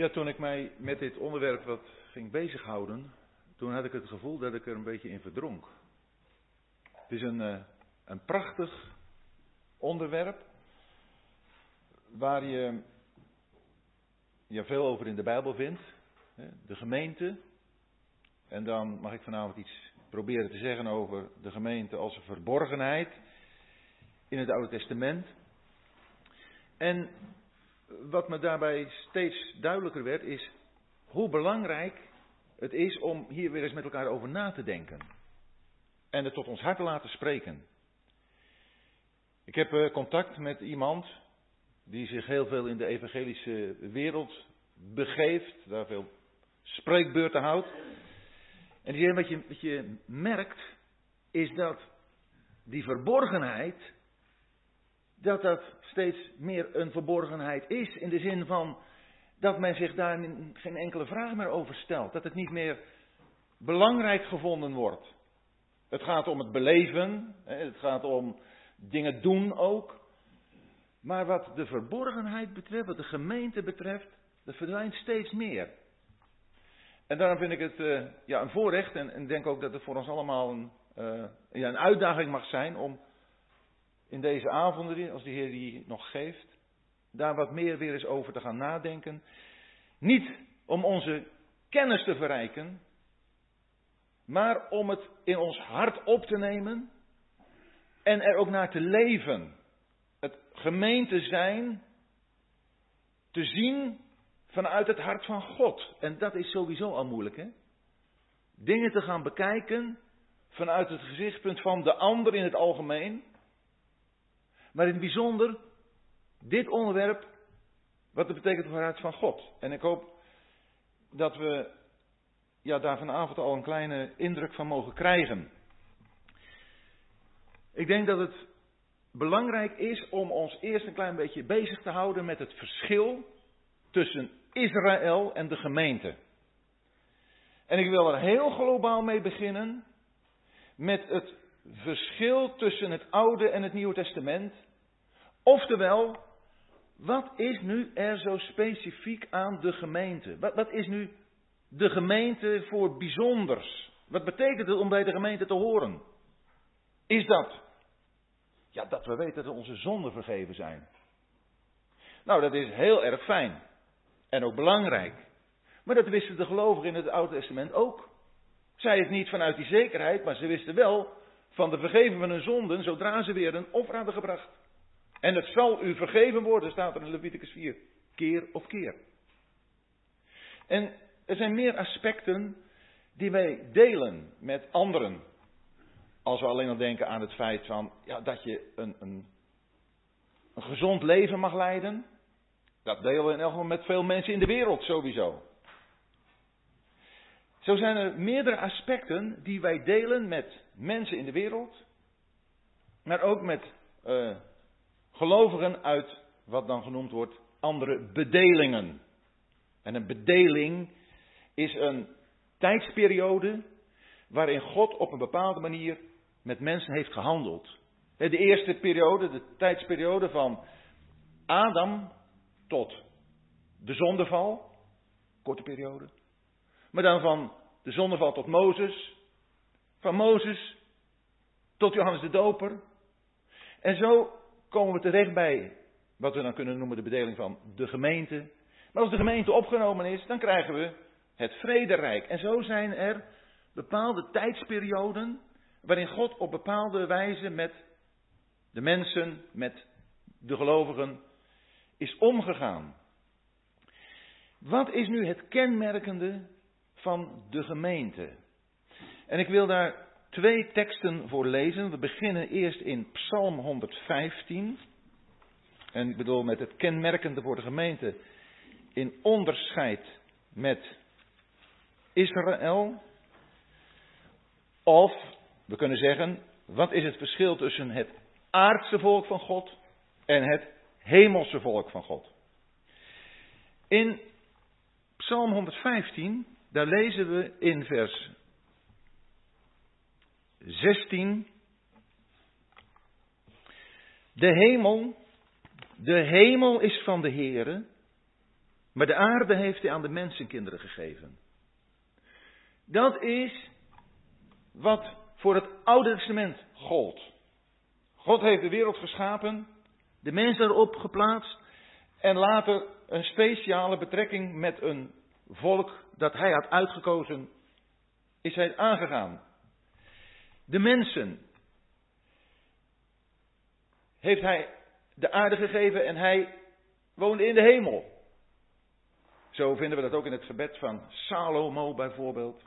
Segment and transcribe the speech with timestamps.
[0.00, 1.80] Ja, toen ik mij met dit onderwerp wat
[2.12, 3.12] ging bezighouden,
[3.56, 5.66] toen had ik het gevoel dat ik er een beetje in verdronk.
[6.92, 7.60] Het is een, eh,
[8.04, 8.92] een prachtig
[9.78, 10.38] onderwerp
[12.10, 12.82] waar je
[14.64, 15.80] veel over in de Bijbel vindt.
[16.66, 17.36] De gemeente.
[18.48, 23.20] En dan mag ik vanavond iets proberen te zeggen over de gemeente als een verborgenheid
[24.28, 25.26] in het Oude Testament.
[26.76, 27.10] En
[28.10, 30.50] wat me daarbij steeds duidelijker werd, is
[31.04, 32.08] hoe belangrijk
[32.58, 34.98] het is om hier weer eens met elkaar over na te denken.
[36.10, 37.64] En het tot ons hart te laten spreken.
[39.44, 41.06] Ik heb eh, contact met iemand
[41.84, 46.10] die zich heel veel in de evangelische wereld begeeft, daar veel
[46.62, 47.68] spreekbeurten houdt.
[48.82, 50.60] En die wat je, wat je merkt,
[51.30, 51.80] is dat
[52.64, 53.92] die verborgenheid,
[55.22, 57.96] dat dat steeds meer een verborgenheid is.
[57.96, 58.78] In de zin van
[59.40, 60.18] dat men zich daar
[60.52, 62.12] geen enkele vraag meer over stelt.
[62.12, 62.78] Dat het niet meer
[63.58, 65.14] belangrijk gevonden wordt.
[65.88, 68.40] Het gaat om het beleven, het gaat om
[68.76, 69.98] dingen doen ook.
[71.02, 74.08] Maar wat de verborgenheid betreft, wat de gemeente betreft,
[74.44, 75.68] dat verdwijnt steeds meer.
[77.06, 79.82] En daarom vind ik het uh, ja, een voorrecht en, en, denk ook dat het
[79.82, 83.00] voor ons allemaal een, uh, ja, een uitdaging mag zijn om
[84.10, 86.58] in deze avonden, als de Heer die nog geeft,
[87.12, 89.22] daar wat meer weer eens over te gaan nadenken.
[89.98, 90.30] Niet
[90.66, 91.26] om onze
[91.68, 92.80] kennis te verrijken,
[94.26, 96.90] maar om het in ons hart op te nemen
[98.02, 99.54] en er ook naar te leven.
[100.20, 101.82] Het gemeente zijn,
[103.30, 104.00] te zien
[104.46, 105.94] vanuit het hart van God.
[106.00, 107.46] En dat is sowieso al moeilijk, hè?
[108.56, 109.98] Dingen te gaan bekijken
[110.48, 113.24] vanuit het gezichtspunt van de ander in het algemeen.
[114.72, 115.56] Maar in het bijzonder
[116.40, 117.26] dit onderwerp,
[118.12, 119.42] wat het betekent voor het van God.
[119.60, 120.04] En ik hoop
[121.10, 121.70] dat we
[122.62, 125.50] ja, daar vanavond al een kleine indruk van mogen krijgen.
[127.72, 128.34] Ik denk dat het
[129.12, 133.24] belangrijk is om ons eerst een klein beetje bezig te houden met het verschil
[133.90, 136.14] tussen Israël en de gemeente.
[137.66, 139.84] En ik wil er heel globaal mee beginnen
[140.74, 141.34] met het
[141.72, 144.54] verschil tussen het Oude en het Nieuwe Testament.
[145.50, 146.16] Oftewel,
[146.96, 150.38] wat is nu er zo specifiek aan de gemeente?
[150.38, 151.10] Wat, is nu
[151.68, 153.92] de gemeente voor bijzonders?
[154.08, 156.02] Wat betekent het om bij de gemeente te horen?
[157.06, 157.60] Is dat?
[158.70, 160.88] Ja, dat we weten dat onze zonden vergeven zijn.
[162.24, 163.62] Nou, dat is heel erg fijn.
[164.28, 165.14] En ook belangrijk.
[165.84, 168.08] Maar dat wisten de gelovigen in het Oude Testament ook.
[168.76, 171.08] Zij het niet vanuit die zekerheid, maar ze wisten wel
[171.50, 174.48] van de vergeven van hun zonden zodra ze weer een offer hadden gebracht.
[175.20, 177.76] En het zal u vergeven worden, staat er in Leviticus 4.
[178.14, 178.94] Keer op keer.
[180.66, 180.92] En
[181.26, 182.56] er zijn meer aspecten
[183.12, 185.20] die wij delen met anderen.
[186.22, 189.26] Als we alleen al denken aan het feit van, ja, dat je een, een,
[190.54, 192.06] een gezond leven mag leiden.
[192.82, 195.42] Dat delen we in elk geval met veel mensen in de wereld sowieso.
[197.60, 201.84] Zo zijn er meerdere aspecten die wij delen met mensen in de wereld,
[203.04, 203.62] maar ook met
[204.06, 204.36] uh,
[205.20, 209.00] gelovigen uit wat dan genoemd wordt andere bedelingen.
[209.82, 210.90] En een bedeling
[211.54, 212.08] is een
[212.58, 213.62] tijdsperiode
[214.28, 215.98] waarin God op een bepaalde manier
[216.42, 217.78] met mensen heeft gehandeld.
[218.16, 220.64] De eerste periode, de tijdsperiode van
[221.46, 222.12] Adam
[222.68, 222.94] tot
[223.84, 224.70] de zondeval,
[225.42, 226.08] korte periode.
[226.90, 227.52] Maar dan van
[227.82, 229.16] de zondeval tot Mozes,
[230.00, 230.76] van Mozes
[231.76, 232.80] tot Johannes de Doper.
[233.80, 234.38] En zo
[234.70, 235.76] komen we terecht bij
[236.16, 238.50] wat we dan kunnen noemen de bedeling van de gemeente.
[238.92, 240.92] Maar als de gemeente opgenomen is, dan krijgen we
[241.36, 242.26] het vrederijk.
[242.26, 243.24] En zo zijn er
[243.74, 245.40] bepaalde tijdsperioden
[245.82, 247.72] waarin God op bepaalde wijze met
[248.72, 249.86] de mensen, met
[250.38, 251.20] de gelovigen
[251.98, 252.94] is omgegaan.
[254.58, 256.46] Wat is nu het kenmerkende
[256.94, 258.30] van de gemeente?
[259.26, 261.90] En ik wil daar twee teksten voor lezen.
[261.90, 264.78] We beginnen eerst in Psalm 115.
[265.92, 268.14] En ik bedoel met het kenmerkende voor de gemeente
[268.92, 270.96] in onderscheid met
[272.12, 273.02] Israël.
[274.84, 275.12] Of
[275.64, 278.08] we kunnen zeggen, wat is het verschil tussen het
[278.50, 279.78] aardse volk van God
[280.26, 280.68] en het
[280.98, 282.32] hemelse volk van God.
[283.88, 284.20] In
[285.16, 288.30] Psalm 115, daar lezen we in vers
[290.64, 291.46] 16.
[294.32, 295.16] De hemel,
[295.96, 297.84] de hemel is van de Heere
[298.92, 301.38] Maar de aarde heeft hij aan de mensenkinderen gegeven.
[302.84, 303.70] Dat is
[304.72, 307.20] wat voor het Oude Testament gold.
[308.14, 309.66] God heeft de wereld geschapen,
[310.20, 311.58] de mens erop geplaatst
[312.20, 315.10] en later een speciale betrekking met een
[315.48, 317.48] volk dat hij had uitgekozen,
[318.40, 319.49] is hij aangegaan.
[320.70, 321.38] De mensen
[324.20, 324.68] heeft hij
[325.14, 326.54] de aarde gegeven en hij
[327.14, 328.04] woonde in de hemel.
[329.50, 332.62] Zo vinden we dat ook in het gebed van Salomo bijvoorbeeld.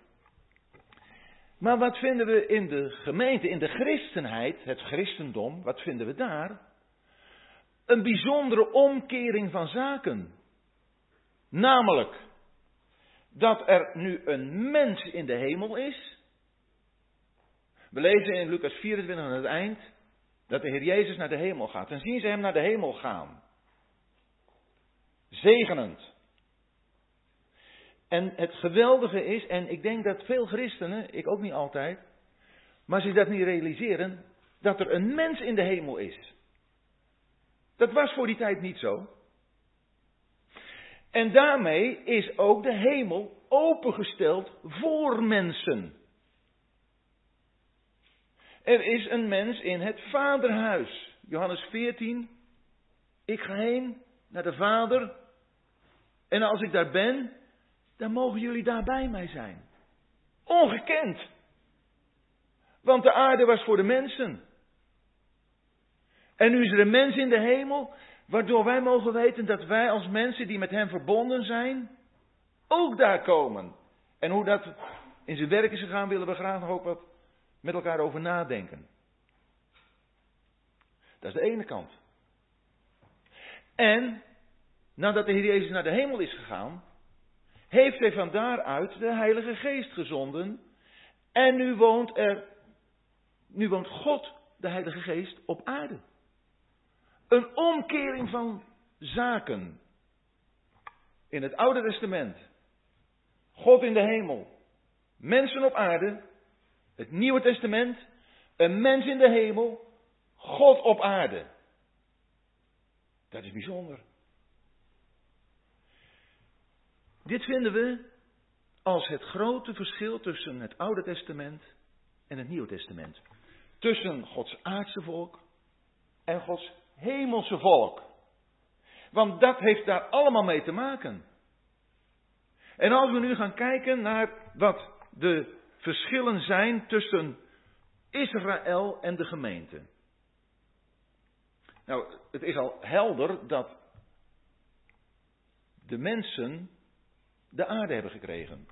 [1.57, 6.13] Maar wat vinden we in de gemeente, in de christenheid, het christendom, wat vinden we
[6.13, 6.61] daar?
[7.85, 10.33] Een bijzondere omkering van zaken.
[11.49, 12.15] Namelijk
[13.29, 16.12] dat er nu een mens in de hemel is.
[17.93, 19.79] We lezen in Lucas 24 aan het eind
[20.47, 21.91] dat de Heer Jezus naar de hemel gaat.
[21.91, 23.43] En zien ze hem naar de hemel gaan.
[25.29, 26.13] Zegenend.
[28.07, 31.99] En het geweldige is, en ik denk dat veel christenen, ik ook niet altijd,
[32.85, 34.25] maar ze dat niet realiseren,
[34.61, 36.33] dat er een mens in de hemel is.
[37.77, 39.07] Dat was voor die tijd niet zo.
[41.11, 46.02] En daarmee is ook de hemel opengesteld voor mensen.
[48.63, 51.17] Er is een mens in het vaderhuis.
[51.27, 52.29] Johannes 14.
[53.25, 55.11] Ik ga heen naar de vader.
[56.29, 57.31] En als ik daar ben,
[57.97, 59.63] dan mogen jullie daar bij mij zijn.
[60.43, 61.19] Ongekend.
[62.81, 64.43] Want de aarde was voor de mensen.
[66.35, 67.93] En nu is er een mens in de hemel,
[68.27, 71.97] waardoor wij mogen weten dat wij als mensen die met hem verbonden zijn,
[72.67, 73.75] ook daar komen.
[74.19, 74.65] En hoe dat
[75.25, 77.12] in zijn werk is gegaan, willen we graag nog ook wat
[77.63, 78.87] met elkaar over nadenken.
[81.19, 81.91] Dat is de ene kant.
[83.75, 84.23] En
[84.93, 86.83] nadat de Heer Jezus naar de hemel is gegaan,
[87.67, 90.59] heeft hij van daaruit de Heilige Geest gezonden.
[91.31, 92.43] En nu woont er,
[93.47, 95.99] nu woont God, de Heilige Geest, op aarde.
[97.27, 98.63] Een omkering van
[98.99, 99.79] zaken.
[101.29, 102.37] In het Oude Testament.
[103.51, 104.47] God in de hemel.
[105.17, 106.31] Mensen op aarde.
[106.95, 107.97] Het Nieuwe Testament.
[108.55, 109.87] Een mens in de hemel.
[110.35, 111.45] God op aarde.
[113.29, 113.99] Dat is bijzonder.
[117.23, 118.11] Dit vinden we
[118.83, 121.63] als het grote verschil tussen het Oude Testament
[122.27, 123.21] en het Nieuwe Testament.
[123.79, 125.39] Tussen Gods aardse volk
[126.25, 128.03] en Gods hemelse volk.
[129.11, 131.25] Want dat heeft daar allemaal mee te maken.
[132.77, 137.37] En als we nu gaan kijken naar wat de verschillen zijn tussen
[138.09, 139.81] Israël en de gemeente.
[141.85, 143.77] Nou, het is al helder dat
[145.87, 146.69] de mensen
[147.49, 148.67] de aarde hebben gekregen.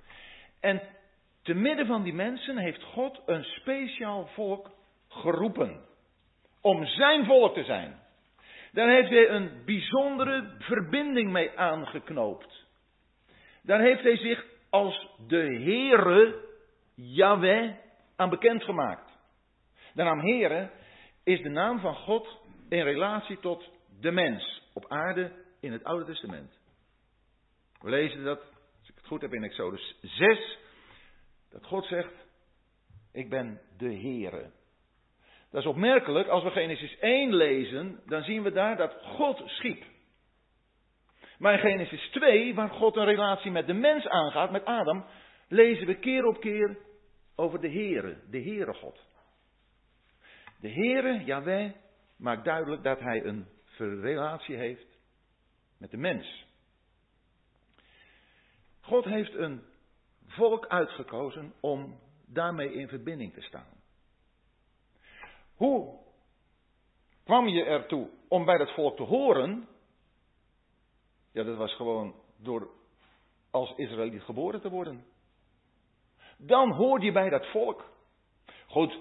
[0.60, 0.82] En
[1.42, 4.70] te midden van die mensen heeft God een speciaal volk
[5.08, 5.84] geroepen.
[6.60, 8.00] Om zijn volk te zijn.
[8.72, 12.66] Daar heeft hij een bijzondere verbinding mee aangeknoopt.
[13.62, 16.50] Daar heeft hij zich als de Heere,
[17.04, 17.70] Yahweh,
[18.16, 19.10] aan bekend gemaakt.
[19.94, 20.70] De naam Heere
[21.24, 22.38] is de naam van God
[22.68, 23.70] in relatie tot
[24.00, 26.58] de mens op aarde in het Oude Testament.
[27.80, 28.40] We lezen dat
[29.02, 30.58] goed heb in Exodus 6,
[31.50, 32.14] dat God zegt,
[33.12, 34.50] ik ben de Heere.
[35.50, 39.84] Dat is opmerkelijk, als we Genesis 1 lezen, dan zien we daar dat God schiep.
[41.38, 45.04] Maar in Genesis 2, waar God een relatie met de mens aangaat, met Adam,
[45.48, 46.76] lezen we keer op keer
[47.42, 49.00] over de Heere, de Heere God.
[50.60, 51.72] De Heere, Yahweh,
[52.16, 53.46] maakt duidelijk dat hij een
[53.76, 54.86] relatie heeft
[55.76, 56.46] met de mens.
[58.80, 59.62] God heeft een
[60.26, 63.80] volk uitgekozen om daarmee in verbinding te staan.
[65.54, 65.98] Hoe
[67.24, 69.68] kwam je ertoe om bij dat volk te horen?
[71.32, 72.70] Ja, dat was gewoon door
[73.50, 75.11] als Israëliet geboren te worden.
[76.46, 77.84] Dan hoorde je bij dat volk.
[78.66, 78.98] Goed,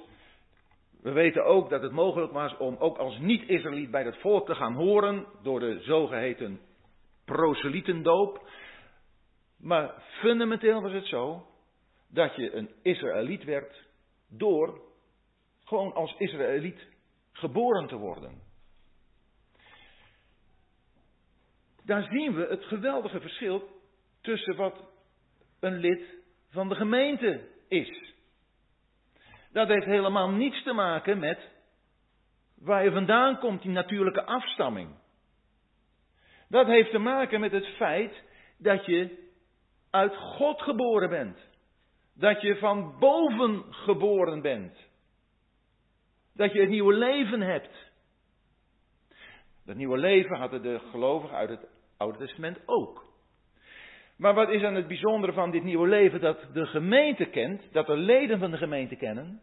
[1.01, 4.55] we weten ook dat het mogelijk was om ook als niet-Israëliet bij dat volk te
[4.55, 6.59] gaan horen door de zogeheten
[7.25, 8.49] proselietendoop.
[9.57, 11.45] Maar fundamenteel was het zo
[12.09, 13.87] dat je een Israëliet werd
[14.29, 14.81] door
[15.63, 16.87] gewoon als Israëliet
[17.31, 18.41] geboren te worden.
[21.83, 23.67] Daar zien we het geweldige verschil
[24.21, 24.83] tussen wat
[25.59, 26.20] een lid
[26.51, 28.13] van de gemeente is.
[29.51, 31.49] Dat heeft helemaal niets te maken met
[32.55, 34.99] waar je vandaan komt, die natuurlijke afstamming.
[36.49, 38.23] Dat heeft te maken met het feit
[38.57, 39.29] dat je
[39.89, 41.37] uit God geboren bent.
[42.13, 44.77] Dat je van boven geboren bent.
[46.33, 47.91] Dat je het nieuwe leven hebt.
[49.65, 51.67] Dat nieuwe leven hadden de gelovigen uit het
[51.97, 53.10] Oude Testament ook.
[54.21, 57.85] Maar wat is dan het bijzondere van dit nieuwe leven dat de gemeente kent, dat
[57.85, 59.41] de leden van de gemeente kennen?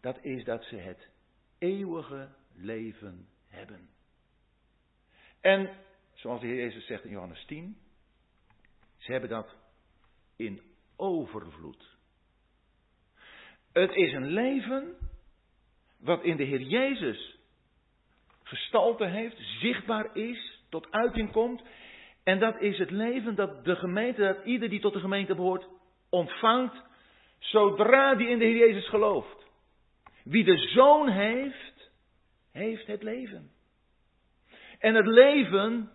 [0.00, 1.08] Dat is dat ze het
[1.58, 3.88] eeuwige leven hebben.
[5.40, 5.70] En,
[6.14, 7.76] zoals de Heer Jezus zegt in Johannes 10,
[8.96, 9.56] ze hebben dat
[10.36, 10.60] in
[10.96, 11.96] overvloed.
[13.72, 14.96] Het is een leven
[15.98, 17.38] wat in de Heer Jezus
[18.42, 21.62] gestalte heeft, zichtbaar is, tot uiting komt.
[22.26, 25.68] En dat is het leven dat de gemeente, dat ieder die tot de gemeente behoort,
[26.10, 26.82] ontvangt
[27.38, 29.46] zodra die in de Heer Jezus gelooft.
[30.24, 31.90] Wie de zoon heeft,
[32.52, 33.50] heeft het leven.
[34.78, 35.90] En het leven,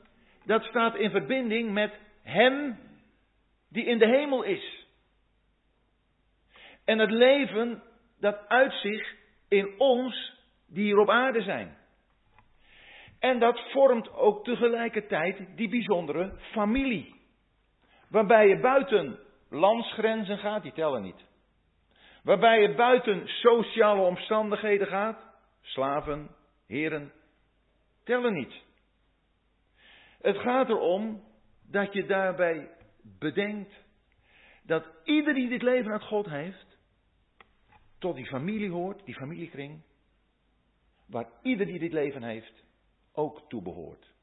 [0.45, 2.79] dat staat in verbinding met Hem
[3.69, 4.87] die in de hemel is.
[6.85, 7.83] En het leven,
[8.19, 9.15] dat uit zich
[9.47, 10.33] in ons
[10.67, 11.77] die hier op aarde zijn.
[13.21, 17.15] En dat vormt ook tegelijkertijd die bijzondere familie.
[18.09, 21.25] Waarbij je buiten landsgrenzen gaat, die tellen niet.
[22.23, 25.19] Waarbij je buiten sociale omstandigheden gaat,
[25.61, 26.35] slaven,
[26.67, 27.11] heren,
[28.03, 28.53] tellen niet.
[30.21, 31.23] Het gaat erom
[31.69, 32.69] dat je daarbij
[33.19, 33.73] bedenkt
[34.63, 36.77] dat ieder die dit leven uit God heeft,
[37.99, 39.81] tot die familie hoort, die familiekring,
[41.07, 42.69] waar ieder die dit leven heeft
[43.13, 44.13] ook toe behoort.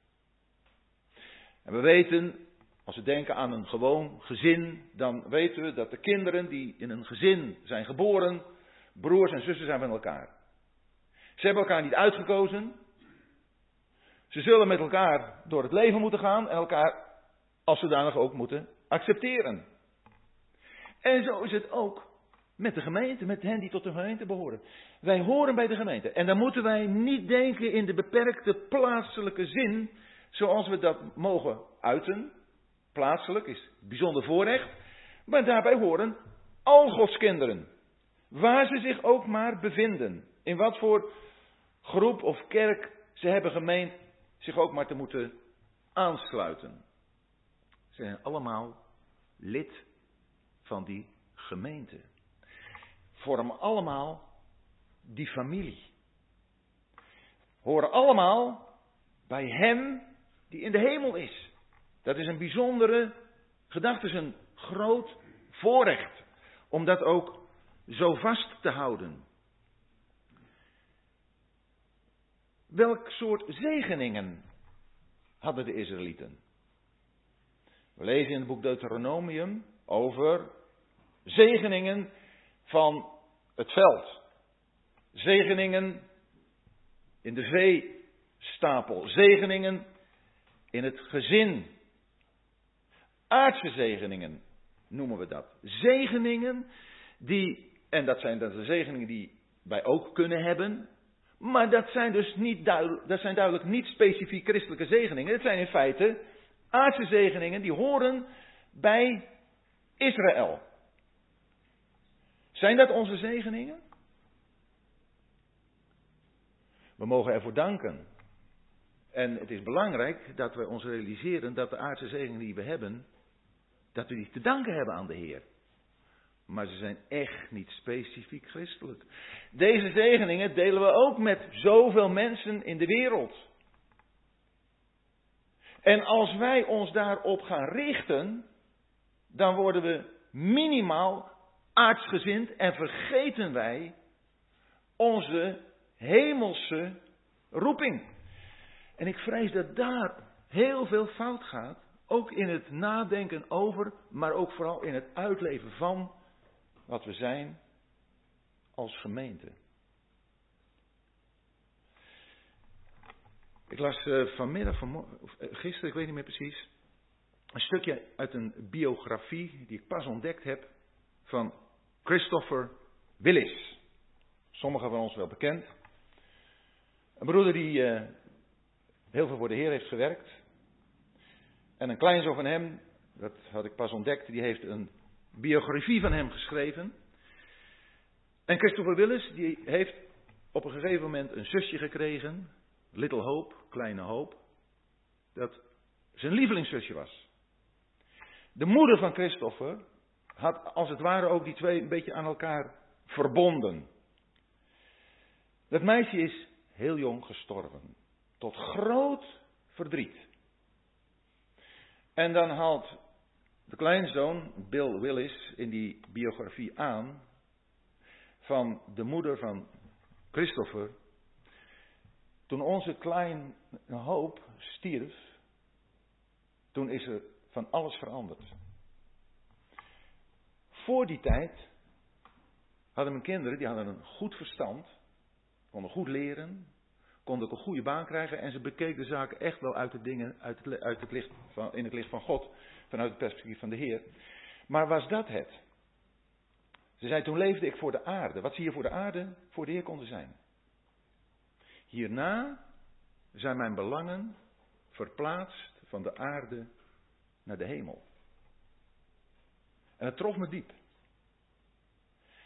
[1.65, 2.47] En we weten,
[2.85, 6.91] als we denken aan een gewoon gezin, dan weten we dat de kinderen die in
[6.91, 8.43] een gezin zijn geboren,
[8.93, 10.37] broers en zussen zijn van elkaar.
[11.35, 12.73] Ze hebben elkaar niet uitgekozen.
[14.29, 17.07] Ze zullen met elkaar door het leven moeten gaan en elkaar
[17.65, 19.65] als zodanig ook moeten accepteren.
[21.01, 22.08] En zo is het ook
[22.59, 24.61] met de gemeente, met hen die tot de gemeente behoren.
[25.01, 26.11] Wij horen bij de gemeente.
[26.11, 29.91] En dan moeten wij niet denken in de beperkte plaatselijke zin,
[30.31, 32.33] zoals we dat mogen uiten.
[32.93, 34.69] Plaatselijk is bijzonder voorrecht.
[35.25, 36.17] Maar daarbij horen
[36.63, 37.69] al Gods kinderen.
[38.29, 40.25] Waar ze zich ook maar bevinden.
[40.43, 41.13] In wat voor
[41.83, 43.93] groep of kerk ze hebben gemeend
[44.39, 45.33] zich ook maar te moeten
[45.93, 46.85] aansluiten.
[47.91, 48.77] Ze zijn allemaal
[49.37, 49.85] lid
[50.63, 52.01] van die gemeente
[53.19, 54.29] vormen allemaal
[55.03, 55.87] die familie.
[57.63, 58.69] Horen allemaal
[59.29, 60.03] bij Hem
[60.49, 61.51] die in de hemel is.
[62.03, 63.15] Dat is een bijzondere
[63.69, 65.17] gedachte, is een groot
[65.51, 66.23] voorrecht
[66.69, 67.49] om dat ook
[67.89, 69.25] zo vast te houden.
[72.67, 74.43] Welk soort zegeningen
[75.39, 76.39] hadden de Israëlieten?
[77.95, 80.51] We lezen in het boek Deuteronomium over
[81.25, 82.11] zegeningen
[82.69, 83.09] van
[83.57, 84.21] het veld.
[85.13, 86.01] Zegeningen
[87.23, 87.43] in de
[88.39, 89.09] veestapel.
[89.09, 89.87] Zegeningen
[90.71, 91.67] in het gezin.
[93.29, 94.43] Aardse zegeningen
[94.89, 95.47] noemen we dat.
[95.63, 96.67] Zegeningen
[97.19, 100.89] die, en dat zijn dan de zegeningen die wij ook kunnen hebben.
[101.39, 105.33] Maar dat zijn dus niet duidelijk, dat zijn duidelijk niet specifiek christelijke zegeningen.
[105.33, 106.21] Het zijn in feite
[106.71, 108.27] aardse zegeningen die horen
[108.73, 109.29] bij
[109.97, 110.68] Israël.
[112.59, 113.81] Zijn dat onze zegeningen?
[116.97, 118.07] We mogen ervoor danken.
[119.13, 123.07] En het is belangrijk dat we ons realiseren dat de aardse zegeningen die we hebben,
[123.93, 125.43] dat we die te danken hebben aan de Heer.
[126.47, 129.05] Maar ze zijn echt niet specifiek christelijk.
[129.51, 133.37] Deze zegeningen delen we ook met zoveel mensen in de wereld.
[135.81, 138.45] En als wij ons daarop gaan richten,
[139.29, 141.38] dan worden we minimaal
[141.79, 143.95] aardsgezind en vergeten wij
[144.97, 145.61] onze
[145.97, 147.01] hemelse
[147.51, 148.03] roeping.
[148.97, 150.15] En ik vrees dat daar
[150.49, 155.71] heel veel fout gaat, ook in het nadenken over, maar ook vooral in het uitleven
[155.71, 156.13] van
[156.87, 157.61] wat we zijn
[158.75, 159.53] als gemeente.
[163.69, 166.69] Ik las uh, vanmiddag, of uh, gisteren, ik weet niet meer precies,
[167.53, 170.69] een stukje uit een biografie die ik pas ontdekt heb
[171.25, 171.53] van
[172.09, 172.71] Christopher
[173.17, 173.79] Willis.
[174.51, 175.65] Sommigen van ons wel bekend.
[177.19, 178.01] Een broeder die uh,
[179.11, 180.29] heel veel voor de Heer heeft gewerkt.
[181.79, 182.81] En een kleinzoon van hem,
[183.15, 184.91] dat had ik pas ontdekt, die heeft een
[185.31, 186.93] biografie van hem geschreven.
[188.45, 189.95] En Christopher Willis, die heeft
[190.53, 192.49] op een gegeven moment een zusje gekregen,
[192.93, 194.37] Little Hope, kleine hoop,
[195.35, 195.61] dat
[196.15, 197.29] zijn lievelingszusje was.
[198.53, 199.79] De moeder van Christopher
[200.39, 202.75] had als het ware ook die twee een beetje aan elkaar
[203.07, 203.89] verbonden.
[205.69, 207.97] Dat meisje is heel jong gestorven.
[208.39, 210.29] Tot groot verdriet.
[212.15, 212.99] En dan haalt
[213.65, 217.23] de kleinzoon, Bill Willis, in die biografie aan
[218.39, 219.69] van de moeder van
[220.31, 220.91] Christopher.
[222.47, 223.53] Toen onze kleine
[223.87, 225.15] hoop stierf,
[226.73, 228.53] toen is er van alles veranderd.
[230.89, 231.69] Voor die tijd
[232.93, 234.87] hadden mijn kinderen, die hadden een goed verstand,
[235.71, 236.67] konden goed leren,
[237.25, 240.01] konden ook een goede baan krijgen en ze bekeken de zaken echt wel uit, de
[240.01, 242.51] dingen, uit, het, uit het licht van, in het licht van God,
[242.87, 244.03] vanuit het perspectief van de Heer.
[244.67, 245.61] Maar was dat het?
[246.97, 248.41] Ze zei, toen leefde ik voor de aarde.
[248.41, 249.37] Wat zie je voor de aarde?
[249.49, 250.37] Voor de Heer konden zijn.
[251.87, 252.65] Hierna
[253.33, 254.37] zijn mijn belangen
[254.91, 256.69] verplaatst van de aarde
[257.43, 258.08] naar de hemel.
[259.99, 260.73] En het trof me diep.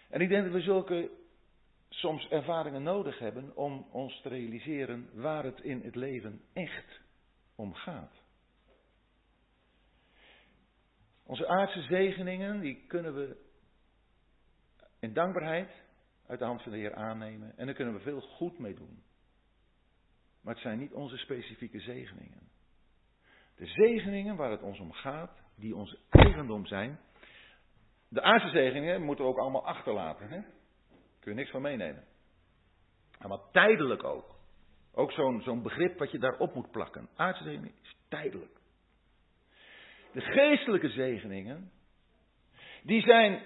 [0.09, 1.11] En ik denk dat we zulke
[1.88, 7.00] soms ervaringen nodig hebben om ons te realiseren waar het in het leven echt
[7.54, 8.23] om gaat.
[11.23, 13.37] Onze aardse zegeningen, die kunnen we
[14.99, 15.71] in dankbaarheid
[16.26, 17.56] uit de hand van de Heer aannemen.
[17.56, 19.02] En daar kunnen we veel goed mee doen.
[20.40, 22.50] Maar het zijn niet onze specifieke zegeningen.
[23.56, 26.99] De zegeningen waar het ons om gaat, die ons eigendom zijn.
[28.12, 30.28] De aardse zegeningen moeten we ook allemaal achterlaten.
[30.28, 30.40] Hè?
[31.21, 32.04] Kun je niks van meenemen.
[33.26, 34.35] Maar tijdelijk ook.
[34.95, 37.09] Ook zo'n begrip wat je daarop moet plakken.
[37.16, 38.61] Aardse zegeningen is tijdelijk.
[40.12, 41.71] De geestelijke zegeningen,
[42.83, 43.42] die zijn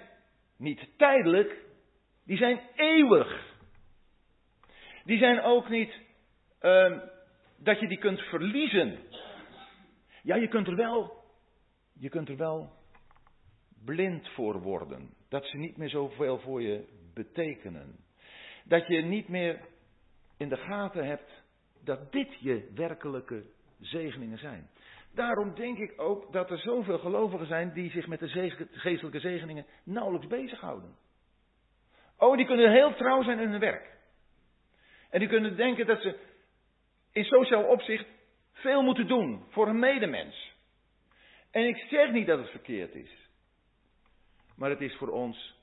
[0.57, 1.65] niet tijdelijk,
[2.25, 3.55] die zijn eeuwig.
[5.03, 5.93] Die zijn ook niet
[6.61, 7.01] uh,
[7.57, 8.99] dat je die kunt verliezen.
[10.23, 11.23] Ja, je kunt er wel,
[11.93, 12.76] je kunt er wel
[13.87, 15.13] blind voor worden.
[15.29, 17.95] Dat ze niet meer zoveel voor je betekenen.
[18.63, 19.59] Dat je niet meer
[20.37, 21.43] in de gaten hebt
[21.83, 23.43] dat dit je werkelijke
[23.79, 24.69] zegeningen zijn.
[25.13, 29.65] Daarom denk ik ook dat er zoveel gelovigen zijn die zich met de geestelijke zegeningen
[29.83, 30.95] nauwelijks bezighouden.
[32.17, 33.97] Oh, die kunnen heel trouw zijn in hun werk.
[35.09, 36.19] En die kunnen denken dat ze
[37.11, 38.05] in sociaal opzicht
[38.51, 40.55] veel moeten doen voor een medemens.
[41.51, 43.26] En ik zeg niet dat het verkeerd is.
[44.57, 45.55] Maar het is voor ons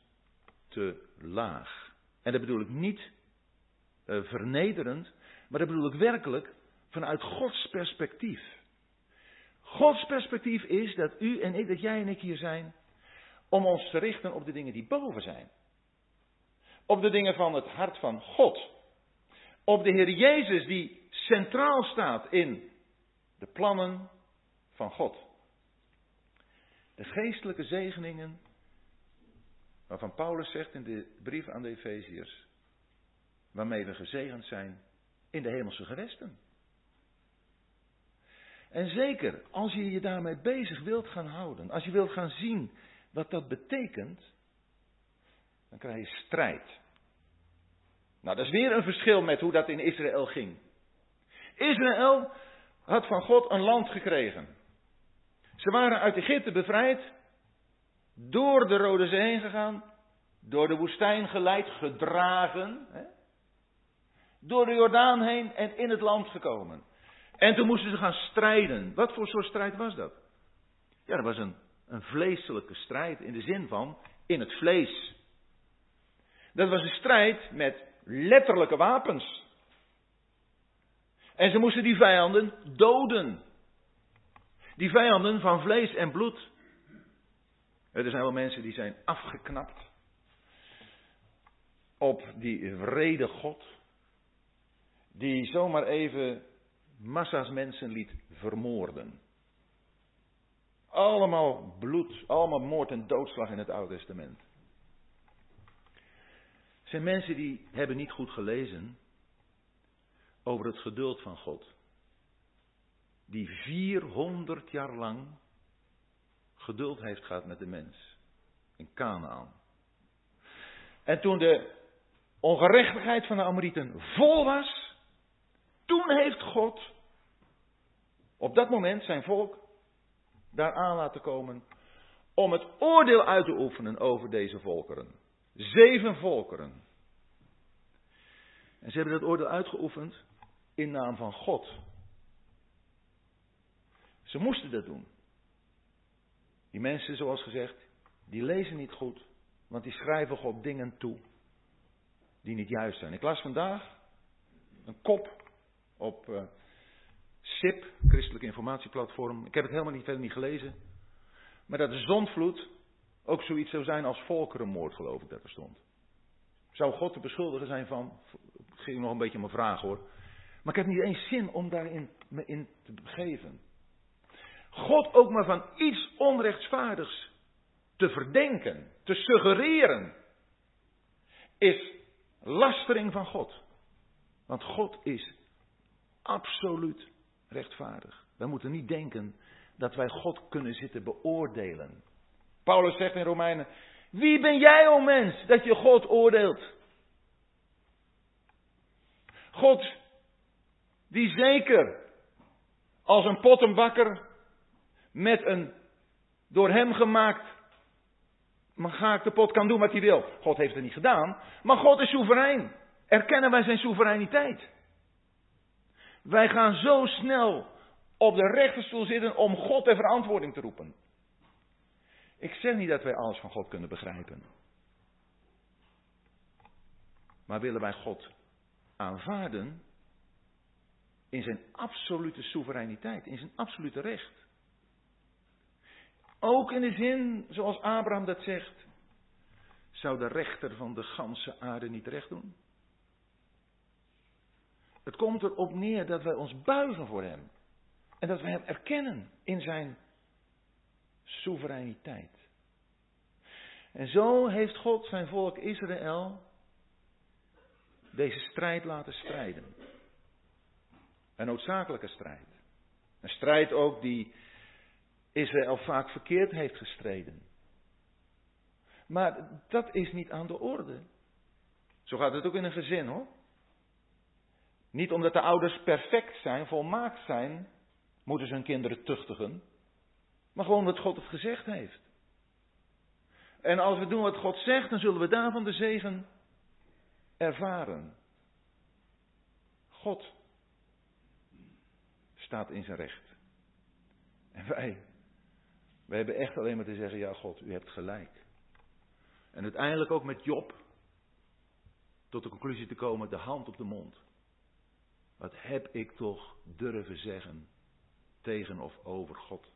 [0.69, 1.93] te laag.
[2.23, 3.01] En dat bedoel ik niet
[4.07, 5.13] uh, vernederend,
[5.49, 6.55] maar dat bedoel ik werkelijk
[6.91, 8.41] vanuit Gods perspectief.
[9.61, 12.75] Gods perspectief is dat u en ik, dat jij en ik hier zijn,
[13.49, 15.51] om ons te richten op de dingen die boven zijn.
[16.87, 18.71] Op de dingen van het hart van God.
[19.65, 22.71] Op de Heer Jezus die centraal staat in
[23.39, 24.11] de plannen
[24.73, 25.17] van God.
[26.95, 28.41] De geestelijke zegeningen
[29.87, 32.47] waarvan Paulus zegt in de brief aan de Efeziërs,
[33.53, 34.83] waarmee we gezegend zijn
[35.31, 36.39] in de hemelse gewesten.
[38.71, 42.71] En zeker, als je je daarmee bezig wilt gaan houden, als je wilt gaan zien
[43.11, 44.21] wat dat betekent,
[45.71, 46.83] dan krijg je strijd.
[48.21, 50.59] Nou, dat is weer een verschil met hoe dat in Israël ging.
[51.55, 52.31] Israël
[52.83, 54.49] had van God een land gekregen.
[55.57, 57.01] Ze waren uit Egypte bevrijd,
[58.15, 59.85] door de Rode Zee heen gegaan,
[60.41, 63.03] door de woestijn geleid, gedragen, hè?
[64.41, 66.83] door de Jordaan heen en in het land gekomen.
[67.37, 68.95] En toen moesten ze gaan strijden.
[68.95, 70.13] Wat voor soort strijd was dat?
[71.07, 71.55] Ja, dat was een,
[71.89, 75.15] een vleeselijke strijd in de zin van in het vlees.
[76.53, 79.43] Dat was een strijd met letterlijke wapens.
[81.37, 83.43] En ze moesten die vijanden doden.
[84.77, 86.51] Die vijanden van vlees en bloed.
[87.95, 89.91] Er zijn wel mensen die zijn afgeknapt
[91.99, 93.65] op die vrede God.
[95.13, 96.43] Die zomaar even
[96.99, 99.21] massa's mensen liet vermoorden.
[100.89, 104.41] Allemaal bloed, allemaal moord en doodslag in het Oude Testament.
[106.83, 108.99] Zijn mensen die hebben niet goed gelezen
[110.43, 111.75] over het geduld van God.
[113.27, 115.27] Die 400 jaar lang
[116.65, 118.17] geduld heeft gehad met de mens.
[118.77, 119.53] In Canaan.
[121.03, 121.71] En toen de
[122.41, 124.97] ongerechtigheid van de Amorieten vol was,
[125.85, 126.81] toen heeft God
[128.37, 129.59] op dat moment zijn volk
[130.51, 131.65] daar aan laten komen
[132.35, 135.15] om het oordeel uit te oefenen over deze volkeren.
[135.55, 136.83] Zeven volkeren.
[138.81, 140.15] En ze hebben dat oordeel uitgeoefend
[140.75, 141.69] in naam van God.
[144.23, 145.07] Ze moesten dat doen.
[146.75, 147.75] Die mensen, zoals gezegd,
[148.25, 149.27] die lezen niet goed,
[149.69, 151.17] want die schrijven God dingen toe
[152.43, 153.13] die niet juist zijn.
[153.13, 153.97] Ik las vandaag
[154.85, 155.43] een kop
[155.97, 156.43] op uh,
[157.41, 159.47] SIP, Christelijk Informatieplatform.
[159.47, 160.75] Ik heb het helemaal niet, verder niet gelezen.
[161.67, 162.69] Maar dat de zondvloed
[163.25, 165.79] ook zoiets zou zijn als volkerenmoord, geloof ik dat er stond.
[166.73, 168.21] Zou God te beschuldigen zijn van.
[168.75, 169.99] Ging nog een beetje een vraag hoor.
[170.63, 173.61] Maar ik heb niet eens zin om daarin me in te begeven.
[174.75, 177.31] God ook maar van iets onrechtvaardigs
[177.97, 180.15] te verdenken, te suggereren,
[181.59, 181.93] is
[182.43, 183.63] lastering van God.
[184.47, 185.35] Want God is
[186.23, 187.09] absoluut
[187.49, 188.27] rechtvaardig.
[188.37, 189.37] Wij moeten niet denken
[189.77, 192.03] dat wij God kunnen zitten beoordelen.
[192.65, 193.67] Paulus zegt in Romeinen:
[194.11, 196.73] Wie ben jij, o mens, dat je God oordeelt?
[199.51, 199.93] God,
[201.09, 201.97] die zeker
[203.03, 204.33] als een pottenbakker
[205.15, 205.73] met een
[206.49, 207.53] door hem gemaakt
[208.77, 210.25] ga pot kan doen wat hij wil.
[210.41, 212.73] God heeft het niet gedaan, maar God is soeverein.
[213.07, 214.69] Erkennen wij zijn soevereiniteit.
[216.23, 217.67] Wij gaan zo snel
[218.17, 220.95] op de rechterstoel zitten om God ter verantwoording te roepen.
[222.39, 224.43] Ik zeg niet dat wij alles van God kunnen begrijpen.
[227.47, 228.31] Maar willen wij God
[228.97, 229.83] aanvaarden
[231.29, 234.44] in zijn absolute soevereiniteit, in zijn absolute recht.
[236.47, 238.87] Ook in de zin, zoals Abraham dat zegt,
[239.91, 242.55] zou de rechter van de ganse aarde niet recht doen?
[245.05, 247.51] Het komt erop neer dat wij ons buigen voor Hem.
[248.19, 249.97] En dat wij Hem erkennen in Zijn
[251.25, 252.49] soevereiniteit.
[253.93, 256.43] En zo heeft God zijn volk Israël
[258.11, 259.75] deze strijd laten strijden.
[261.37, 262.49] Een noodzakelijke strijd.
[263.21, 264.35] Een strijd ook die
[265.35, 267.43] Israël vaak verkeerd heeft gestreden.
[269.07, 271.03] Maar dat is niet aan de orde.
[272.03, 273.27] Zo gaat het ook in een gezin hoor.
[274.91, 277.69] Niet omdat de ouders perfect zijn, volmaakt zijn,
[278.25, 279.63] moeten ze hun kinderen tuchtigen.
[280.53, 282.01] Maar gewoon wat God het gezegd heeft.
[283.61, 286.27] En als we doen wat God zegt, dan zullen we daarvan de zegen
[287.37, 288.17] ervaren.
[289.89, 290.33] God
[292.35, 293.37] staat in zijn recht.
[294.53, 295.05] En wij,
[296.07, 298.45] wij hebben echt alleen maar te zeggen, ja God, u hebt gelijk.
[299.51, 300.83] En uiteindelijk ook met Job
[302.29, 304.23] tot de conclusie te komen, de hand op de mond.
[305.37, 307.69] Wat heb ik toch durven zeggen
[308.41, 309.73] tegen of over God?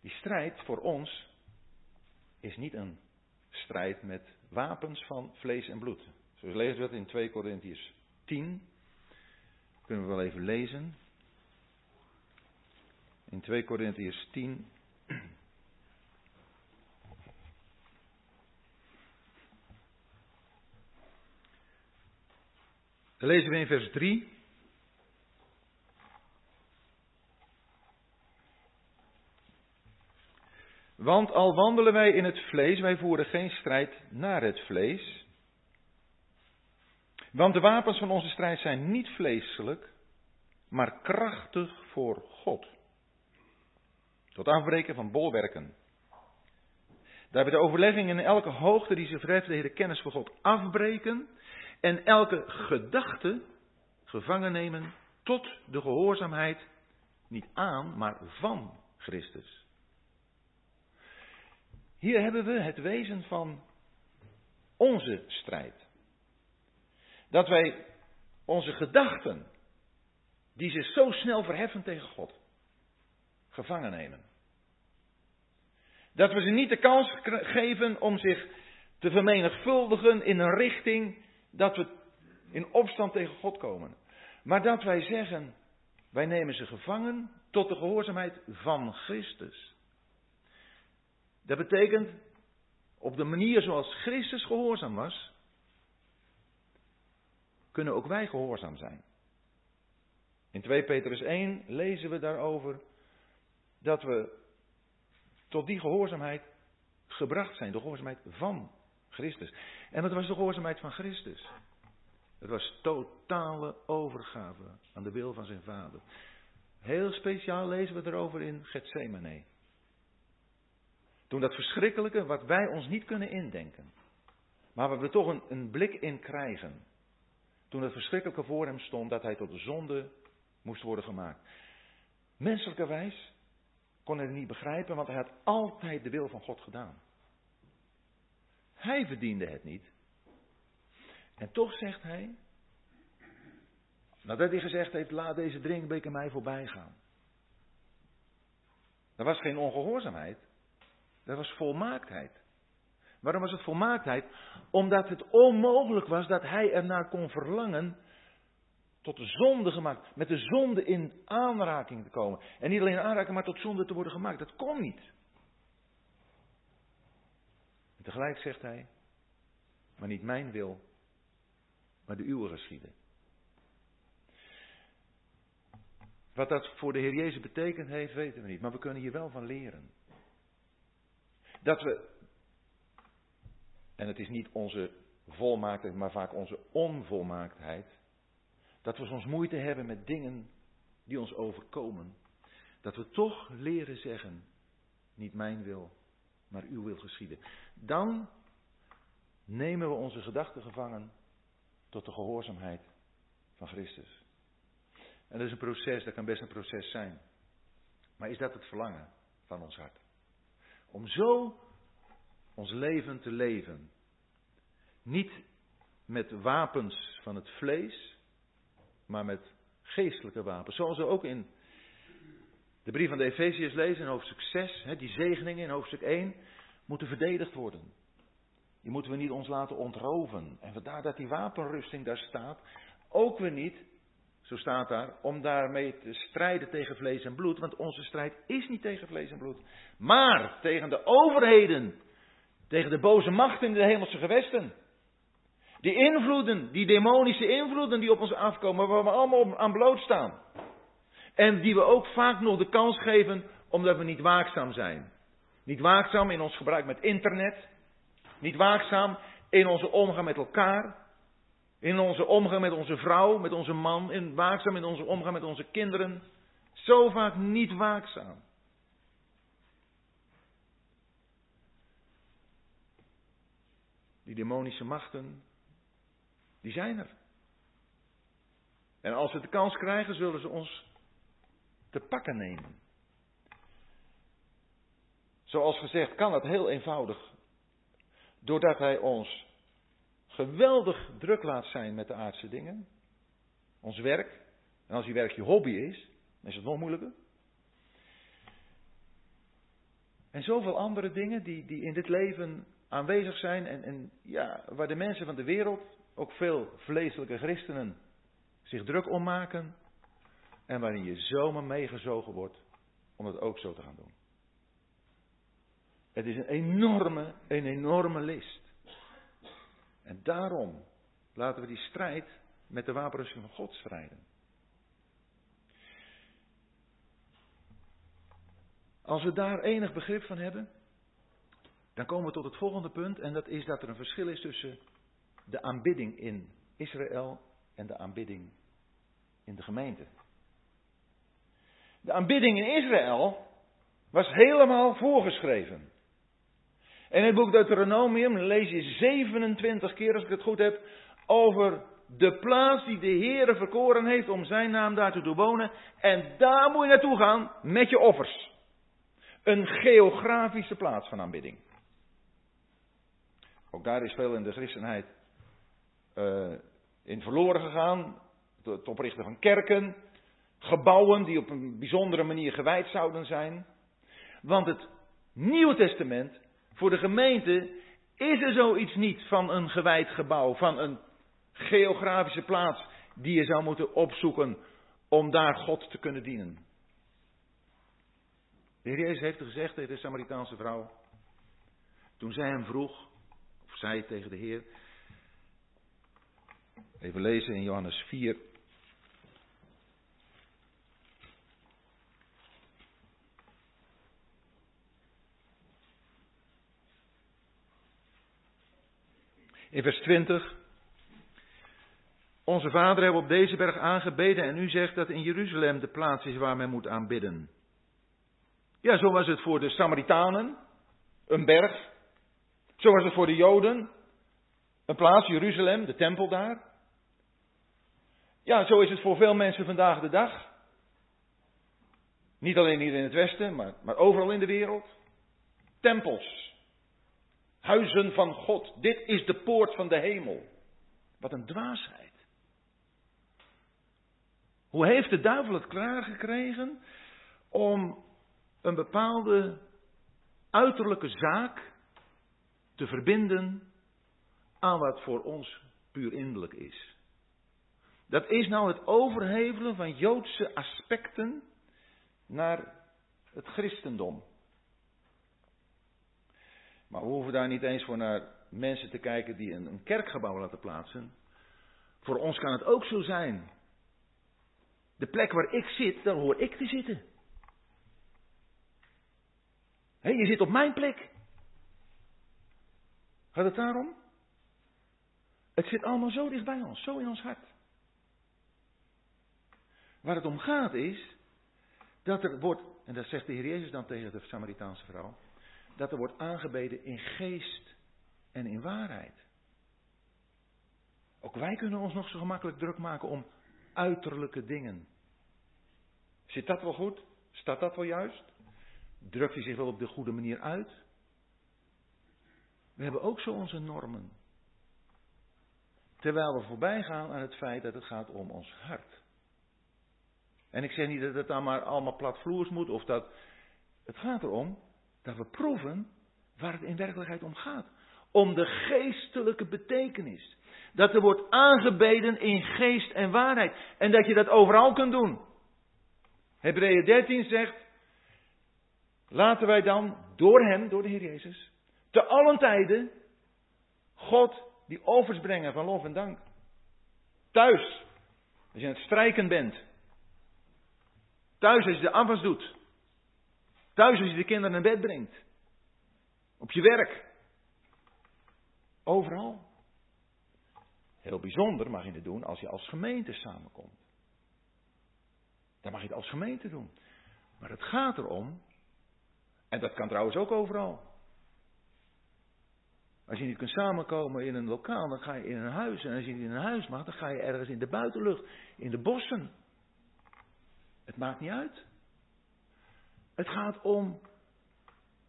[0.00, 1.30] Die strijd voor ons
[2.40, 2.98] is niet een
[3.50, 6.08] strijd met wapens van vlees en bloed.
[6.34, 7.94] Zoals lezen we dat in 2 Corinthiërs
[8.24, 8.62] 10.
[9.86, 10.96] Kunnen we wel even lezen.
[13.30, 14.66] In 2 Corinthiërs 10.
[23.18, 24.34] Dan lezen we in vers 3.
[30.96, 35.26] Want al wandelen wij in het vlees, wij voeren geen strijd naar het vlees.
[37.30, 39.92] Want de wapens van onze strijd zijn niet vleeselijk,
[40.68, 42.75] maar krachtig voor God.
[44.36, 45.74] Tot afbreken van bolwerken.
[47.30, 51.28] Daar we de overleggingen in elke hoogte die zich verheft, de kennis voor God afbreken.
[51.80, 53.42] En elke gedachte
[54.04, 56.68] gevangen nemen tot de gehoorzaamheid,
[57.28, 59.64] niet aan, maar van Christus.
[61.98, 63.62] Hier hebben we het wezen van
[64.76, 65.86] onze strijd.
[67.30, 67.86] Dat wij
[68.44, 69.46] onze gedachten,
[70.54, 72.40] die zich zo snel verheffen tegen God,
[73.50, 74.25] gevangen nemen.
[76.16, 78.46] Dat we ze niet de kans geven om zich
[78.98, 81.86] te vermenigvuldigen in een richting dat we
[82.50, 83.96] in opstand tegen God komen.
[84.42, 85.54] Maar dat wij zeggen,
[86.10, 89.74] wij nemen ze gevangen tot de gehoorzaamheid van Christus.
[91.42, 92.10] Dat betekent,
[92.98, 95.32] op de manier zoals Christus gehoorzaam was,
[97.72, 99.02] kunnen ook wij gehoorzaam zijn.
[100.50, 102.80] In 2 Petrus 1 lezen we daarover
[103.78, 104.44] dat we
[105.48, 106.42] tot die gehoorzaamheid
[107.06, 108.70] gebracht zijn, de gehoorzaamheid van
[109.08, 109.54] Christus.
[109.90, 111.48] En wat was de gehoorzaamheid van Christus?
[112.38, 116.00] Het was totale overgave aan de wil van zijn vader.
[116.80, 119.42] Heel speciaal lezen we erover in Gethsemane.
[121.26, 123.92] Toen dat verschrikkelijke wat wij ons niet kunnen indenken.
[124.72, 126.84] Maar waar we toch een, een blik in krijgen.
[127.68, 130.10] Toen het verschrikkelijke voor hem stond dat hij tot de zonde
[130.62, 131.40] moest worden gemaakt.
[132.36, 133.32] Menselijkerwijs
[134.06, 137.00] kon het niet begrijpen, want hij had altijd de wil van God gedaan.
[138.74, 139.92] Hij verdiende het niet.
[141.34, 142.34] En toch zegt hij,
[144.22, 146.94] nadat hij gezegd heeft, laat deze drinkbeker mij voorbij gaan.
[149.16, 150.38] Dat was geen ongehoorzaamheid,
[151.24, 152.44] dat was volmaaktheid.
[153.20, 154.24] Waarom was het volmaaktheid?
[154.70, 157.96] Omdat het onmogelijk was dat hij ernaar kon verlangen
[159.06, 162.40] tot de zonde gemaakt, met de zonde in aanraking te komen.
[162.58, 164.38] En niet alleen in aanraking, maar tot zonde te worden gemaakt.
[164.38, 165.12] Dat kon niet.
[168.02, 168.88] Tegelijk zegt hij,
[169.98, 170.80] maar niet mijn wil,
[172.06, 172.92] maar de uwe geschieden.
[176.34, 178.60] Wat dat voor de Heer Jezus betekend heeft, weten we niet.
[178.60, 179.90] Maar we kunnen hier wel van leren.
[181.62, 182.08] Dat we,
[183.94, 184.90] en het is niet onze
[185.28, 187.95] volmaaktheid, maar vaak onze onvolmaaktheid,
[188.86, 190.50] dat we soms moeite hebben met dingen
[191.04, 192.16] die ons overkomen.
[192.80, 194.44] Dat we toch leren zeggen,
[195.14, 195.90] niet mijn wil,
[196.48, 197.38] maar uw wil geschieden.
[197.74, 198.28] Dan
[199.44, 201.12] nemen we onze gedachten gevangen
[201.88, 202.80] tot de gehoorzaamheid
[203.56, 204.24] van Christus.
[205.28, 207.20] En dat is een proces, dat kan best een proces zijn.
[208.16, 209.08] Maar is dat het verlangen
[209.46, 210.00] van ons hart?
[210.90, 211.60] Om zo
[212.54, 213.90] ons leven te leven.
[215.02, 215.32] Niet
[216.04, 218.15] met wapens van het vlees,
[219.06, 220.76] maar met geestelijke wapens.
[220.76, 221.46] Zoals we ook in
[222.84, 226.34] de brief van de Efeziërs lezen in hoofdstuk 6, hè, die zegeningen in hoofdstuk 1,
[226.84, 227.80] moeten verdedigd worden.
[228.82, 230.58] Die moeten we niet ons laten ontroven.
[230.60, 232.58] En vandaar dat die wapenrusting daar staat.
[233.10, 233.76] Ook weer niet,
[234.40, 237.58] zo staat daar, om daarmee te strijden tegen vlees en bloed.
[237.58, 239.62] Want onze strijd is niet tegen vlees en bloed.
[239.98, 241.94] Maar tegen de overheden.
[242.68, 244.72] Tegen de boze machten in de hemelse gewesten.
[245.86, 250.32] Die invloeden, die demonische invloeden die op ons afkomen, waar we allemaal aan bloot staan.
[251.34, 255.12] En die we ook vaak nog de kans geven omdat we niet waakzaam zijn.
[255.64, 257.68] Niet waakzaam in ons gebruik met internet.
[258.38, 259.18] Niet waakzaam
[259.50, 260.96] in onze omgang met elkaar.
[261.80, 264.12] In onze omgang met onze vrouw, met onze man.
[264.12, 266.22] In waakzaam in onze omgang met onze kinderen.
[266.72, 268.42] Zo vaak niet waakzaam.
[274.24, 275.42] Die demonische machten,
[276.66, 277.10] die zijn er.
[279.00, 280.86] En als we de kans krijgen, zullen ze ons
[281.90, 282.78] te pakken nemen.
[285.44, 287.32] Zoals gezegd kan dat heel eenvoudig.
[288.38, 289.46] Doordat hij ons
[290.26, 292.88] geweldig druk laat zijn met de aardse dingen.
[293.80, 294.40] Ons werk.
[294.86, 296.08] En als die werk je hobby is,
[296.42, 297.12] is het nog moeilijker.
[300.30, 303.66] En zoveel andere dingen die, die in dit leven aanwezig zijn.
[303.66, 307.96] En, en ja, waar de mensen van de wereld, ook veel vleeselijke christenen,
[308.62, 309.74] zich druk om maken.
[310.66, 312.62] En waarin je zomaar meegezogen wordt
[313.16, 314.14] om het ook zo te gaan doen.
[316.12, 318.60] Het is een enorme, een enorme list.
[320.02, 320.84] En daarom
[321.34, 322.28] laten we die strijd
[322.66, 324.18] met de wapenrusting van God strijden.
[329.02, 330.68] Als we daar enig begrip van hebben,
[331.94, 333.18] dan komen we tot het volgende punt.
[333.18, 334.78] En dat is dat er een verschil is tussen
[335.46, 337.40] de aanbidding in Israël
[337.74, 338.50] en de aanbidding
[339.44, 340.06] in de gemeente.
[342.00, 343.46] De aanbidding in Israël
[344.10, 345.90] was helemaal voorgeschreven.
[347.10, 350.80] En in het boek Deuteronomium lees je 27 keer, als ik het goed heb,
[351.26, 355.70] over de plaats die de Heere verkoren heeft om zijn naam daar te wonen.
[356.00, 358.50] En daar moet je naartoe gaan met je offers.
[359.42, 361.58] Een geografische plaats van aanbidding.
[363.70, 365.15] Ook daar is veel in de christenheid
[366.16, 366.52] uh,
[367.04, 368.18] in verloren gegaan.
[368.62, 369.94] Het oprichten van kerken,
[370.58, 373.66] gebouwen die op een bijzondere manier gewijd zouden zijn.
[374.42, 374.88] Want het
[375.32, 376.40] Nieuwe Testament
[376.74, 377.70] voor de gemeente
[378.14, 380.98] is er zoiets niet van een gewijd gebouw, van een
[381.52, 384.56] geografische plaats die je zou moeten opzoeken
[385.08, 386.58] om daar God te kunnen dienen.
[388.82, 390.90] De Heer Jezus heeft gezegd tegen de Samaritaanse vrouw,
[392.16, 393.08] toen zij hem vroeg,
[393.64, 394.64] of zij tegen de Heer,
[397.06, 398.36] even lezen in Johannes 4,
[409.70, 410.54] In vers 20.
[412.44, 416.24] Onze vader hebben op deze berg aangebeden en u zegt dat in Jeruzalem de plaats
[416.24, 417.50] is waar men moet aanbidden.
[418.80, 420.56] Ja, zo was het voor de Samaritanen,
[421.26, 421.88] een berg.
[422.76, 423.90] Zo was het voor de Joden,
[424.86, 426.74] een plaats, Jeruzalem, de tempel daar.
[428.46, 430.46] Ja, zo is het voor veel mensen vandaag de dag.
[432.38, 434.98] Niet alleen hier in het Westen, maar, maar overal in de wereld.
[435.80, 436.54] Tempels.
[437.60, 438.82] Huizen van God.
[438.82, 440.42] Dit is de poort van de hemel.
[441.20, 442.26] Wat een dwaasheid.
[444.70, 446.80] Hoe heeft de duivel het klaargekregen
[447.48, 448.04] om
[448.62, 449.58] een bepaalde
[450.50, 451.72] uiterlijke zaak
[452.74, 453.72] te verbinden
[454.58, 455.60] aan wat voor ons
[455.92, 456.95] puur innerlijk is?
[458.08, 461.42] Dat is nou het overhevelen van Joodse aspecten
[462.26, 462.74] naar
[463.32, 464.22] het christendom.
[466.88, 470.60] Maar we hoeven daar niet eens voor naar mensen te kijken die een, kerkgebouw laten
[470.60, 471.14] plaatsen.
[472.00, 473.50] Voor ons kan het ook zo zijn.
[474.96, 477.02] De plek waar ik zit, daar hoor ik te zitten.
[480.00, 481.10] Hé, je zit op mijn plek.
[483.30, 483.94] Gaat het daarom?
[485.54, 487.55] Het zit allemaal zo dicht bij ons, zo in ons hart.
[490.06, 491.16] Waar het om gaat is
[492.02, 495.16] dat er wordt, en dat zegt de Heer Jezus dan tegen de Samaritaanse vrouw,
[495.76, 497.76] dat er wordt aangebeden in geest
[498.32, 499.14] en in waarheid.
[501.20, 503.26] Ook wij kunnen ons nog zo gemakkelijk druk maken om
[503.72, 504.86] uiterlijke dingen.
[506.26, 507.02] Zit dat wel goed?
[507.30, 508.24] Staat dat wel juist?
[509.10, 510.70] Drukt hij zich wel op de goede manier uit?
[512.74, 514.12] We hebben ook zo onze normen.
[515.96, 518.85] Terwijl we voorbij gaan aan het feit dat het gaat om ons hart.
[520.50, 523.10] En ik zeg niet dat het dan maar allemaal platvloers moet of dat.
[523.84, 524.58] Het gaat erom
[525.02, 525.90] dat we proeven
[526.38, 527.66] waar het in werkelijkheid om gaat.
[528.10, 530.36] Om de geestelijke betekenis.
[530.72, 533.56] Dat er wordt aangebeden in geest en waarheid.
[533.78, 535.18] En dat je dat overal kunt doen.
[536.38, 537.54] Hebreeën 13 zegt.
[539.08, 541.50] Laten wij dan door hem, door de Heer Jezus,
[541.90, 542.90] te allen tijden
[543.94, 546.18] God die offers brengen van lof en dank.
[547.32, 547.84] Thuis,
[548.52, 549.54] als je aan het strijken bent,
[551.46, 552.54] Thuis als je de afwas doet.
[553.74, 555.24] Thuis als je de kinderen naar bed brengt.
[556.38, 557.04] Op je werk.
[558.84, 559.40] Overal.
[561.00, 563.78] Heel bijzonder mag je het doen als je als gemeente samenkomt.
[565.60, 566.70] Dan mag je het als gemeente doen.
[567.40, 568.42] Maar het gaat erom,
[569.48, 570.80] en dat kan trouwens ook overal.
[573.06, 575.84] Als je niet kunt samenkomen in een lokaal, dan ga je in een huis.
[575.84, 578.24] En als je niet in een huis mag, dan ga je ergens in de buitenlucht,
[578.56, 579.44] in de bossen.
[580.86, 581.64] Het maakt niet uit.
[583.14, 584.00] Het gaat om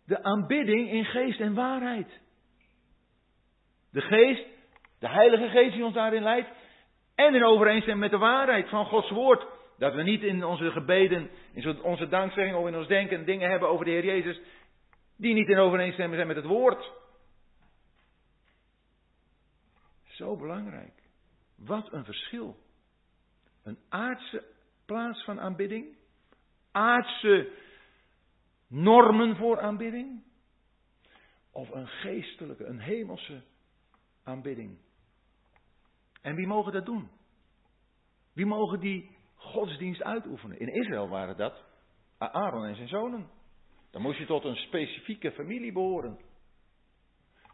[0.05, 2.19] de aanbidding in geest en waarheid.
[3.91, 4.45] De geest,
[4.99, 6.49] de Heilige Geest die ons daarin leidt.
[7.15, 9.45] En in overeenstemming met de waarheid van Gods woord.
[9.77, 13.69] Dat we niet in onze gebeden, in onze dankzegging of in ons denken dingen hebben
[13.69, 14.41] over de Heer Jezus.
[15.17, 16.91] Die niet in overeenstemming zijn met het woord.
[20.03, 20.93] Zo belangrijk.
[21.55, 22.57] Wat een verschil.
[23.63, 24.43] Een aardse
[24.88, 25.95] plaats van aanbidding?
[26.71, 27.52] Aardse
[28.67, 30.23] normen voor aanbidding?
[31.52, 33.41] Of een geestelijke, een hemelse
[34.23, 34.78] aanbidding?
[36.21, 37.10] En wie mogen dat doen?
[38.34, 40.60] Wie mogen die godsdienst uitoefenen?
[40.60, 41.63] In Israël waren dat
[42.17, 43.30] Aaron en zijn zonen.
[43.91, 46.19] Dan moest je tot een specifieke familie behoren.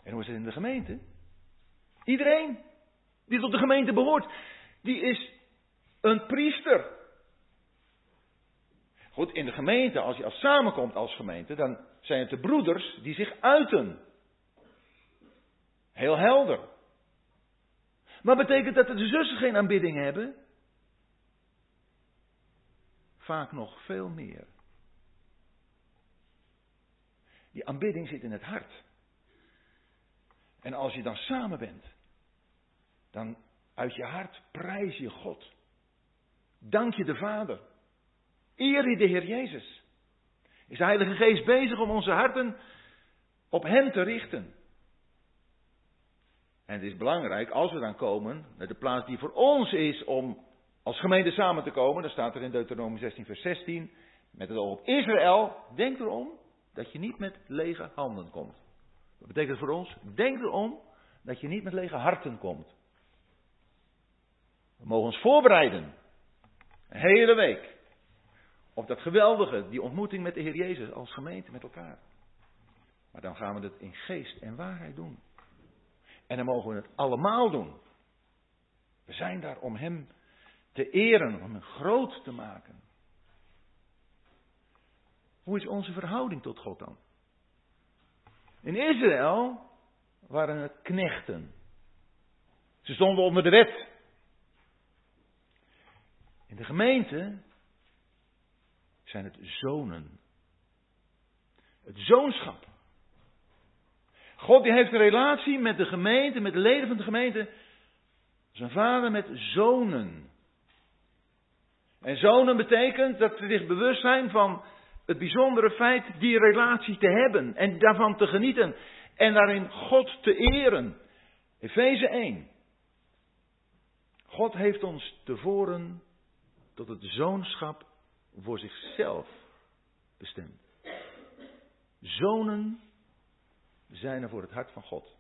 [0.04, 1.00] En hoe is het in de gemeente?
[2.04, 2.60] Iedereen
[3.26, 4.32] die tot de gemeente behoort,
[4.82, 5.32] die is
[6.02, 7.02] een priester.
[9.14, 13.00] Goed, in de gemeente, als je als samenkomt als gemeente, dan zijn het de broeders
[13.02, 14.00] die zich uiten.
[15.92, 16.60] Heel helder.
[18.22, 20.36] Maar betekent dat de zussen geen aanbidding hebben?
[23.18, 24.48] Vaak nog veel meer.
[27.52, 28.84] Die aanbidding zit in het hart.
[30.62, 31.86] En als je dan samen bent,
[33.12, 33.38] dan
[33.74, 35.52] uit je hart prijs je God.
[36.60, 37.72] Dank je de Vader.
[38.56, 39.84] Eer je de Heer Jezus.
[40.68, 42.58] Is de Heilige Geest bezig om onze harten
[43.50, 44.54] op Hem te richten.
[46.66, 50.04] En het is belangrijk, als we dan komen, naar de plaats die voor ons is
[50.04, 50.46] om
[50.84, 53.92] als gemeente samen te komen, dan staat er in Deuteronomie 16, vers 16,
[54.32, 56.30] met het oog op Israël, denk erom
[56.74, 58.56] dat je niet met lege handen komt.
[59.20, 60.80] Dat betekent voor ons, denk erom
[61.22, 62.76] dat je niet met lege harten komt.
[64.78, 65.94] We mogen ons voorbereiden.
[66.90, 67.73] Een hele week.
[68.74, 72.00] Op dat geweldige, die ontmoeting met de Heer Jezus als gemeente met elkaar.
[73.12, 75.20] Maar dan gaan we het in geest en waarheid doen.
[76.28, 77.74] En dan mogen we het allemaal doen.
[79.06, 80.08] We zijn daar om Hem
[80.72, 82.82] te eren, om Hem groot te maken.
[85.44, 86.98] Hoe is onze verhouding tot God dan?
[88.62, 89.70] In Israël
[90.28, 91.54] waren het knechten.
[92.82, 93.88] Ze stonden onder de wet.
[96.48, 97.42] In de gemeente
[99.14, 100.20] zijn het zonen.
[101.86, 102.66] Het zoonschap.
[104.36, 107.50] God die heeft een relatie met de gemeente, met de leden van de gemeente.
[108.52, 110.30] Zijn vader met zonen.
[112.02, 114.64] En zonen betekent dat ze zich bewust zijn van
[115.06, 118.76] het bijzondere feit die relatie te hebben en daarvan te genieten
[119.16, 120.98] en daarin God te eren.
[121.60, 122.48] Efeze 1.
[124.26, 126.02] God heeft ons tevoren
[126.76, 127.92] tot het zoonschap
[128.38, 129.28] voor zichzelf
[130.18, 130.62] bestemd.
[132.00, 132.80] Zonen
[133.90, 135.16] zijn er voor het hart van God.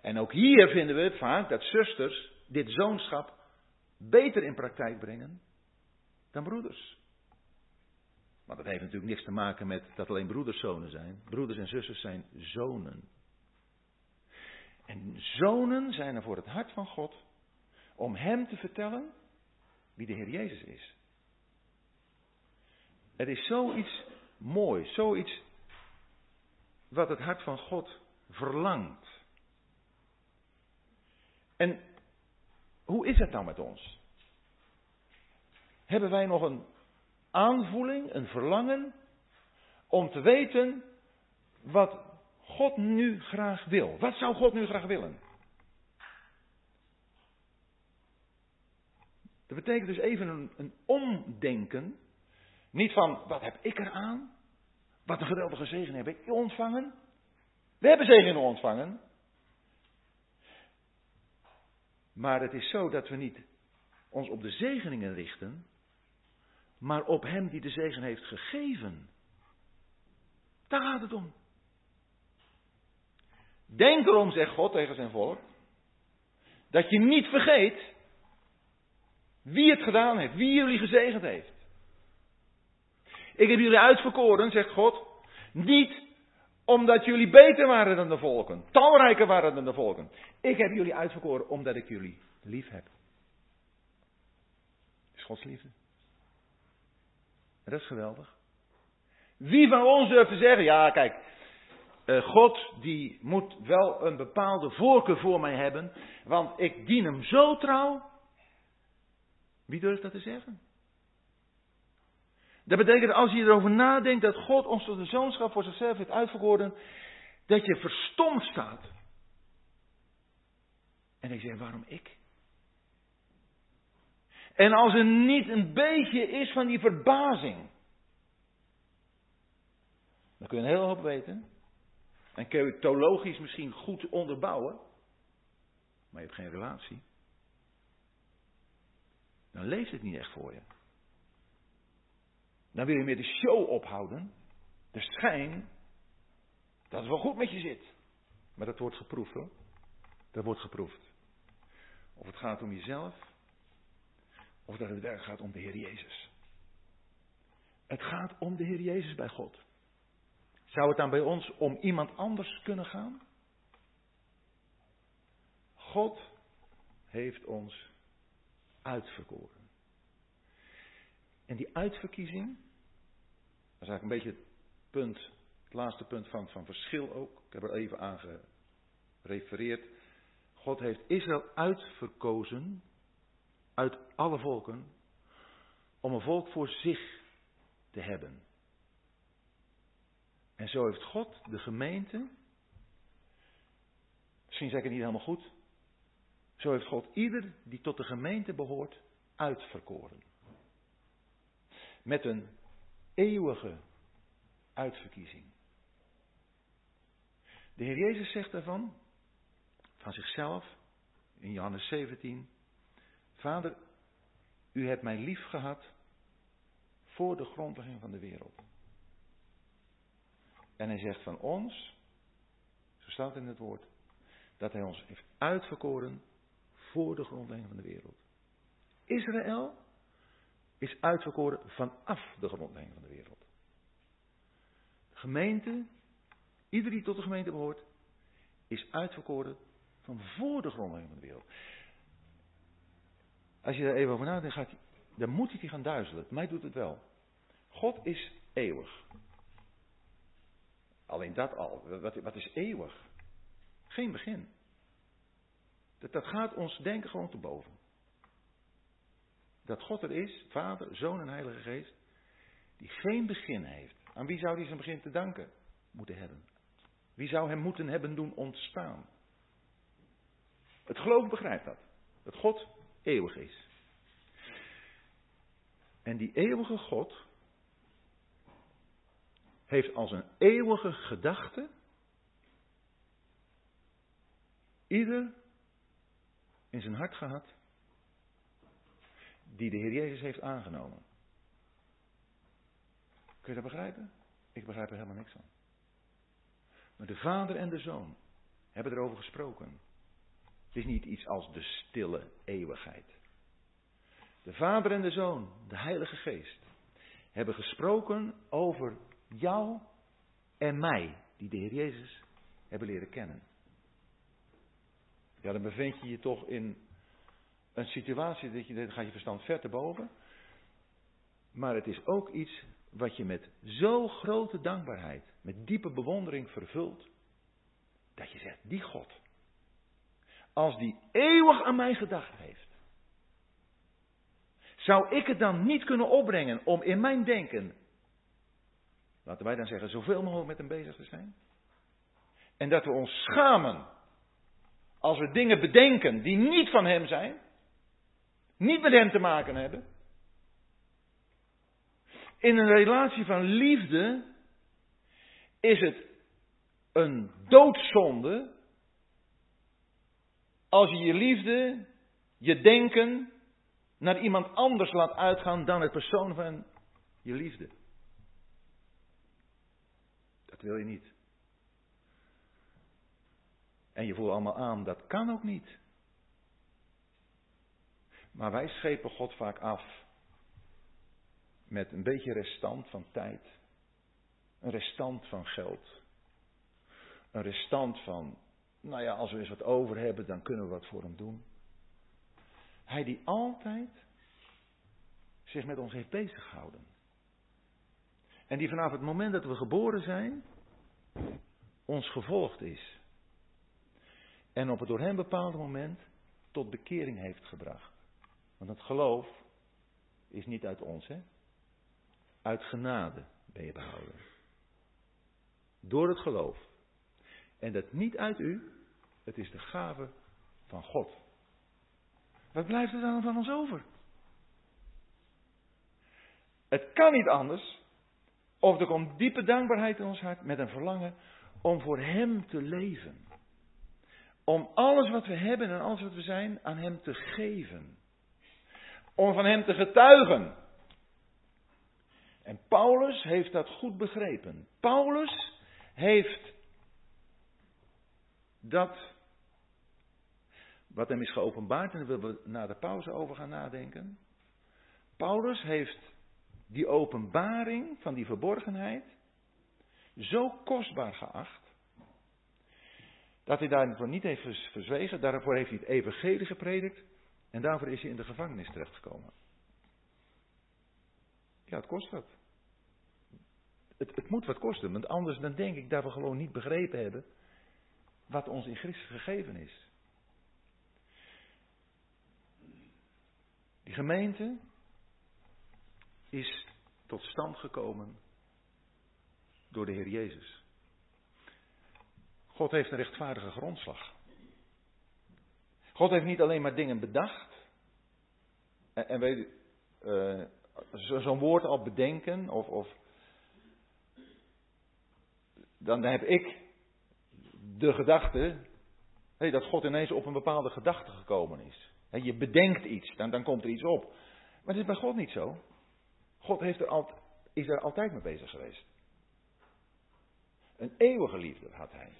[0.00, 3.38] En ook hier vinden we vaak dat zusters dit zoonschap
[3.96, 5.40] beter in praktijk brengen
[6.30, 6.98] dan broeders.
[8.44, 11.22] Maar dat heeft natuurlijk niks te maken met dat alleen broeders zonen zijn.
[11.24, 13.08] Broeders en zusters zijn zonen.
[14.86, 17.14] En zonen zijn er voor het hart van God
[17.94, 19.12] om Hem te vertellen
[19.94, 20.96] wie de Heer Jezus is.
[23.18, 24.04] Het is zoiets
[24.36, 25.42] moois, zoiets
[26.88, 28.00] wat het hart van God
[28.30, 29.08] verlangt.
[31.56, 31.80] En
[32.84, 34.00] hoe is het nou met ons?
[35.84, 36.64] Hebben wij nog een
[37.30, 38.94] aanvoeling, een verlangen
[39.86, 40.84] om te weten
[41.60, 42.00] wat
[42.40, 43.98] God nu graag wil?
[43.98, 45.18] Wat zou God nu graag willen?
[49.46, 51.98] Dat betekent dus even een, een omdenken.
[52.70, 54.30] Niet van, wat heb ik eraan?
[55.04, 56.94] Wat een geweldige zegen heb ik ontvangen?
[57.78, 59.00] We hebben zegen ontvangen.
[62.12, 63.46] Maar het is zo dat we niet
[64.08, 65.66] ons op de zegeningen richten,
[66.78, 69.08] maar op Hem die de zegen heeft gegeven.
[70.68, 71.32] Daar gaat het om.
[73.66, 75.38] Denk erom, zegt God tegen zijn volk,
[76.70, 77.94] dat je niet vergeet
[79.42, 81.57] wie het gedaan heeft, wie jullie gezegend heeft.
[83.38, 85.06] Ik heb jullie uitverkoren, zegt God,
[85.52, 86.02] niet
[86.64, 90.10] omdat jullie beter waren dan de volken, talrijker waren dan de volken.
[90.40, 92.84] Ik heb jullie uitverkoren omdat ik jullie lief heb.
[95.14, 95.68] Is Gods liefde.
[97.64, 98.34] Dat is geweldig.
[99.36, 101.16] Wie van ons durft te zeggen, ja kijk,
[102.06, 105.92] uh, God die moet wel een bepaalde voorkeur voor mij hebben,
[106.24, 108.02] want ik dien hem zo trouw.
[109.66, 110.60] Wie durft dat te zeggen?
[112.68, 116.10] Dat betekent als je erover nadenkt dat God ons tot de zoonschap voor zichzelf heeft
[116.10, 116.74] uitverkoren,
[117.46, 118.92] dat je verstomd staat.
[121.20, 122.16] En ik zeg, waarom ik?
[124.54, 127.70] En als er niet een beetje is van die verbazing,
[130.38, 131.44] dan kun je een hele hoop weten.
[132.34, 134.78] En kun je theologisch misschien goed onderbouwen,
[136.10, 137.02] maar je hebt geen relatie.
[139.52, 140.60] Dan leeft het niet echt voor je.
[142.72, 144.32] Dan wil je meer de show ophouden.
[144.90, 145.68] De schijn
[146.88, 147.94] dat het wel goed met je zit.
[148.54, 149.50] Maar dat wordt geproefd hoor.
[150.30, 151.12] Dat wordt geproefd.
[152.14, 153.14] Of het gaat om jezelf.
[154.64, 156.30] Of dat het werk gaat om de Heer Jezus.
[157.86, 159.66] Het gaat om de Heer Jezus bij God.
[160.64, 163.20] Zou het dan bij ons om iemand anders kunnen gaan?
[165.74, 166.20] God
[167.04, 167.90] heeft ons
[168.82, 169.57] uitverkoren.
[171.48, 174.48] En die uitverkiezing, dat is eigenlijk een beetje het
[174.90, 175.30] punt,
[175.64, 177.42] het laatste punt van, van verschil ook.
[177.46, 178.20] Ik heb er even aan
[179.22, 179.88] gerefereerd.
[180.54, 182.82] God heeft Israël uitverkozen
[183.74, 184.86] uit alle volken
[186.00, 187.20] om een volk voor zich
[187.90, 188.42] te hebben.
[190.54, 192.28] En zo heeft God de gemeente,
[194.46, 195.50] misschien zeg ik het niet helemaal goed,
[196.56, 199.00] zo heeft God ieder die tot de gemeente behoort
[199.36, 200.27] uitverkoren.
[202.08, 202.48] Met een
[203.14, 203.76] eeuwige
[204.72, 205.44] uitverkiezing.
[207.74, 208.94] De Heer Jezus zegt daarvan,
[209.96, 210.64] van zichzelf,
[211.38, 212.48] in Johannes 17,
[213.34, 213.76] Vader,
[214.72, 215.92] u hebt mij lief gehad
[217.04, 218.62] voor de grondlegging van de wereld.
[220.76, 221.96] En hij zegt van ons,
[222.98, 223.86] zo staat in het woord,
[224.56, 226.22] dat hij ons heeft uitverkoren
[226.74, 228.16] voor de grondlegging van de wereld.
[229.04, 229.86] Israël
[230.78, 233.38] is uitverkoren vanaf de grondlegging van de wereld.
[235.10, 235.86] De gemeente,
[236.68, 237.84] ieder die tot de gemeente behoort,
[238.66, 239.56] is uitverkoren
[240.02, 241.44] van voor de grondlegging van de wereld.
[243.60, 244.70] Als je daar even over nadenkt, gaat,
[245.14, 246.26] dan moet je die gaan duizelen.
[246.28, 246.98] Mij doet het wel.
[247.68, 249.06] God is eeuwig.
[251.06, 252.00] Alleen dat al.
[252.00, 253.06] Wat, wat is eeuwig?
[253.86, 254.48] Geen begin.
[255.98, 257.77] Dat, dat gaat ons denken gewoon te boven.
[259.68, 261.94] Dat God er is, Vader, Zoon en Heilige Geest.
[262.76, 265.50] die geen begin heeft, aan wie zou hij zijn begin te danken
[265.90, 266.44] moeten hebben?
[267.14, 269.06] Wie zou hem moeten hebben doen ontstaan?
[270.84, 271.78] Het geloof begrijpt dat.
[272.22, 272.66] Dat God
[273.02, 273.66] eeuwig is.
[276.02, 277.26] En die eeuwige God
[279.66, 281.70] heeft als een eeuwige gedachte
[284.86, 285.34] ieder
[286.70, 287.57] in zijn hart gehad
[289.58, 291.02] die de Heer Jezus heeft aangenomen.
[293.40, 294.12] Kun je dat begrijpen?
[294.52, 295.44] Ik begrijp er helemaal niks van.
[296.96, 298.16] Maar de vader en de zoon
[298.72, 299.80] hebben erover gesproken.
[300.66, 303.16] Het is niet iets als de stille eeuwigheid.
[304.42, 306.66] De vader en de zoon, de Heilige Geest,
[307.32, 308.96] hebben gesproken over
[309.28, 309.80] jou
[310.58, 312.22] en mij, die de Heer Jezus
[312.68, 313.42] hebben leren kennen.
[315.40, 316.87] Ja, dan bevind je je toch in
[317.78, 320.10] een situatie dat je dan gaat je verstand ver te boven.
[321.52, 327.08] Maar het is ook iets wat je met zo grote dankbaarheid, met diepe bewondering vervult,
[328.14, 329.20] dat je zegt, die God,
[330.52, 332.68] als die eeuwig aan mij gedacht heeft,
[334.76, 337.74] zou ik het dan niet kunnen opbrengen om in mijn denken,
[339.24, 341.34] laten wij dan zeggen, zoveel mogelijk met hem bezig te zijn?
[342.56, 343.86] En dat we ons schamen
[344.98, 347.36] als we dingen bedenken die niet van hem zijn,
[348.58, 349.86] niet met hem te maken hebben.
[352.38, 354.24] In een relatie van liefde
[355.60, 356.06] is het
[356.92, 358.56] een doodzonde
[360.68, 361.86] als je je liefde,
[362.38, 363.32] je denken
[363.98, 366.64] naar iemand anders laat uitgaan dan het persoon van
[367.22, 367.68] je liefde.
[370.44, 371.12] Dat wil je niet.
[373.92, 375.78] En je voelt allemaal aan, dat kan ook niet.
[378.38, 379.82] Maar wij schepen God vaak af
[381.64, 383.58] met een beetje restant van tijd.
[384.60, 386.02] Een restant van geld.
[387.30, 388.38] Een restant van,
[388.80, 391.44] nou ja, als we eens wat over hebben, dan kunnen we wat voor hem doen.
[392.84, 393.90] Hij die altijd
[395.44, 396.86] zich met ons heeft bezig gehouden.
[398.46, 400.44] En die vanaf het moment dat we geboren zijn,
[401.84, 402.98] ons gevolgd is.
[404.52, 406.00] En op het door hem bepaalde moment
[406.50, 407.97] tot bekering heeft gebracht.
[408.58, 409.26] Want het geloof
[410.28, 411.22] is niet uit ons, hè?
[412.42, 414.14] Uit genade ben je behouden.
[415.80, 416.58] Door het geloof.
[417.58, 418.72] En dat niet uit u,
[419.24, 420.08] het is de gave
[420.66, 421.16] van God.
[422.52, 423.84] Wat blijft er dan van ons over?
[426.68, 427.78] Het kan niet anders.
[428.58, 431.14] Of er komt diepe dankbaarheid in ons hart met een verlangen
[431.62, 433.26] om voor Hem te leven.
[434.44, 437.97] Om alles wat we hebben en alles wat we zijn aan Hem te geven.
[439.18, 440.54] Om van Hem te getuigen.
[442.42, 444.68] En Paulus heeft dat goed begrepen.
[444.80, 445.60] Paulus
[445.94, 446.54] heeft
[448.60, 449.14] dat
[450.86, 454.18] wat hem is geopenbaard, en daar willen we na de pauze over gaan nadenken.
[455.16, 456.14] Paulus heeft
[456.66, 459.04] die openbaring van die verborgenheid
[460.16, 461.74] zo kostbaar geacht,
[463.44, 467.02] dat hij daarvoor niet heeft verzwegen, daarvoor heeft hij het evangelie gepredikt
[467.50, 469.32] en daarvoor is hij in de gevangenis terechtgekomen.
[471.64, 472.36] Ja, het kost wat.
[473.96, 477.02] Het, het moet wat kosten, want anders dan denk ik dat we gewoon niet begrepen
[477.02, 477.24] hebben
[478.26, 479.86] wat ons in Christus gegeven is.
[483.82, 484.58] Die gemeente
[486.28, 486.66] is
[487.06, 488.18] tot stand gekomen
[489.68, 490.64] door de Heer Jezus.
[492.46, 494.16] God heeft een rechtvaardige grondslag.
[495.98, 497.66] God heeft niet alleen maar dingen bedacht.
[498.94, 499.48] En, en weet
[500.02, 500.42] uh,
[500.92, 502.88] zo'n woord al bedenken, of, of.
[505.78, 506.56] Dan heb ik
[507.78, 508.66] de gedachte.
[509.38, 511.92] Dat God ineens op een bepaalde gedachte gekomen is.
[512.10, 514.02] Je bedenkt iets, dan, dan komt er iets op.
[514.64, 515.56] Maar het is bij God niet zo.
[516.38, 517.10] God heeft er al,
[517.52, 518.84] is er altijd mee bezig geweest.
[520.76, 522.12] Een eeuwige liefde had hij.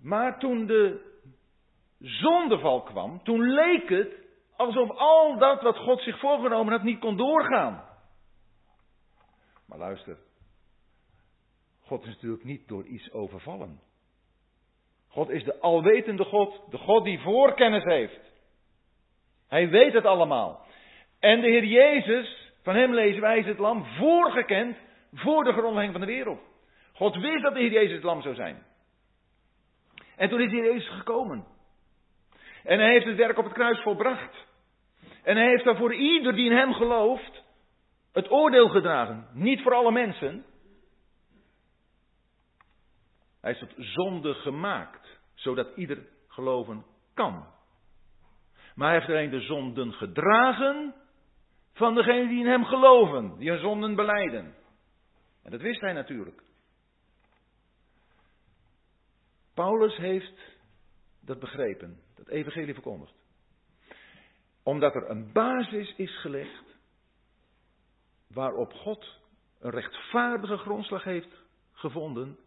[0.00, 1.10] Maar toen de
[2.02, 4.14] zondeval kwam, toen leek het
[4.56, 7.84] alsof al dat wat God zich voorgenomen had niet kon doorgaan.
[9.66, 10.16] Maar luister,
[11.80, 13.80] God is natuurlijk niet door iets overvallen.
[15.08, 18.32] God is de alwetende God, de God die voorkennis heeft.
[19.48, 20.66] Hij weet het allemaal.
[21.18, 24.76] En de Heer Jezus, van hem lezen wij, is het lam voorgekend
[25.12, 26.40] voor de grondlegging van de wereld.
[26.92, 28.62] God wist dat de Heer Jezus het lam zou zijn.
[30.16, 31.51] En toen is de Heer Jezus gekomen.
[32.64, 34.46] En hij heeft het werk op het kruis volbracht.
[35.22, 37.42] En hij heeft daarvoor ieder die in hem gelooft,
[38.12, 39.28] het oordeel gedragen.
[39.32, 40.44] Niet voor alle mensen.
[43.40, 46.84] Hij is tot zonde gemaakt, zodat ieder geloven
[47.14, 47.46] kan.
[48.74, 50.94] Maar hij heeft alleen de zonden gedragen
[51.72, 54.54] van degenen die in hem geloven, die hun zonden beleiden.
[55.42, 56.42] En dat wist hij natuurlijk.
[59.54, 60.40] Paulus heeft
[61.20, 63.14] dat begrepen, dat evangelie verkondigd.
[64.62, 66.64] Omdat er een basis is gelegd
[68.26, 69.20] waarop God
[69.60, 71.42] een rechtvaardige grondslag heeft
[71.72, 72.38] gevonden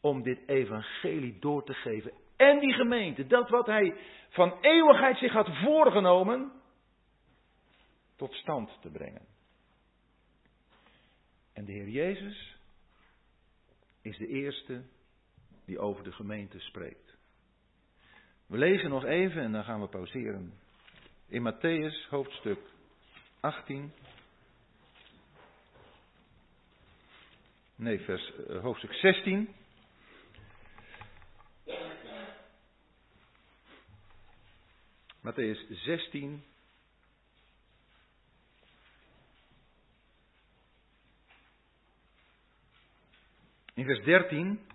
[0.00, 2.12] om dit evangelie door te geven.
[2.36, 3.96] En die gemeente, dat wat hij
[4.28, 6.52] van eeuwigheid zich had voorgenomen,
[8.16, 9.26] tot stand te brengen.
[11.52, 12.56] En de Heer Jezus
[14.02, 14.82] is de eerste
[15.64, 17.11] die over de gemeente spreekt.
[18.52, 20.52] We lezen nog even en dan gaan we pauzeren.
[21.26, 22.60] In Matthäus hoofdstuk
[23.40, 23.92] 18.
[27.74, 29.54] Nee, vers, uh, hoofdstuk 16.
[35.20, 36.44] Matthäus 16.
[43.74, 44.71] In vers 13.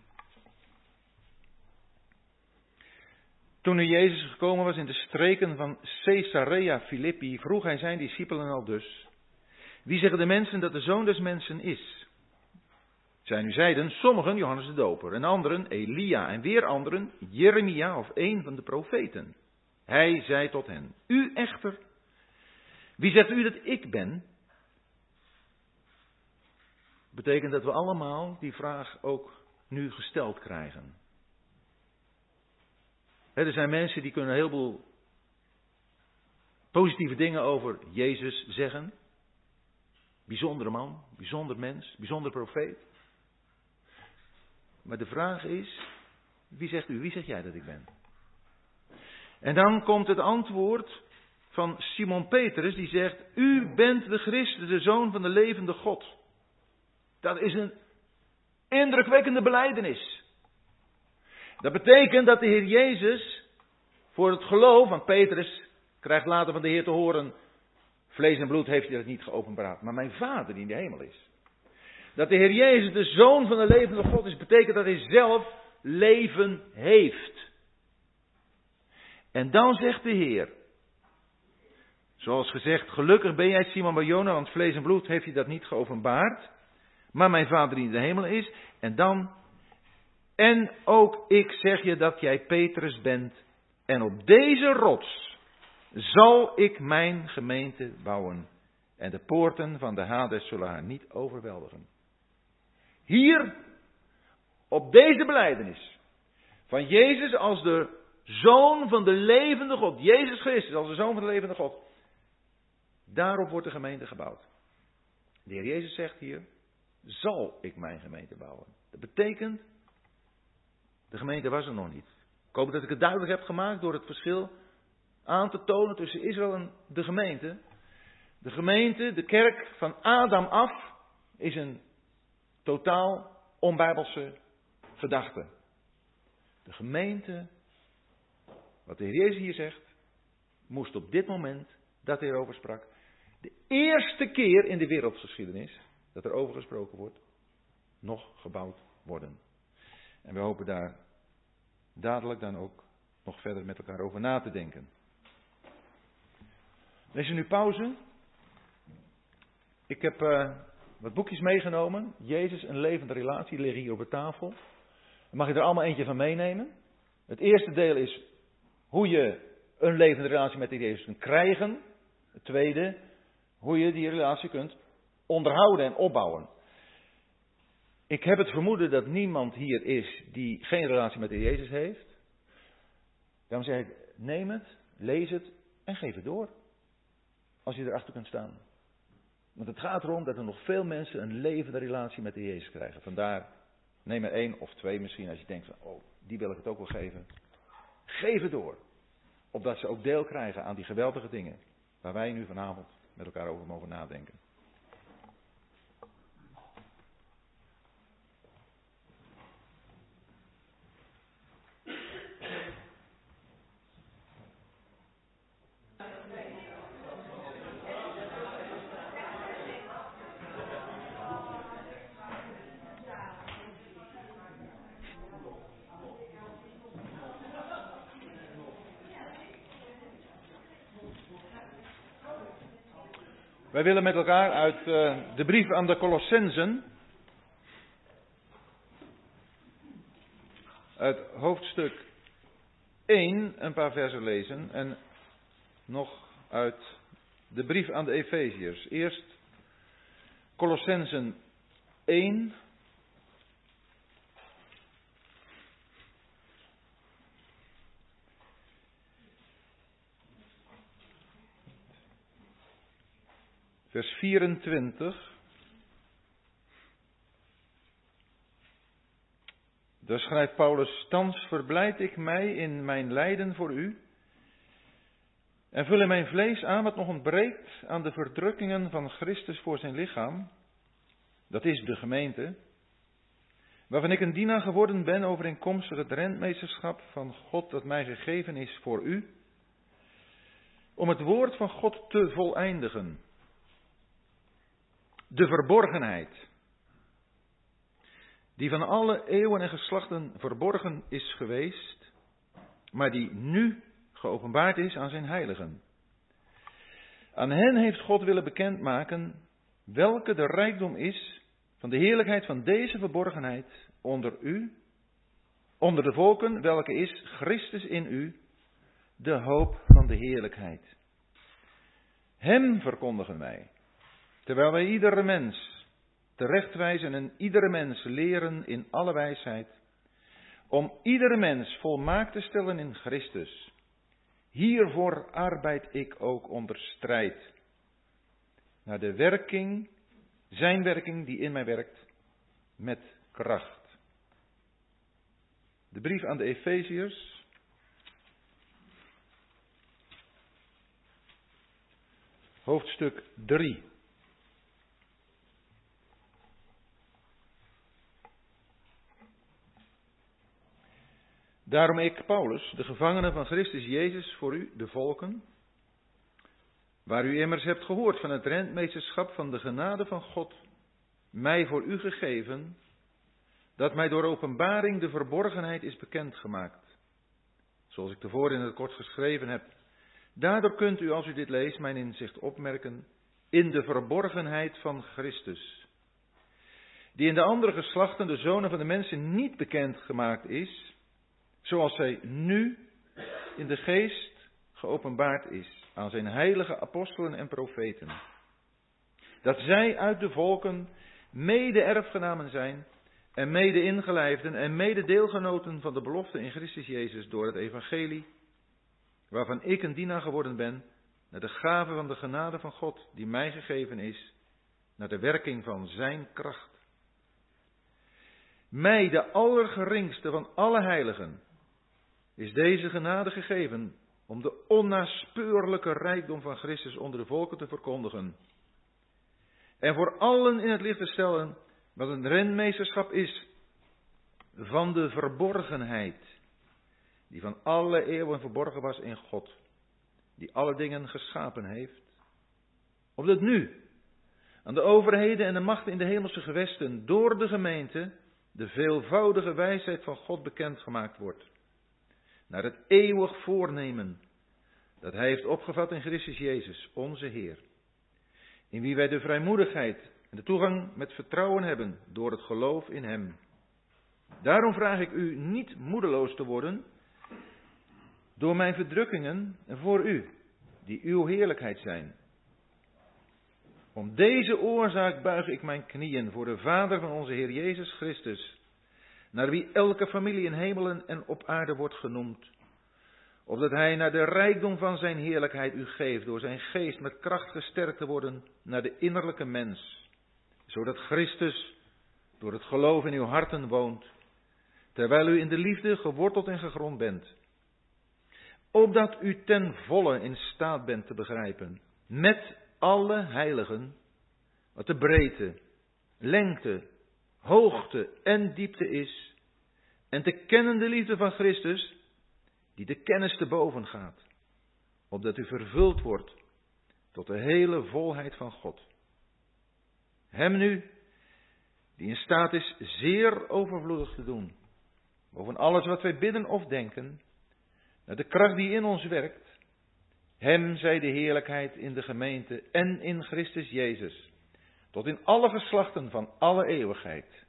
[3.68, 8.49] Toen nu Jezus gekomen was in de streken van Caesarea Philippi, vroeg hij zijn discipelen
[8.49, 9.07] al dus:
[9.84, 12.07] Wie zeggen de mensen dat de zoon des mensen is?
[13.24, 18.11] Zij nu zeiden, sommigen Johannes de Doper, en anderen Elia, en weer anderen Jeremia of
[18.13, 19.36] een van de profeten.
[19.86, 21.78] Hij zei tot hen, u echter,
[22.95, 24.24] wie zegt u dat ik ben?
[27.11, 30.93] Betekent dat we allemaal die vraag ook nu gesteld krijgen.
[33.45, 34.85] Er zijn mensen die kunnen een heleboel
[36.71, 38.93] positieve dingen over Jezus zeggen.
[40.25, 42.77] Bijzondere man, bijzonder mens, bijzonder profeet.
[44.81, 45.79] Maar de vraag is,
[46.47, 47.85] wie zegt u, wie zeg jij dat ik ben?
[49.39, 51.01] En dan komt het antwoord
[51.49, 56.05] van Simon Petrus, die zegt, u bent de Christus, de Zoon van de levende God.
[57.19, 57.73] Dat is een
[58.67, 60.16] indrukwekkende beleidenis.
[61.61, 63.43] Dat betekent dat de Heer Jezus
[64.11, 65.61] voor het geloof, van Petrus
[65.99, 67.33] krijgt later van de Heer te horen,
[68.07, 71.01] vlees en bloed heeft hij dat niet geopenbaard, maar mijn Vader die in de hemel
[71.01, 71.29] is.
[72.15, 75.47] Dat de Heer Jezus de Zoon van de levende God is, betekent dat hij zelf
[75.81, 77.51] leven heeft.
[79.31, 80.49] En dan zegt de Heer,
[82.15, 85.65] zoals gezegd, gelukkig ben jij Simon Barjona, want vlees en bloed heeft hij dat niet
[85.65, 86.49] geopenbaard,
[87.11, 88.51] maar mijn Vader die in de hemel is.
[88.79, 89.29] En dan,
[90.38, 93.33] en ook ik zeg je dat jij Petrus bent,
[93.85, 95.38] en op deze rots
[95.93, 98.47] zal ik mijn gemeente bouwen.
[98.97, 101.88] En de poorten van de Hades zullen haar niet overweldigen.
[103.05, 103.55] Hier,
[104.67, 105.99] op deze beleidenis
[106.67, 107.89] van Jezus als de
[108.23, 111.77] zoon van de levende God, Jezus Christus als de zoon van de levende God,
[113.05, 114.47] daarop wordt de gemeente gebouwd.
[115.43, 116.47] De Heer Jezus zegt hier,
[117.05, 118.65] zal ik mijn gemeente bouwen.
[118.91, 119.61] Dat betekent,
[121.09, 122.15] de gemeente was er nog niet.
[122.49, 124.49] Ik hoop dat ik het duidelijk heb gemaakt door het verschil
[125.23, 127.59] aan te tonen tussen Israël en de gemeente.
[128.39, 130.93] De gemeente, de kerk van Adam af,
[131.37, 131.81] is een
[132.63, 134.37] Totaal onbijbelse
[134.95, 135.45] gedachte.
[136.63, 137.47] De gemeente,
[138.85, 139.81] wat de Heer Jezus hier zegt,
[140.67, 142.87] moest op dit moment, dat hij erover sprak,
[143.41, 145.79] de eerste keer in de wereldgeschiedenis
[146.13, 147.19] dat er over gesproken wordt,
[147.99, 149.39] nog gebouwd worden.
[150.28, 150.95] En we hopen daar
[151.93, 152.84] dadelijk dan ook
[153.23, 154.89] nog verder met elkaar over na te denken.
[157.11, 157.95] Lees nu pauze.
[159.86, 160.51] Ik heb uh,
[160.97, 162.13] wat boekjes meegenomen.
[162.17, 164.53] Jezus, een levende relatie, liggen hier op de tafel.
[165.32, 166.71] Mag je er allemaal eentje van meenemen.
[167.25, 168.21] Het eerste deel is
[168.88, 171.80] hoe je een levende relatie met die Jezus kunt krijgen.
[172.32, 172.97] Het tweede,
[173.59, 174.78] hoe je die relatie kunt
[175.25, 176.49] onderhouden en opbouwen.
[178.07, 182.05] Ik heb het vermoeden dat niemand hier is die geen relatie met de Jezus heeft.
[183.47, 185.51] Daarom zeg ik, neem het, lees het
[185.83, 186.49] en geef het door.
[187.63, 188.57] Als je erachter kunt staan.
[189.53, 192.69] Want het gaat erom dat er nog veel mensen een levende relatie met de Jezus
[192.69, 193.01] krijgen.
[193.01, 193.49] Vandaar,
[194.03, 196.67] neem er één of twee misschien als je denkt van, oh, die wil ik het
[196.67, 197.25] ook wel geven.
[198.05, 198.77] Geef het door.
[199.51, 201.59] Opdat ze ook deel krijgen aan die geweldige dingen
[202.01, 204.33] waar wij nu vanavond met elkaar over mogen nadenken.
[233.78, 236.84] Wij willen met elkaar uit uh, de brief aan de Colossensen,
[240.97, 241.93] uit hoofdstuk
[243.05, 244.97] 1 een paar versen lezen en
[245.86, 246.09] nog
[246.49, 246.97] uit
[247.47, 248.88] de brief aan de Efeziërs.
[248.89, 249.23] Eerst
[250.55, 251.36] Colossensen
[252.05, 252.53] 1.
[263.97, 265.31] Vers 24.
[269.99, 273.97] Daar schrijft Paulus, thans verblijd ik mij in mijn lijden voor u
[275.69, 279.77] en vul in mijn vlees aan wat nog ontbreekt aan de verdrukkingen van Christus voor
[279.77, 280.49] zijn lichaam,
[281.49, 282.55] dat is de gemeente,
[283.87, 288.79] waarvan ik een dienaar geworden ben overeenkomstig het rentmeesterschap van God dat mij gegeven is
[288.81, 289.29] voor u,
[290.95, 293.25] om het woord van God te voleindigen.
[295.28, 296.47] De verborgenheid,
[298.55, 302.13] die van alle eeuwen en geslachten verborgen is geweest,
[302.91, 305.82] maar die nu geopenbaard is aan zijn heiligen.
[307.34, 309.36] Aan hen heeft God willen bekendmaken
[309.84, 311.41] welke de rijkdom is
[311.78, 314.71] van de heerlijkheid van deze verborgenheid onder u,
[315.78, 318.39] onder de volken, welke is Christus in u,
[319.15, 320.95] de hoop van de heerlijkheid.
[322.38, 323.69] Hem verkondigen wij,
[324.47, 325.85] terwijl wij iedere mens
[326.35, 329.67] terechtwijzen en iedere mens leren in alle wijsheid,
[330.67, 333.73] om iedere mens volmaakt te stellen in Christus.
[334.51, 337.53] Hiervoor arbeid ik ook onder strijd.
[338.83, 339.89] Naar de werking,
[340.49, 342.05] zijn werking die in mij werkt,
[342.75, 343.97] met kracht.
[345.89, 347.45] De brief aan de Efeziërs.
[352.63, 353.95] Hoofdstuk 3.
[361.70, 365.43] Daarom ik, Paulus, de gevangene van Christus Jezus voor u, de volken,
[367.03, 370.53] waar u immers hebt gehoord van het rentmeesterschap van de genade van God,
[371.30, 372.78] mij voor u gegeven,
[373.76, 376.97] dat mij door openbaring de verborgenheid is bekendgemaakt.
[377.88, 379.63] Zoals ik tevoren in het kort geschreven heb.
[380.34, 383.05] Daardoor kunt u, als u dit leest, mijn inzicht opmerken
[383.49, 385.88] in de verborgenheid van Christus.
[387.13, 390.95] Die in de andere geslachten, de zonen van de mensen, niet bekendgemaakt is,
[391.68, 392.78] zoals zij nu
[393.55, 398.07] in de geest geopenbaard is aan zijn heilige apostelen en profeten.
[399.41, 400.89] Dat zij uit de volken
[401.32, 402.86] mede-erfgenamen zijn
[403.34, 408.26] en mede-ingelijfden en mede-deelgenoten van de belofte in Christus Jezus door het evangelie,
[409.30, 410.84] waarvan ik een dienaar geworden ben,
[411.30, 414.34] naar de gave van de genade van God die mij gegeven is,
[414.95, 416.70] naar de werking van zijn kracht.
[418.70, 421.41] Mij, de allergeringste van alle heiligen,
[422.38, 423.95] is deze genade gegeven
[424.27, 428.35] om de onnaspeurlijke rijkdom van Christus onder de volken te verkondigen.
[429.79, 431.57] En voor allen in het licht te stellen
[431.93, 433.47] wat een renmeesterschap is
[434.55, 436.39] van de verborgenheid,
[437.29, 439.57] die van alle eeuwen verborgen was in God,
[440.35, 442.01] die alle dingen geschapen heeft.
[443.15, 443.83] Opdat nu
[444.63, 448.13] aan de overheden en de machten in de hemelse gewesten door de gemeente
[448.51, 451.55] de veelvoudige wijsheid van God bekendgemaakt wordt
[452.47, 454.19] naar het eeuwig voornemen
[454.99, 457.57] dat Hij heeft opgevat in Christus Jezus, onze Heer,
[458.69, 463.03] in wie wij de vrijmoedigheid en de toegang met vertrouwen hebben door het geloof in
[463.03, 463.35] Hem.
[464.41, 466.85] Daarom vraag ik u niet moedeloos te worden
[468.35, 470.29] door mijn verdrukkingen voor u,
[470.85, 472.15] die uw heerlijkheid zijn.
[473.93, 478.56] Om deze oorzaak buig ik mijn knieën voor de Vader van onze Heer Jezus Christus
[479.32, 482.49] naar wie elke familie in hemelen en op aarde wordt genoemd.
[483.45, 487.51] Opdat hij naar de rijkdom van zijn heerlijkheid u geeft, door zijn geest met kracht
[487.51, 490.09] gesterkt te worden naar de innerlijke mens.
[490.65, 491.75] Zodat Christus
[492.39, 494.05] door het geloof in uw harten woont,
[494.93, 497.36] terwijl u in de liefde geworteld en gegrond bent.
[498.71, 503.95] Opdat u ten volle in staat bent te begrijpen, met alle heiligen,
[504.73, 505.59] wat de breedte,
[506.17, 506.84] lengte,
[507.47, 509.35] hoogte en diepte is.
[510.09, 511.95] En te kennen de liefde van Christus,
[512.75, 514.25] die de kennis te boven gaat.
[515.09, 516.35] Opdat u vervuld wordt
[517.11, 518.87] tot de hele volheid van God.
[520.29, 520.83] Hem nu,
[521.97, 524.55] die in staat is zeer overvloedig te doen.
[525.31, 527.21] Boven alles wat wij bidden of denken,
[528.05, 529.59] naar de kracht die in ons werkt.
[530.37, 534.26] Hem zij de heerlijkheid in de gemeente en in Christus Jezus,
[534.97, 537.45] tot in alle geslachten van alle eeuwigheid.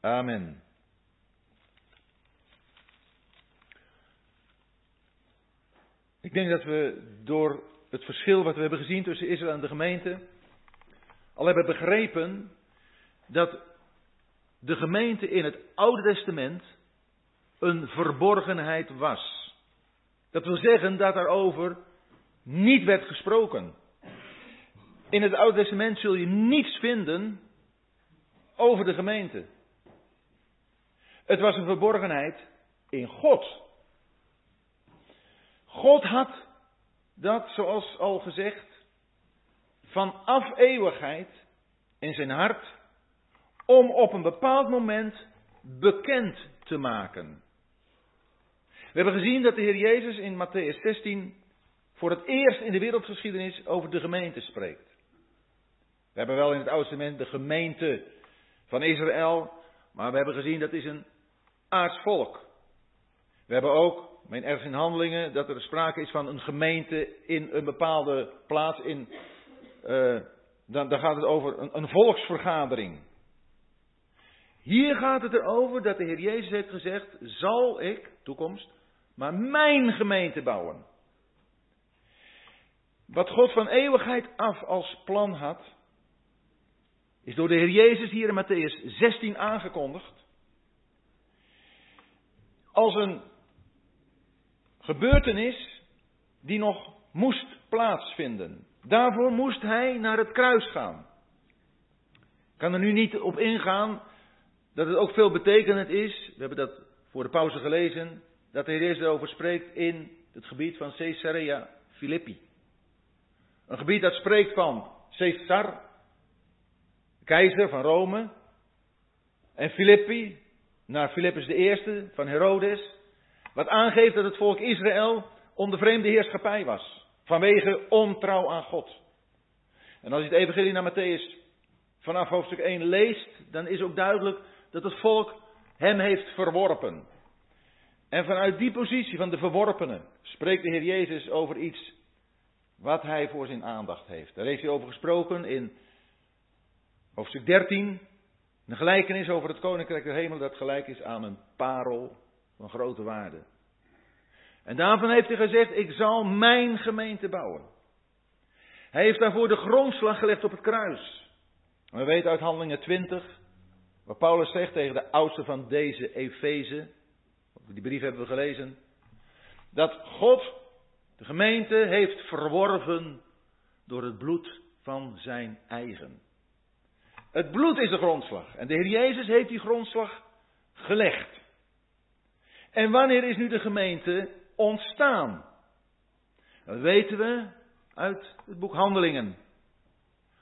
[0.00, 0.62] Amen.
[6.20, 9.68] Ik denk dat we door het verschil wat we hebben gezien tussen Israël en de
[9.68, 10.18] gemeente,
[11.34, 12.50] al hebben begrepen
[13.26, 13.58] dat
[14.58, 16.62] de gemeente in het Oude Testament
[17.58, 19.54] een verborgenheid was.
[20.30, 21.76] Dat wil zeggen dat daarover
[22.42, 23.74] niet werd gesproken.
[25.10, 27.40] In het Oude Testament zul je niets vinden
[28.56, 29.44] over de gemeente.
[31.24, 32.38] Het was een verborgenheid
[32.88, 33.62] in God.
[35.64, 36.30] God had
[37.14, 38.66] dat, zoals al gezegd,
[39.84, 41.28] vanaf eeuwigheid
[41.98, 42.66] in zijn hart
[43.66, 45.26] om op een bepaald moment
[45.62, 47.42] bekend te maken.
[48.68, 51.34] We hebben gezien dat de Heer Jezus in Matthäus 16
[51.92, 54.87] voor het eerst in de wereldgeschiedenis over de gemeente spreekt.
[56.18, 58.02] We hebben wel in het Oude Testament de gemeente
[58.66, 59.52] van Israël,
[59.92, 61.04] maar we hebben gezien dat is een
[61.68, 62.46] aards volk.
[63.46, 67.48] We hebben ook, mijn ergens in handelingen, dat er sprake is van een gemeente in
[67.52, 68.80] een bepaalde plaats.
[68.80, 69.08] In,
[70.66, 73.00] dan, dan, gaat het over een, een volksvergadering.
[74.62, 78.68] Hier gaat het erover dat de Heer Jezus heeft gezegd: zal ik, toekomst,
[79.14, 80.84] maar mijn gemeente bouwen.
[83.06, 85.76] Wat God van eeuwigheid af als plan had,
[87.28, 90.26] is door de Heer Jezus hier in Matthäus 16 aangekondigd.
[92.72, 93.20] Als een
[94.80, 95.82] gebeurtenis
[96.40, 98.66] die nog moest plaatsvinden.
[98.82, 101.06] Daarvoor moest hij naar het kruis gaan.
[102.52, 104.02] Ik kan er nu niet op ingaan
[104.74, 106.26] dat het ook veel betekenend is.
[106.26, 108.22] We hebben dat voor de pauze gelezen.
[108.52, 112.40] Dat de Heer Jezus erover spreekt in het gebied van Caesarea Philippi.
[113.66, 115.87] Een gebied dat spreekt van Caesar,
[117.28, 118.28] keizer van Rome.
[119.54, 120.38] En Filippi,
[120.86, 122.94] naar Philippus I van Herodes.
[123.54, 125.24] Wat aangeeft dat het volk Israël
[125.54, 127.06] onder vreemde heerschappij was.
[127.24, 128.96] Vanwege ontrouw aan God.
[130.02, 131.36] En als je het evangelie naar Matthäus
[131.98, 134.38] vanaf hoofdstuk 1 leest, dan is ook duidelijk
[134.70, 135.34] dat het volk
[135.76, 137.06] hem heeft verworpen.
[138.08, 141.92] En vanuit die positie van de verworpenen spreekt de Heer Jezus over iets
[142.78, 144.34] wat hij voor zijn aandacht heeft.
[144.34, 145.72] Daar heeft hij over gesproken in
[147.18, 148.00] hoofdstuk 13.
[148.66, 152.16] Een gelijkenis over het koninkrijk der hemel dat gelijk is aan een parel
[152.56, 153.42] van grote waarde.
[154.64, 157.62] En daarvan heeft hij gezegd, ik zal mijn gemeente bouwen.
[158.90, 161.30] Hij heeft daarvoor de grondslag gelegd op het kruis.
[161.90, 163.38] we weten uit Handelingen 20,
[164.04, 166.88] wat Paulus zegt tegen de oudste van deze Efeze,
[167.68, 168.78] die brief hebben we gelezen,
[169.70, 170.52] dat God
[171.16, 173.20] de gemeente heeft verworven
[173.86, 176.26] door het bloed van zijn eigen.
[177.32, 178.54] Het bloed is de grondslag.
[178.56, 180.22] En de Heer Jezus heeft die grondslag
[180.72, 181.40] gelegd.
[182.70, 185.44] En wanneer is nu de gemeente ontstaan?
[186.64, 187.46] Dat weten we
[187.94, 189.36] uit het boek Handelingen.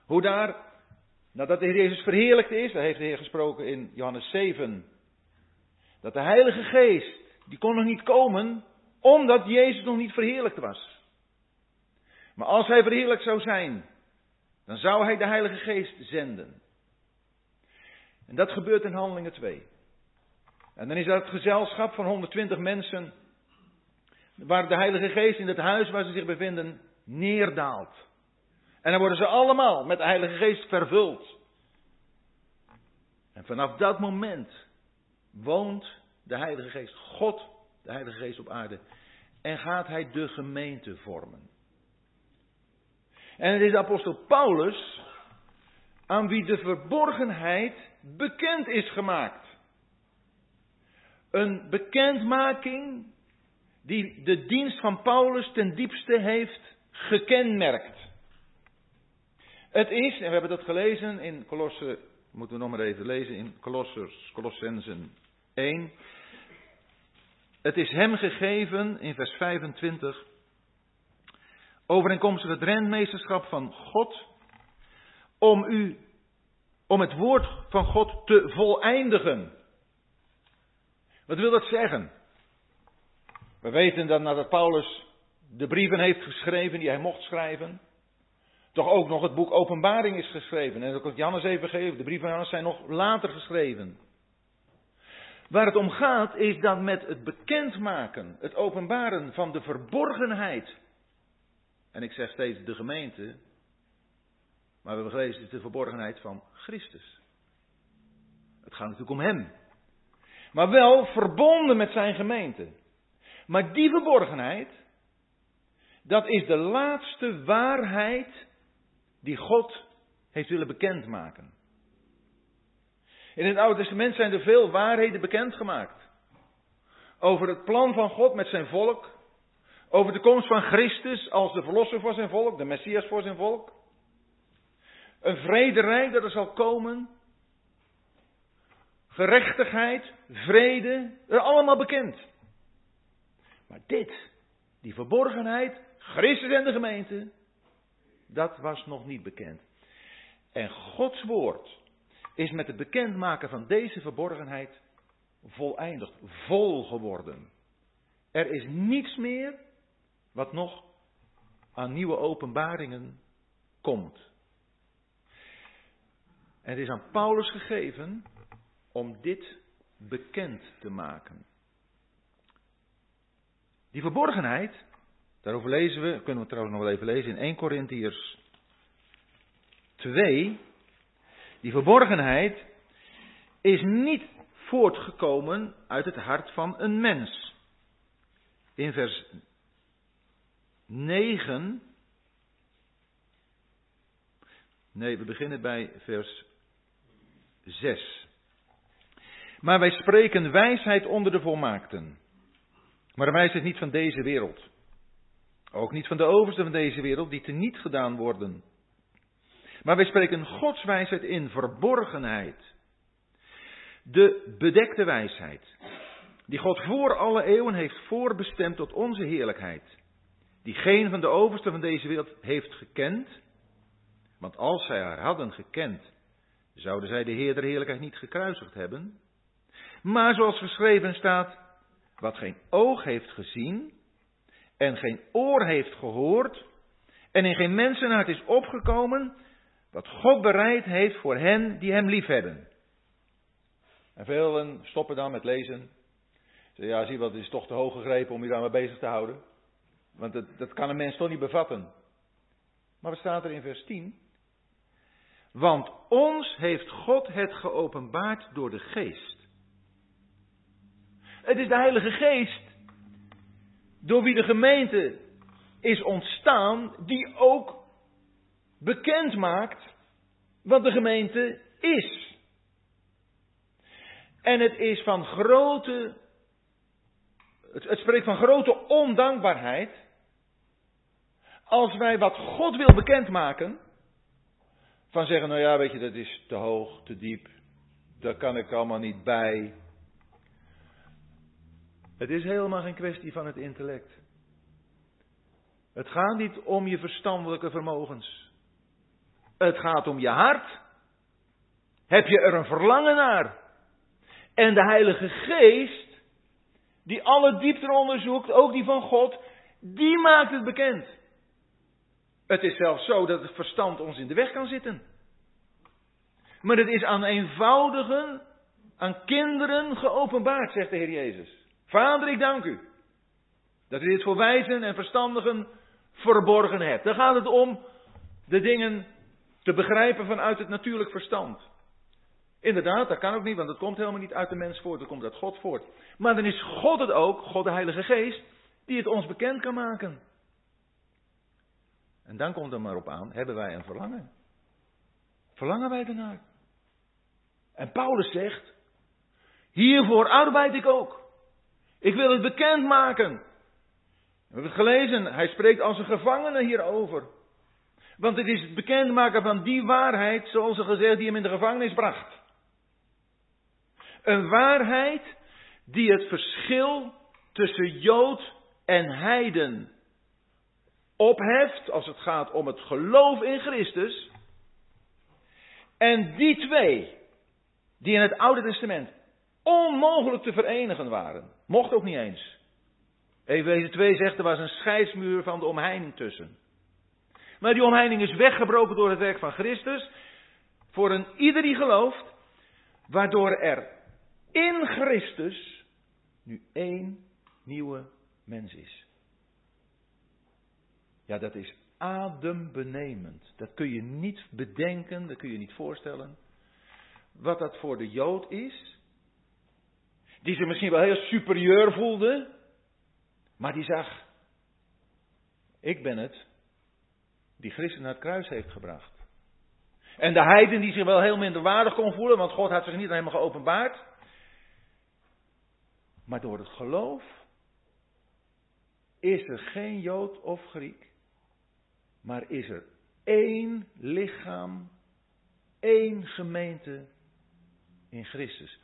[0.07, 0.57] Hoe daar,
[1.32, 4.84] nadat de Heer Jezus verheerlijkt is, daar heeft de Heer gesproken in Johannes 7,
[6.01, 7.16] dat de Heilige Geest,
[7.47, 8.64] die kon nog niet komen,
[9.01, 11.01] omdat Jezus nog niet verheerlijkt was.
[12.34, 13.84] Maar als hij verheerlijkt zou zijn,
[14.66, 16.61] dan zou hij de Heilige Geest zenden.
[18.27, 19.66] En dat gebeurt in Handelingen 2.
[20.74, 23.12] En dan is dat gezelschap van 120 mensen,
[24.35, 27.95] waar de Heilige Geest in het huis waar ze zich bevinden neerdaalt.
[28.83, 31.39] En dan worden ze allemaal met de Heilige Geest vervuld.
[33.33, 34.66] En vanaf dat moment
[35.33, 35.87] woont
[36.22, 37.49] de Heilige Geest, God,
[37.83, 38.79] de Heilige Geest op aarde,
[39.43, 41.51] en gaat hij de gemeente vormen.
[43.37, 45.01] En het is de apostel Paulus
[46.07, 47.74] aan wie de verborgenheid
[48.17, 49.47] bekend is gemaakt.
[51.31, 53.07] Een bekendmaking
[53.83, 57.99] die de dienst van Paulus ten diepste heeft gekenmerkt.
[59.71, 61.99] Het is, en we hebben dat gelezen in Colosse,
[62.33, 65.13] moeten we nog maar even lezen, in Colossers, Colossensen
[65.55, 65.91] 1.
[67.63, 70.25] Het is hem gegeven, in vers 25,
[71.87, 74.25] overeenkomstig het rentmeesterschap van God,
[75.39, 75.99] om u,
[76.87, 79.53] om het woord van God te voleindigen.
[81.26, 82.11] Wat wil dat zeggen?
[83.61, 85.07] We weten dat nadat Paulus
[85.51, 87.80] de brieven heeft geschreven die hij mocht schrijven,
[88.72, 90.82] toch ook nog het boek Openbaring is geschreven.
[90.82, 91.97] En ook het Jannes gegeven.
[91.97, 93.99] de brieven van Jannes zijn nog later geschreven.
[95.49, 100.76] Waar het om gaat is dat met het bekendmaken, het openbaren van de verborgenheid
[101.93, 103.34] En ik zeg steeds de gemeente,
[104.87, 107.20] maar we hebben gelezen, het is de verborgenheid van Christus.
[108.64, 109.53] Het gaat natuurlijk om Hem.
[110.53, 112.68] Maar wel verbonden met zijn gemeente.
[113.47, 114.68] Maar die verborgenheid,
[116.03, 118.47] dat is de laatste waarheid
[119.20, 119.84] die God
[120.30, 121.53] heeft willen bekendmaken.
[123.34, 126.09] In het Oude Testament zijn er veel waarheden bekendgemaakt.
[127.18, 129.11] Over het plan van God met zijn volk.
[129.89, 133.37] Over de komst van Christus als de verlosser voor zijn volk, de Messias voor zijn
[133.37, 133.76] volk.
[135.27, 137.09] Een vrederijk dat er zal komen.
[139.07, 142.16] Gerechtigheid, vrede, allemaal bekend.
[143.68, 144.31] Maar dit,
[144.81, 147.33] die verborgenheid, Christus en de gemeente,
[148.27, 149.61] dat was nog niet bekend.
[150.53, 151.79] En Gods woord
[152.35, 154.81] is met het bekendmaken van deze verborgenheid
[155.47, 157.51] voleindigd, vol geworden.
[158.31, 159.59] Er is niets meer
[160.33, 160.85] wat nog
[161.72, 163.20] aan nieuwe openbaringen
[163.81, 164.35] komt.
[166.67, 168.25] En het is aan Paulus gegeven
[168.93, 169.59] om dit
[169.97, 171.47] bekend te maken.
[173.91, 174.85] Die verborgenheid,
[175.43, 178.39] daarover lezen we, kunnen we trouwens nog wel even lezen in 1 Corinthiërs
[179.95, 180.59] 2.
[181.61, 182.64] Die verborgenheid
[183.61, 187.55] is niet voortgekomen uit het hart van een mens.
[188.75, 189.25] In vers
[190.87, 191.83] 9.
[194.93, 196.45] Nee, we beginnen bij vers
[197.67, 198.27] 6.
[199.61, 202.19] Maar wij spreken wijsheid onder de volmaakten.
[203.14, 204.69] Maar wijsheid niet van deze wereld.
[205.73, 208.62] Ook niet van de overste van deze wereld, die teniet gedaan worden.
[209.83, 212.75] Maar wij spreken Gods wijsheid in verborgenheid.
[214.03, 215.77] De bedekte wijsheid.
[216.47, 219.99] Die God voor alle eeuwen heeft voorbestemd tot onze heerlijkheid.
[220.62, 223.29] Die geen van de oversten van deze wereld heeft gekend.
[224.39, 226.12] Want als zij haar hadden gekend,
[226.77, 229.18] zouden zij de Heer der heerlijkheid niet gekruisigd hebben.
[230.03, 231.59] Maar zoals geschreven staat,
[232.16, 233.93] wat geen oog heeft gezien
[234.77, 236.64] en geen oor heeft gehoord
[237.33, 239.35] en in geen mensenhart is opgekomen,
[239.91, 242.68] wat God bereid heeft voor hen die hem liefhebben.
[244.14, 245.91] En velen stoppen dan met lezen.
[246.74, 249.07] Zeggen, ja, zie wat, het is toch te hoog gegrepen om je daarmee bezig te
[249.07, 249.41] houden.
[250.12, 251.81] Want dat, dat kan een mens toch niet bevatten.
[253.01, 254.18] Maar wat staat er in vers 10?
[255.59, 259.49] Want ons heeft God het geopenbaard door de geest.
[261.23, 262.63] Het is de Heilige Geest
[264.01, 265.19] door wie de gemeente
[265.81, 267.85] is ontstaan, die ook
[268.79, 269.95] bekend maakt
[270.63, 272.37] wat de gemeente is.
[274.43, 276.17] En het is van grote,
[277.73, 279.91] het, spreekt van grote ondankbaarheid
[281.65, 283.85] als wij wat God wil bekendmaken,
[285.17, 287.49] van zeggen, nou ja, weet je, dat is te hoog, te diep,
[288.21, 289.75] daar kan ik allemaal niet bij.
[292.19, 294.21] Het is helemaal geen kwestie van het intellect.
[295.95, 298.53] Het gaat niet om je verstandelijke vermogens.
[299.59, 300.81] Het gaat om je hart.
[302.07, 303.59] Heb je er een verlangen naar?
[304.55, 306.23] En de Heilige Geest,
[307.05, 309.39] die alle diepten onderzoekt, ook die van God,
[309.81, 311.07] die maakt het bekend.
[312.47, 315.03] Het is zelfs zo dat het verstand ons in de weg kan zitten.
[316.63, 318.43] Maar het is aan eenvoudigen,
[318.99, 321.67] aan kinderen geopenbaard, zegt de Heer Jezus.
[321.87, 322.81] Vader, ik dank u
[323.89, 325.67] dat u dit voor wijzen en verstandigen
[326.13, 327.05] verborgen hebt.
[327.05, 327.81] Dan gaat het om
[328.49, 329.07] de dingen
[329.63, 331.61] te begrijpen vanuit het natuurlijk verstand.
[332.61, 335.09] Inderdaad, dat kan ook niet, want het komt helemaal niet uit de mens voort, het
[335.09, 335.85] komt uit God voort.
[336.19, 338.43] Maar dan is God het ook, God de Heilige Geest,
[338.87, 340.21] die het ons bekend kan maken.
[342.27, 344.31] En dan komt er maar op aan, hebben wij een verlangen?
[345.55, 346.41] Verlangen wij ernaar?
[347.74, 348.74] En Paulus zegt,
[349.70, 351.20] hiervoor arbeid ik ook.
[351.99, 353.33] Ik wil het bekendmaken.
[354.49, 357.27] We hebben het gelezen, hij spreekt als een gevangene hierover.
[358.16, 361.49] Want het is het bekendmaken van die waarheid, zoals er gezegd, die hem in de
[361.49, 362.43] gevangenis bracht.
[364.22, 365.37] Een waarheid
[365.85, 367.12] die het verschil
[367.53, 368.55] tussen Jood
[368.85, 369.96] en Heiden
[371.17, 374.31] opheft als het gaat om het geloof in Christus.
[375.99, 377.14] En die twee,
[377.99, 379.11] die in het Oude Testament
[379.62, 382.59] onmogelijk te verenigen waren, mocht ook niet eens.
[383.45, 386.57] Efeze 2 zegt er was een scheidsmuur van de omheining tussen.
[387.61, 390.11] Maar die omheining is weggebroken door het werk van Christus.
[390.91, 392.35] Voor een ieder die gelooft.
[393.09, 393.89] Waardoor er
[394.53, 395.85] in Christus
[396.45, 397.25] nu één
[397.64, 398.05] nieuwe
[398.45, 399.06] mens is.
[401.27, 403.53] Ja, dat is adembenemend.
[403.57, 406.37] Dat kun je niet bedenken, dat kun je niet voorstellen.
[407.33, 408.99] Wat dat voor de Jood is.
[410.43, 412.55] Die zich misschien wel heel superieur voelde.
[413.57, 414.24] Maar die zag,
[415.81, 416.47] ik ben het
[417.57, 419.12] die Christus naar het kruis heeft gebracht.
[420.16, 422.97] En de heiden die zich wel heel minder waardig kon voelen, want God had zich
[422.97, 424.05] niet helemaal geopenbaard.
[426.24, 427.22] Maar door het geloof
[429.20, 431.06] is er geen Jood of Griek,
[432.27, 432.85] maar is er
[433.24, 434.91] één lichaam,
[435.81, 437.07] één gemeente
[438.09, 438.79] in Christus.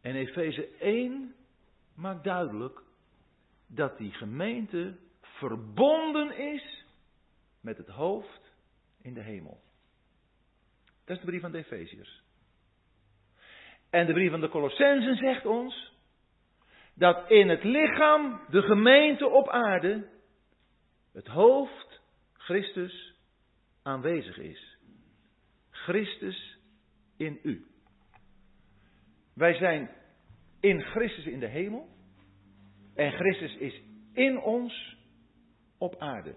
[0.00, 1.34] En Efeze 1
[1.94, 2.82] maakt duidelijk
[3.66, 6.84] dat die gemeente verbonden is
[7.60, 8.52] met het hoofd
[9.02, 9.60] in de hemel.
[11.04, 12.22] Dat is de brief van de Efeziërs.
[13.90, 15.92] En de brief van de Colossensen zegt ons
[16.94, 20.08] dat in het lichaam, de gemeente op aarde,
[21.12, 21.85] het hoofd,
[22.46, 23.14] Christus,
[23.82, 24.78] aanwezig is.
[25.70, 26.58] Christus
[27.16, 27.66] in u.
[29.32, 29.90] Wij zijn
[30.60, 31.88] in Christus in de hemel
[32.94, 33.82] en Christus is
[34.12, 34.96] in ons
[35.78, 36.34] op aarde.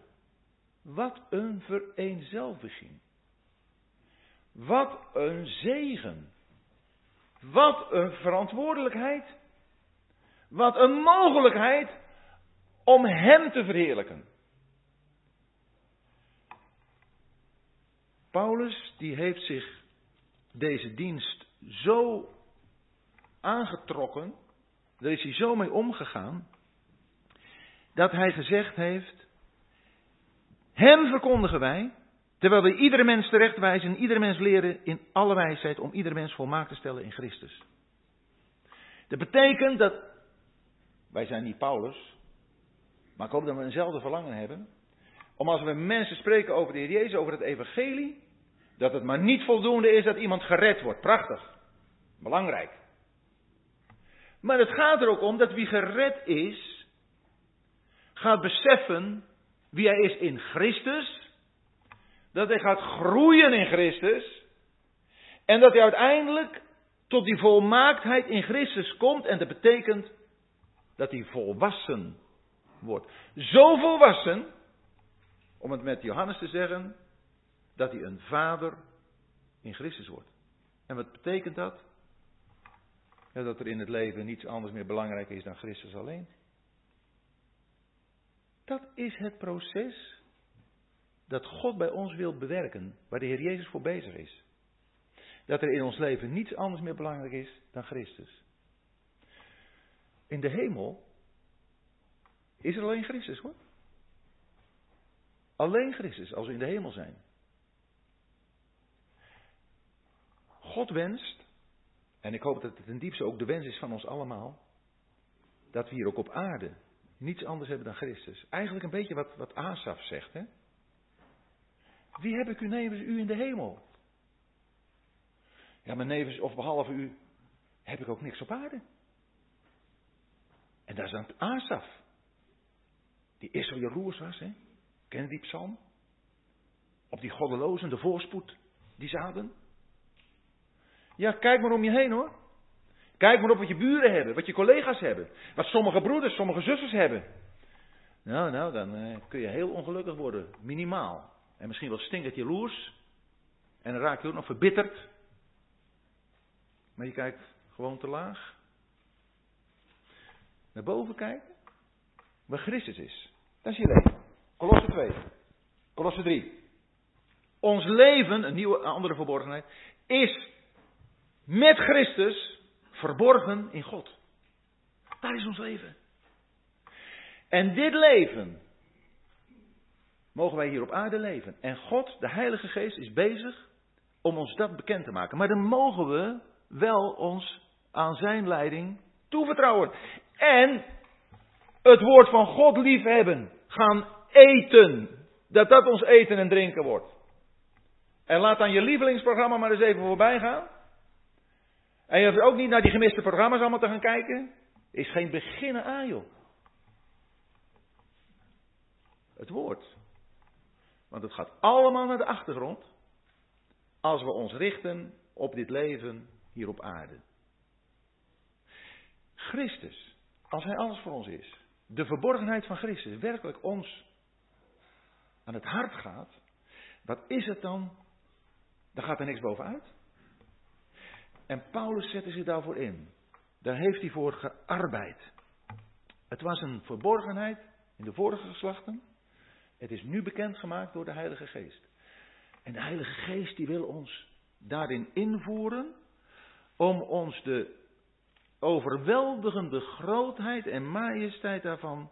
[0.82, 2.99] Wat een vereenzelviging.
[4.51, 6.32] Wat een zegen.
[7.41, 9.26] Wat een verantwoordelijkheid.
[10.49, 11.89] Wat een mogelijkheid
[12.84, 14.28] om Hem te verheerlijken.
[18.32, 19.82] Paulus die heeft zich
[20.51, 22.30] deze dienst zo
[23.41, 24.34] aangetrokken,
[24.99, 26.47] daar is hij zo mee omgegaan,
[27.93, 29.27] dat hij gezegd heeft,
[30.73, 31.93] Hem verkondigen wij,
[32.38, 36.34] terwijl we iedere mens terechtwijzen en iedere mens leren in alle wijsheid om iedere mens
[36.34, 37.61] volmaakt te stellen in Christus.
[39.07, 39.93] Dat betekent dat,
[41.11, 42.17] wij zijn niet Paulus,
[43.17, 44.67] maar ik hoop dat we eenzelfde verlangen hebben,
[45.39, 48.23] om als we mensen spreken over de Heer Jezus, over het evangelie,
[48.77, 51.01] dat het maar niet voldoende is dat iemand gered wordt.
[51.01, 51.57] Prachtig.
[52.19, 52.71] Belangrijk.
[54.41, 56.87] Maar het gaat er ook om dat wie gered is,
[58.13, 59.25] gaat beseffen
[59.69, 61.31] wie hij is in Christus.
[62.33, 64.43] Dat hij gaat groeien in Christus.
[65.45, 66.61] En dat hij uiteindelijk
[67.07, 69.25] tot die volmaaktheid in Christus komt.
[69.25, 70.11] En dat betekent
[70.95, 72.17] dat hij volwassen
[72.79, 73.11] wordt.
[73.35, 74.57] Zo volwassen,
[75.60, 76.95] om het met Johannes te zeggen,
[77.76, 78.78] dat hij een vader
[79.62, 80.30] in Christus wordt.
[80.86, 81.84] En wat betekent dat?
[83.34, 86.28] Ja, dat er in het leven niets anders meer belangrijk is dan Christus alleen.
[88.66, 90.24] Dat is het proces
[91.28, 94.43] dat God bij ons wil bewerken, waar de Heer Jezus voor bezig is.
[95.45, 98.43] Dat er in ons leven niets anders meer belangrijk is dan Christus.
[100.28, 101.03] In de hemel
[102.57, 103.55] is er alleen Christus hoor.
[105.60, 107.16] Alleen Christus als we in de hemel zijn.
[110.47, 111.45] God wenst,
[112.20, 114.60] en ik hoop dat het ten diepste ook de wens is van ons allemaal,
[115.72, 116.73] dat we hier ook op aarde
[117.18, 118.45] niets anders hebben dan Christus.
[118.49, 120.34] Eigenlijk een beetje wat, wat Asaf zegt.
[120.34, 120.44] Hè?
[122.22, 123.81] Wie heb ik u nevens u in de hemel?
[125.84, 127.18] Ja, maar nevens of behalve u
[127.84, 128.81] heb ik ook niks op aarde.
[130.86, 131.86] En daar is dan Asaf.
[133.38, 134.52] Die is zo jaloers was, hè?
[135.10, 135.77] Ken die psalm?
[137.10, 138.57] Op die goddelozen, de voorspoed
[138.95, 139.52] die ze hadden.
[141.15, 142.31] Ja, kijk maar om je heen hoor.
[143.18, 146.61] Kijk maar op wat je buren hebben, wat je collega's hebben, wat sommige broeders, sommige
[146.61, 147.23] zusters hebben.
[148.23, 151.34] Nou, nou, dan eh, kun je heel ongelukkig worden, minimaal.
[151.57, 152.94] En misschien wel stinkend jaloers.
[153.81, 155.07] En dan raak je ook nog verbitterd.
[156.95, 158.57] Maar je kijkt gewoon te laag.
[160.72, 161.49] Naar boven kijken,
[162.45, 163.34] waar Christus is.
[163.61, 164.18] Dat is je leven.
[164.60, 165.11] Kolosse 2.
[165.94, 166.52] Kolosse 3.
[167.60, 169.65] Ons leven, een nieuwe, andere verborgenheid,
[170.07, 170.48] is
[171.45, 172.60] met Christus
[172.91, 174.18] verborgen in God.
[175.19, 175.95] Daar is ons leven.
[177.49, 178.60] En dit leven
[180.34, 181.56] mogen wij hier op aarde leven.
[181.61, 183.68] En God, de Heilige Geest, is bezig
[184.22, 185.38] om ons dat bekend te maken.
[185.38, 187.61] Maar dan mogen we wel ons
[187.91, 188.99] aan zijn leiding
[189.30, 189.91] toevertrouwen.
[190.38, 190.84] En
[191.81, 193.52] het woord van God liefhebben.
[193.68, 195.10] Gaan eten.
[195.47, 197.14] Dat dat ons eten en drinken wordt.
[198.26, 200.68] En laat dan je lievelingsprogramma maar eens even voorbij gaan.
[202.07, 204.53] En je hoeft ook niet naar die gemiste programma's allemaal te gaan kijken.
[204.91, 206.23] Is geen beginnen aan, joh.
[209.38, 209.97] Het woord.
[211.10, 212.85] Want het gaat allemaal naar de achtergrond.
[214.01, 217.19] Als we ons richten op dit leven hier op aarde.
[219.35, 220.15] Christus,
[220.49, 221.57] als Hij alles voor ons is.
[221.85, 224.06] De verborgenheid van Christus, werkelijk ons
[225.49, 226.41] aan het hart gaat,
[227.03, 227.91] wat is het dan?
[228.93, 229.93] Dan gaat er niks bovenuit.
[231.45, 233.09] En Paulus zette zich daarvoor in.
[233.61, 235.31] Daar heeft hij voor gearbeid.
[236.27, 237.57] Het was een verborgenheid
[237.97, 239.01] in de vorige geslachten.
[239.77, 241.88] Het is nu bekendgemaakt door de Heilige Geest.
[242.63, 244.27] En de Heilige Geest die wil ons
[244.57, 245.95] daarin invoeren
[246.76, 247.85] om ons de
[248.59, 252.11] overweldigende grootheid en majesteit daarvan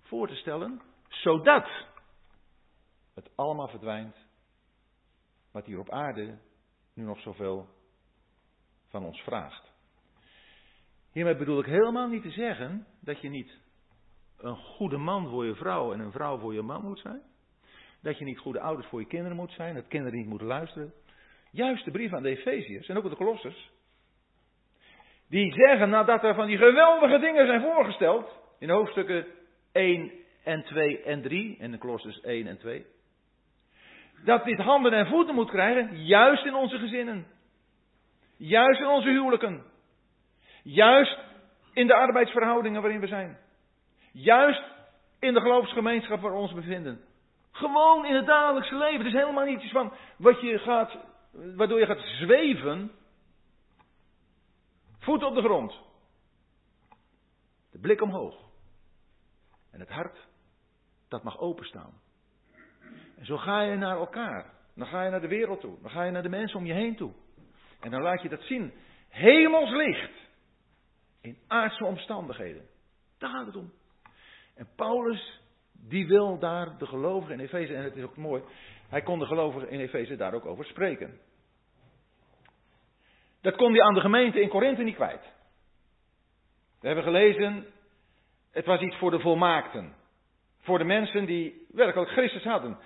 [0.00, 1.94] voor te stellen, zodat
[3.16, 4.16] het allemaal verdwijnt
[5.52, 6.38] wat hier op aarde
[6.94, 7.68] nu nog zoveel
[8.88, 9.72] van ons vraagt.
[11.12, 13.58] Hiermee bedoel ik helemaal niet te zeggen dat je niet
[14.36, 17.22] een goede man voor je vrouw en een vrouw voor je man moet zijn.
[18.02, 20.92] Dat je niet goede ouders voor je kinderen moet zijn, dat kinderen niet moeten luisteren.
[21.50, 23.70] Juist de brief aan de Efeziërs en ook de Kolossers.
[25.28, 28.38] Die zeggen nadat er van die geweldige dingen zijn voorgesteld.
[28.58, 29.26] In hoofdstukken
[29.72, 30.12] 1
[30.44, 31.56] en 2 en 3.
[31.58, 32.86] En de Kolossers 1 en 2.
[34.26, 36.04] Dat dit handen en voeten moet krijgen.
[36.04, 37.26] Juist in onze gezinnen.
[38.36, 39.64] Juist in onze huwelijken.
[40.62, 41.18] Juist
[41.72, 43.38] in de arbeidsverhoudingen waarin we zijn.
[44.12, 44.62] Juist
[45.18, 47.00] in de geloofsgemeenschap waar we ons bevinden.
[47.50, 48.98] Gewoon in het dagelijkse leven.
[48.98, 50.96] Het is helemaal niet iets van wat je gaat,
[51.32, 52.92] waardoor je gaat zweven.
[54.98, 55.80] Voet op de grond.
[57.70, 58.34] De blik omhoog.
[59.70, 60.18] En het hart,
[61.08, 62.04] dat mag openstaan.
[63.16, 64.54] En zo ga je naar elkaar.
[64.74, 65.80] Dan ga je naar de wereld toe.
[65.80, 67.12] Dan ga je naar de mensen om je heen toe.
[67.80, 68.72] En dan laat je dat zien.
[69.08, 70.12] Hemels licht.
[71.20, 72.66] In aardse omstandigheden.
[73.18, 73.72] Daar gaat het om.
[74.54, 75.40] En Paulus,
[75.72, 78.42] die wil daar de gelovigen in Efeze, en het is ook mooi,
[78.88, 81.20] hij kon de gelovigen in Efeze daar ook over spreken.
[83.40, 85.22] Dat kon hij aan de gemeente in Korinthe niet kwijt.
[86.80, 87.66] We hebben gelezen,
[88.50, 89.94] het was iets voor de volmaakten.
[90.60, 92.78] Voor de mensen die werkelijk Christus hadden.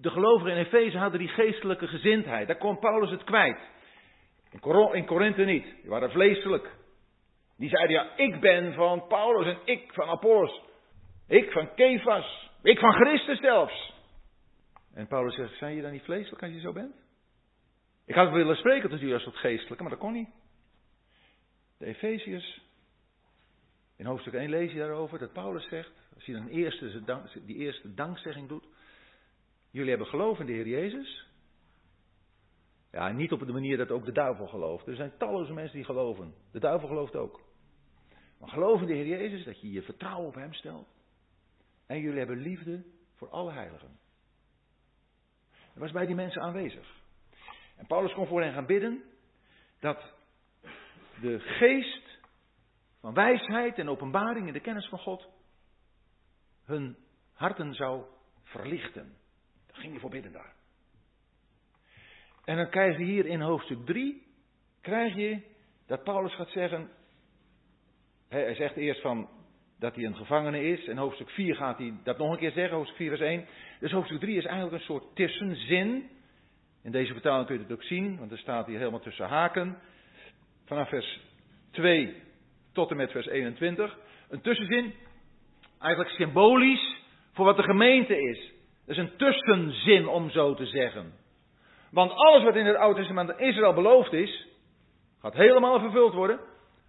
[0.00, 2.46] De gelovigen in Efeze hadden die geestelijke gezindheid.
[2.46, 3.58] Daar kon Paulus het kwijt.
[4.92, 5.64] In Korinthe niet.
[5.80, 6.70] Die waren vleeselijk.
[7.56, 10.62] Die zeiden ja, ik ben van Paulus en ik van Apollos.
[11.28, 12.50] Ik van Kefas.
[12.62, 13.94] Ik van Christus zelfs.
[14.94, 16.94] En Paulus zegt, zijn je dan niet vleeselijk als je zo bent?
[18.06, 20.28] Ik had willen spreken tot jullie als tot geestelijke, maar dat kon niet.
[21.78, 22.60] De Efeziërs,
[23.96, 27.02] in hoofdstuk 1 lees je daarover dat Paulus zegt, als je dan eerste,
[27.44, 28.64] die eerste dankzegging doet,
[29.76, 31.26] jullie hebben geloof in de Heer Jezus.
[32.90, 34.86] Ja, niet op de manier dat ook de duivel gelooft.
[34.86, 36.34] Er zijn talloze mensen die geloven.
[36.52, 37.40] De duivel gelooft ook.
[38.38, 40.88] Maar geloof in de Heer Jezus, dat je je vertrouwen op Hem stelt.
[41.86, 42.84] En jullie hebben liefde
[43.14, 43.98] voor alle heiligen.
[45.50, 46.94] Dat was bij die mensen aanwezig.
[47.76, 49.02] En Paulus kon voor hen gaan bidden
[49.80, 50.12] dat
[51.20, 52.18] de geest
[53.00, 55.28] van wijsheid en openbaring in de kennis van God
[56.64, 56.96] hun
[57.32, 58.04] harten zou
[58.42, 59.16] verlichten.
[59.76, 60.54] Ging hij voor daar.
[62.44, 64.22] En dan krijg je hier in hoofdstuk 3,
[64.80, 65.40] krijg je
[65.86, 66.90] dat Paulus gaat zeggen,
[68.28, 69.28] hij zegt eerst van
[69.78, 70.86] dat hij een gevangene is.
[70.86, 73.46] En hoofdstuk 4 gaat hij dat nog een keer zeggen, hoofdstuk 4 vers 1.
[73.80, 76.10] Dus hoofdstuk 3 is eigenlijk een soort tussenzin.
[76.82, 79.78] In deze vertaling kun je het ook zien, want er staat hier helemaal tussen haken.
[80.64, 81.20] Vanaf vers
[81.70, 82.14] 2
[82.72, 83.98] tot en met vers 21.
[84.28, 84.94] Een tussenzin,
[85.78, 86.96] eigenlijk symbolisch
[87.32, 88.52] voor wat de gemeente is.
[88.86, 91.12] Dat is een tussenzin om zo te zeggen.
[91.90, 94.48] Want alles wat in het Oude Testament aan Israël beloofd is,
[95.20, 96.40] gaat helemaal vervuld worden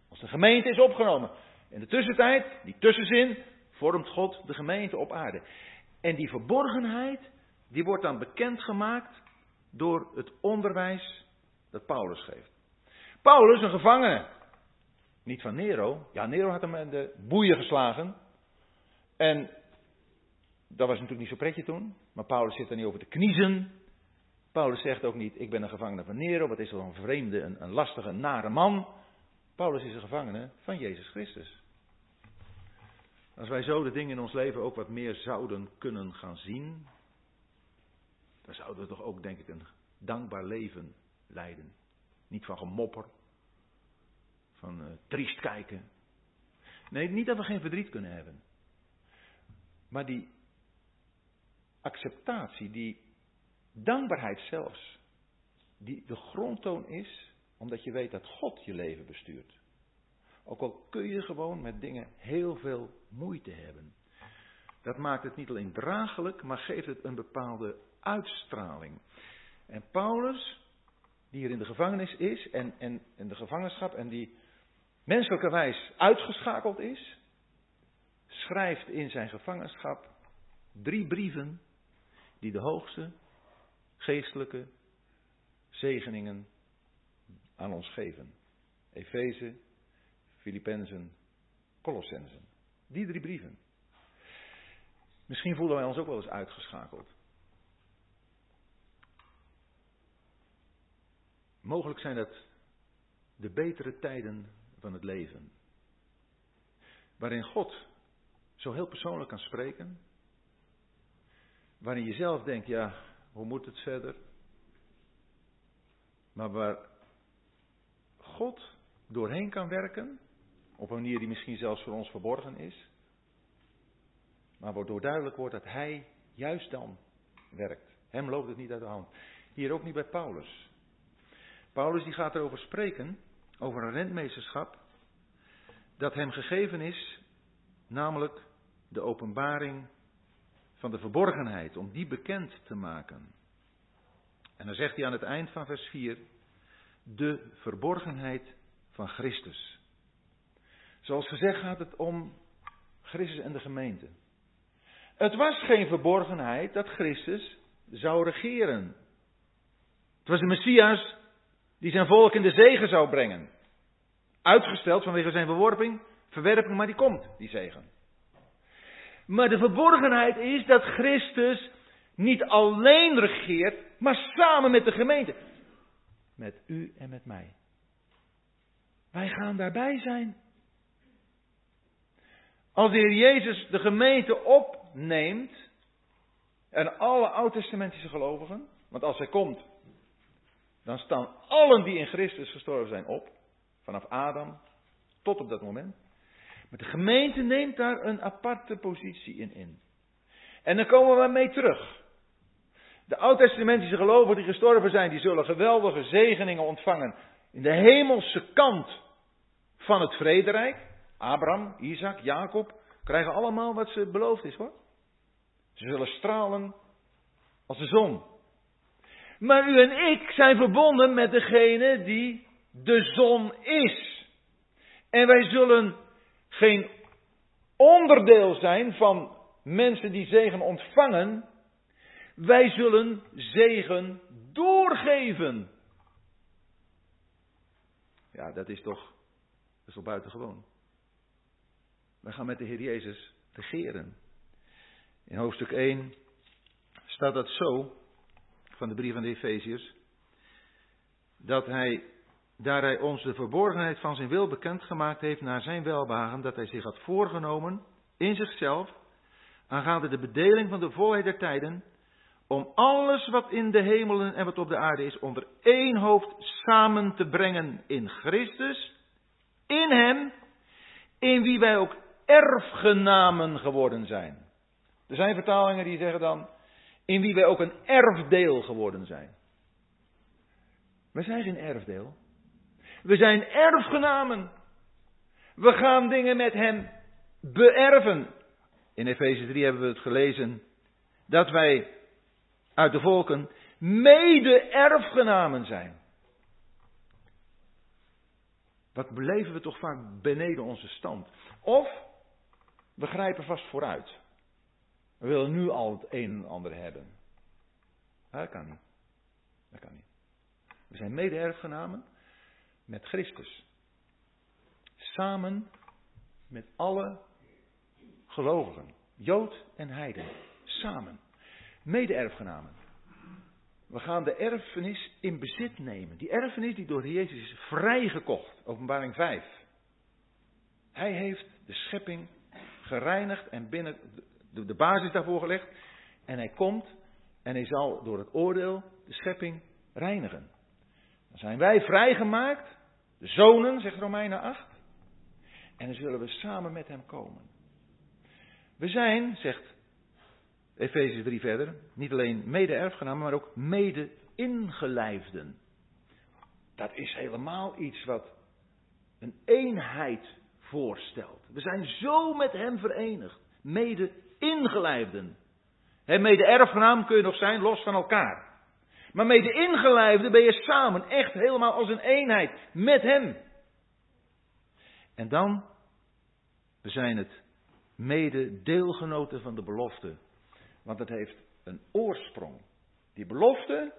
[0.09, 1.29] als de gemeente is opgenomen.
[1.69, 3.37] In de tussentijd, die tussenzin,
[3.71, 5.41] vormt God de gemeente op aarde.
[6.01, 7.31] En die verborgenheid,
[7.69, 9.21] die wordt dan bekendgemaakt
[9.71, 11.25] door het onderwijs
[11.71, 12.51] dat Paulus geeft.
[13.21, 14.25] Paulus, een gevangene,
[15.23, 16.07] niet van Nero.
[16.13, 18.15] Ja, Nero had hem in de boeien geslagen.
[19.17, 19.49] En
[20.68, 21.95] dat was natuurlijk niet zo pretje toen.
[22.14, 23.72] Maar Paulus zit er niet over te kniezen.
[24.52, 26.48] Paulus zegt ook niet, ik ben een gevangene van Nero.
[26.48, 28.88] Wat is er een vreemde, een, een lastige, nare man.
[29.56, 31.64] Paulus is een gevangene van Jezus Christus.
[33.35, 36.88] Als wij zo de dingen in ons leven ook wat meer zouden kunnen gaan zien,
[38.41, 39.61] dan zouden we toch ook, denk ik, een
[39.98, 40.95] dankbaar leven
[41.27, 41.73] leiden.
[42.27, 43.06] Niet van gemopper,
[44.56, 45.89] van uh, triest kijken.
[46.89, 48.41] Nee, niet dat we geen verdriet kunnen hebben.
[49.89, 50.35] Maar die
[51.88, 53.01] acceptatie, die
[53.72, 54.99] dankbaarheid zelfs,
[55.77, 59.59] die de grondtoon is omdat je weet dat God je leven bestuurt.
[60.43, 63.93] Ook al kun je gewoon met dingen heel veel moeite hebben.
[64.81, 69.01] Dat maakt het niet alleen draaglijk, maar geeft het een bepaalde uitstraling.
[69.65, 70.61] En Paulus,
[71.30, 74.38] die hier in de gevangenis is en, en in de gevangenschap en die
[75.03, 77.18] menselijkerwijs uitgeschakeld is,
[78.27, 80.09] schrijft in zijn gevangenschap
[80.72, 81.61] drie brieven
[82.39, 83.11] die de hoogste
[83.97, 84.68] geestelijke
[85.69, 86.47] zegeningen
[87.55, 88.34] aan ons geven.
[88.93, 89.55] Efeze,
[90.35, 91.11] Filippenzen,
[91.81, 92.47] Colossensen.
[92.88, 93.57] Die drie brieven.
[95.26, 97.15] Misschien voelen wij ons ook wel eens uitgeschakeld.
[101.61, 102.45] Mogelijk zijn dat
[103.35, 105.51] de betere tijden van het leven.
[107.18, 107.88] Waarin God
[108.55, 109.99] zo heel persoonlijk kan spreken.
[111.77, 112.93] Waarin je zelf denkt, ja,
[113.31, 114.15] hoe moet het verder?
[116.33, 116.77] Maar waar
[118.17, 118.75] God
[119.07, 120.19] doorheen kan werken,
[120.75, 122.89] op een manier die misschien zelfs voor ons verborgen is.
[124.57, 126.97] Maar waardoor duidelijk wordt dat Hij juist dan
[127.49, 127.95] werkt.
[128.09, 129.07] Hem loopt het niet uit de hand.
[129.53, 130.69] Hier ook niet bij Paulus.
[131.73, 133.19] Paulus die gaat erover spreken,
[133.59, 134.77] over een rentmeesterschap,
[135.97, 137.21] dat hem gegeven is,
[137.87, 138.41] namelijk
[138.87, 139.87] de openbaring
[140.77, 143.31] van de verborgenheid, om die bekend te maken.
[144.57, 146.17] En dan zegt hij aan het eind van vers 4,
[147.03, 148.55] de verborgenheid
[148.91, 149.79] van Christus.
[151.01, 152.33] Zoals gezegd gaat het om
[153.01, 154.07] Christus en de gemeente.
[155.15, 157.57] Het was geen verborgenheid dat Christus
[157.91, 158.95] zou regeren.
[160.19, 161.15] Het was de Messias
[161.79, 163.49] die zijn volk in de zegen zou brengen.
[164.41, 167.89] Uitgesteld vanwege zijn verworping, verwerping, maar die komt, die zegen.
[169.27, 171.69] Maar de verborgenheid is dat Christus
[172.15, 175.35] niet alleen regeert, maar samen met de gemeente.
[176.35, 177.55] Met u en met mij.
[179.11, 180.37] Wij gaan daarbij zijn.
[182.73, 185.67] Als de Heer Jezus de gemeente opneemt,
[186.69, 189.59] en alle oud-testamentische gelovigen, want als hij komt,
[190.83, 193.29] dan staan allen die in Christus gestorven zijn op,
[193.83, 194.59] vanaf Adam
[195.21, 195.95] tot op dat moment.
[196.69, 199.80] Maar de gemeente neemt daar een aparte positie in in.
[200.64, 202.06] En dan komen we mee terug.
[203.06, 207.15] De oud-testamentische gelovigen die gestorven zijn, die zullen geweldige zegeningen ontvangen
[207.52, 208.88] in de hemelse kant
[209.77, 210.76] van het vrederijk.
[211.18, 212.73] Abraham, Isaac, Jacob
[213.03, 214.72] krijgen allemaal wat ze beloofd is hoor.
[215.73, 216.76] Ze zullen stralen
[217.68, 218.22] als de zon.
[219.39, 224.26] Maar u en ik zijn verbonden met degene die de zon is.
[225.10, 225.95] En wij zullen
[226.57, 226.89] geen
[227.75, 231.49] onderdeel zijn van mensen die zegen ontvangen.
[232.35, 234.21] Wij zullen zegen
[234.53, 235.69] doorgeven.
[238.31, 240.65] Ja, dat is toch, dat is toch buitengewoon.
[242.19, 244.15] Wij gaan met de Heer Jezus regeren.
[245.25, 246.13] In hoofdstuk 1
[247.05, 247.95] staat dat zo
[248.63, 249.93] van de brief van de Efeziërs.
[251.38, 252.03] Dat hij,
[252.57, 256.65] daar hij ons de verborgenheid van zijn wil bekendgemaakt heeft naar zijn welbehagen, dat hij
[256.65, 257.81] zich had voorgenomen
[258.17, 258.89] in zichzelf,
[259.67, 261.84] aangaande de bedeling van de volheid der tijden,
[262.47, 266.35] om alles wat in de hemelen en wat op de aarde is onder één hoofd
[266.38, 268.91] samen te brengen in Christus,
[269.67, 270.31] in Hem,
[271.19, 274.45] in wie wij ook erfgenamen geworden zijn.
[275.07, 276.49] Er zijn vertalingen die zeggen dan,
[277.05, 279.35] in wie wij ook een erfdeel geworden zijn.
[281.13, 282.15] We zijn geen erfdeel.
[283.03, 284.51] We zijn erfgenamen.
[285.55, 286.89] We gaan dingen met Hem
[287.41, 288.27] beërven.
[288.93, 290.61] In Efeze 3 hebben we het gelezen
[291.25, 291.87] dat wij
[292.73, 295.99] uit de volken mede-erfgenamen zijn.
[298.93, 301.29] Wat beleven we toch vaak beneden onze stand?
[301.61, 301.87] Of
[302.93, 304.19] we grijpen vast vooruit.
[305.17, 307.07] We willen nu al het een en ander hebben.
[308.31, 308.79] Dat kan niet.
[309.71, 310.05] Dat kan niet.
[310.87, 312.03] We zijn mede-erfgenamen
[312.88, 313.65] met Christus.
[314.95, 315.69] Samen
[316.47, 317.19] met alle
[318.27, 318.93] gelovigen.
[319.15, 320.26] Jood en heiden.
[320.64, 321.19] Samen.
[321.84, 322.72] Mede-erfgenamen.
[323.88, 326.18] We gaan de erfenis in bezit nemen.
[326.18, 328.61] Die erfenis die door Jezus is vrijgekocht.
[328.65, 329.43] Openbaring 5.
[330.91, 332.27] Hij heeft de schepping
[332.81, 333.97] gereinigd en binnen
[334.51, 335.68] de, basis daarvoor gelegd.
[336.26, 336.85] En hij komt
[337.43, 339.61] en hij zal door het oordeel de schepping
[339.93, 340.49] reinigen.
[341.30, 342.76] Dan zijn wij vrijgemaakt, de
[343.19, 344.68] zonen, zegt Romeinen 8.
[345.77, 347.41] En dan zullen we samen met hem komen.
[348.77, 349.76] We zijn, zegt
[350.77, 355.57] Efeze 3 verder, niet alleen mede-erfgenamen, maar ook mede-ingelijfden.
[356.76, 358.35] Dat is helemaal iets wat
[359.19, 360.27] een eenheid
[360.60, 361.45] voorstelt.
[361.53, 365.38] We zijn zo met hem verenigd, mede ingelijfden.
[366.06, 368.46] mede erfgenaam kun je nog zijn, los van elkaar.
[369.18, 373.38] Maar mede ingelijfde ben je samen, echt helemaal als een eenheid met hem.
[375.15, 375.64] En dan,
[376.81, 377.44] we zijn het
[377.95, 380.18] mede deelgenoten van de belofte.
[380.84, 382.61] Want het heeft een oorsprong.
[383.14, 383.94] Die belofte,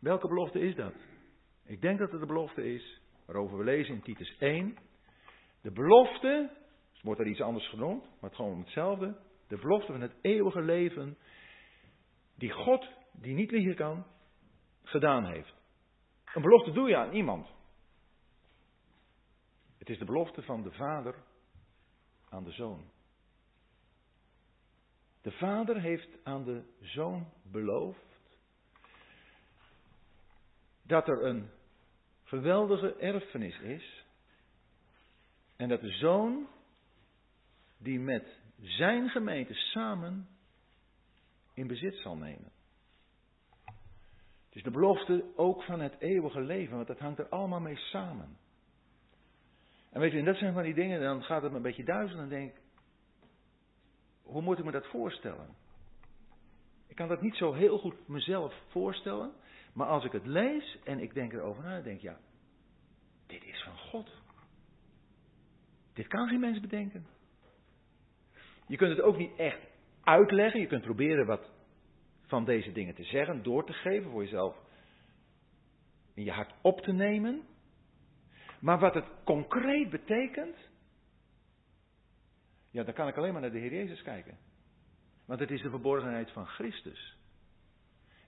[0.00, 0.94] welke belofte is dat?
[1.64, 4.76] Ik denk dat het de belofte is waarover we lezen in Titus 1.
[5.62, 6.50] De belofte,
[7.02, 9.16] wordt er iets anders genoemd, maar het gewoon hetzelfde.
[9.48, 11.16] De belofte van het eeuwige leven,
[12.34, 14.06] die God, die niet liegen kan,
[14.86, 15.54] gedaan heeft.
[16.34, 17.48] Een belofte doe je aan iemand.
[19.78, 21.14] Het is de belofte van de vader
[22.28, 22.90] aan de zoon.
[25.22, 28.04] De vader heeft aan de zoon beloofd
[30.82, 31.50] dat er een
[32.22, 34.04] geweldige erfenis is.
[35.56, 36.48] En dat de zoon
[37.78, 40.28] die met zijn gemeente samen
[41.54, 42.52] in bezit zal nemen.
[44.56, 48.36] Is de belofte ook van het eeuwige leven, want dat hangt er allemaal mee samen.
[49.90, 51.84] En weet je, en dat zijn van die dingen, dan gaat het me een beetje
[51.84, 52.54] duizelen en denk
[54.22, 55.48] hoe moet ik me dat voorstellen?
[56.86, 59.32] Ik kan dat niet zo heel goed mezelf voorstellen,
[59.72, 62.18] maar als ik het lees en ik denk erover na, denk ik, ja,
[63.26, 64.10] dit is van God.
[65.92, 67.06] Dit kan geen mens bedenken.
[68.66, 69.60] Je kunt het ook niet echt
[70.02, 70.60] uitleggen.
[70.60, 71.50] Je kunt proberen wat
[72.26, 74.56] van deze dingen te zeggen, door te geven voor jezelf
[76.14, 77.42] in je hart op te nemen.
[78.60, 80.56] Maar wat het concreet betekent,
[82.70, 84.38] ja, dan kan ik alleen maar naar de Heer Jezus kijken.
[85.24, 87.16] Want het is de verborgenheid van Christus.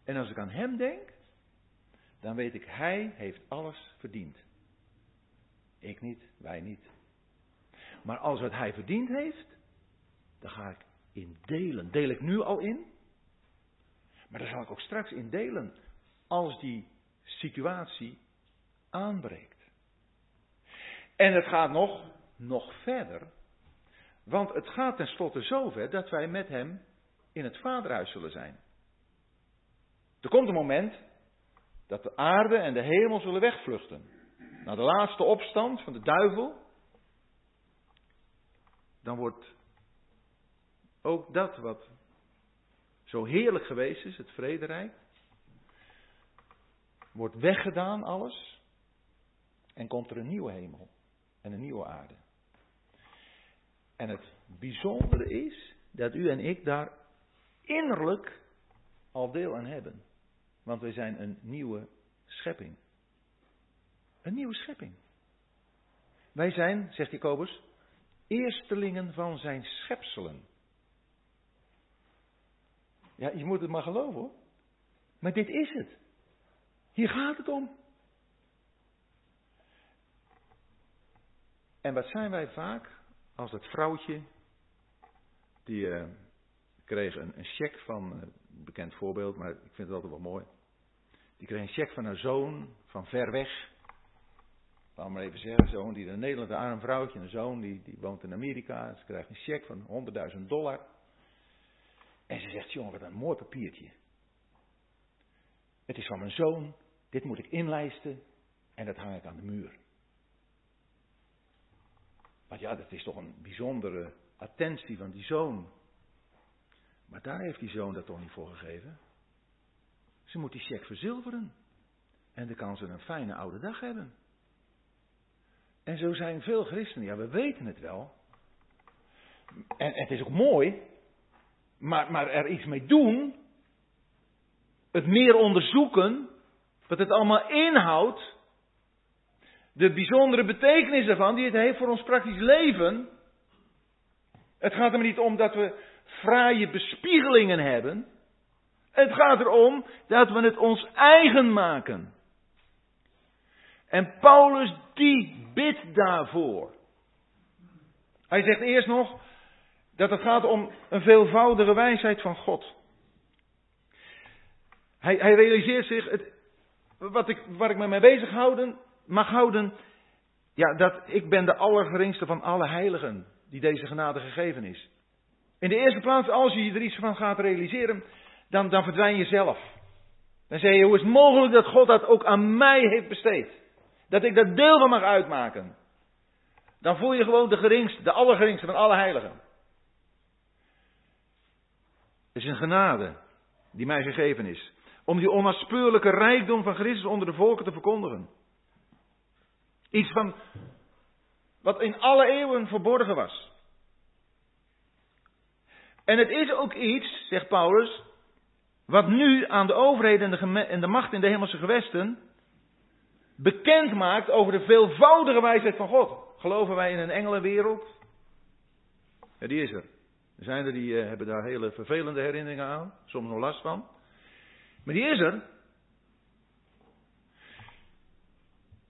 [0.05, 1.13] En als ik aan Hem denk,
[2.21, 4.37] dan weet ik, Hij heeft alles verdiend.
[5.79, 6.91] Ik niet, wij niet.
[8.03, 9.47] Maar als wat Hij verdiend heeft,
[10.39, 11.91] dan ga ik in delen.
[11.91, 12.87] Deel ik nu al in,
[14.29, 15.75] maar dan zal ik ook straks in delen
[16.27, 16.89] als die
[17.23, 18.19] situatie
[18.91, 19.71] aanbreekt.
[21.17, 22.05] En het gaat nog,
[22.37, 23.29] nog verder.
[24.25, 26.83] Want het gaat tenslotte zover dat wij met hem
[27.33, 28.61] in het vaderhuis zullen zijn.
[30.21, 30.95] Er komt een moment
[31.87, 34.11] dat de aarde en de hemel zullen wegvluchten.
[34.65, 36.55] Na de laatste opstand van de duivel,
[39.03, 39.55] dan wordt
[41.03, 41.89] ook dat wat
[43.09, 44.93] zo heerlijk geweest is, het vrederijk,
[47.13, 48.63] wordt weggedaan alles
[49.75, 50.89] en komt er een nieuwe hemel
[51.41, 52.15] en een nieuwe aarde.
[53.97, 56.93] En het bijzondere is dat u en ik daar
[57.63, 58.41] innerlijk
[59.13, 60.03] al deel aan hebben.
[60.63, 61.89] Want wij zijn een nieuwe
[62.25, 62.77] schepping.
[64.23, 64.95] Een nieuwe schepping.
[66.33, 67.63] Wij zijn, zegt Jacobus,
[68.27, 70.48] eerstelingen van zijn schepselen.
[73.19, 74.31] Ja, je moet het maar geloven hoor.
[75.19, 75.97] Maar dit is het.
[76.93, 77.77] Hier gaat het om.
[81.81, 82.97] En wat zijn wij vaak
[83.35, 84.23] als dat vrouwtje,
[85.65, 86.05] die uh,
[86.85, 90.45] kreeg een, een cheque van, uh, bekend voorbeeld, maar ik vind het altijd wel mooi.
[91.37, 93.71] Die kreeg een cheque van haar zoon van ver weg.
[94.95, 98.33] Laat maar even zeggen, zoon die een arm vrouwtje, een zoon die, die woont in
[98.33, 98.95] Amerika.
[98.95, 100.81] Ze krijgt een cheque van 100.000 dollar.
[102.29, 103.91] En ze zegt, jongen, wat een mooi papiertje.
[105.85, 106.75] Het is van mijn zoon,
[107.11, 108.23] dit moet ik inlijsten
[108.75, 109.79] en dat hang ik aan de muur.
[112.49, 115.73] Want ja, dat is toch een bijzondere attentie van die zoon.
[117.07, 118.99] Maar daar heeft die zoon dat toch niet voor gegeven.
[120.25, 121.53] Ze moet die cheque verzilveren.
[122.35, 124.15] En dan kan ze een fijne oude dag hebben.
[125.83, 127.07] En zo zijn veel christenen.
[127.07, 128.15] Ja, we weten het wel.
[129.77, 130.88] En het is ook mooi.
[131.79, 133.35] Maar, maar er iets mee doen.
[134.93, 136.29] Het meer onderzoeken.
[136.87, 138.37] Wat het allemaal inhoudt
[139.79, 143.09] de bijzondere betekenis ervan die het heeft voor ons praktisch leven.
[144.59, 145.75] Het gaat er niet om dat we
[146.05, 148.07] fraaie bespiegelingen hebben.
[148.93, 152.13] Het gaat erom dat we het ons eigen maken.
[153.89, 156.71] En Paulus die bidt daarvoor.
[158.29, 159.21] Hij zegt eerst nog
[159.99, 162.75] dat het gaat om een veelvoudige wijsheid van God.
[164.99, 166.23] Hij, hij realiseert zich, het,
[166.99, 169.73] wat ik, waar ik me mee bezig houden, mag houden,
[170.55, 174.91] ja, dat ik ben de allergeringste van alle heiligen die deze genade gegeven is.
[175.61, 178.05] In de eerste plaats, als je er iets van gaat realiseren,
[178.51, 179.59] dan, dan verdwijn je zelf.
[180.49, 183.49] Dan zeg je, hoe is het mogelijk dat God dat ook aan mij heeft besteed?
[184.09, 185.77] Dat ik daar deel van mag uitmaken.
[186.81, 189.47] Dan voel je gewoon de geringste, de allergeringste van alle heiligen.
[192.39, 193.17] Is een genade
[193.73, 194.73] die mij gegeven is.
[195.05, 198.29] Om die onnaspeurlijke rijkdom van Christus onder de volken te verkondigen.
[199.91, 200.35] Iets van
[201.63, 203.53] wat in alle eeuwen verborgen was.
[206.05, 208.03] En het is ook iets, zegt Paulus,
[208.87, 212.19] wat nu aan de overheden en de, en de macht in de hemelse gewesten
[213.37, 216.19] bekend maakt over de veelvoudige wijsheid van God.
[216.37, 217.85] Geloven wij in een engelenwereld?
[219.39, 219.97] Ja, die is er.
[220.39, 223.89] Er zijn er die uh, hebben daar hele vervelende herinneringen aan, soms nog last van.
[224.85, 225.43] Maar die is er.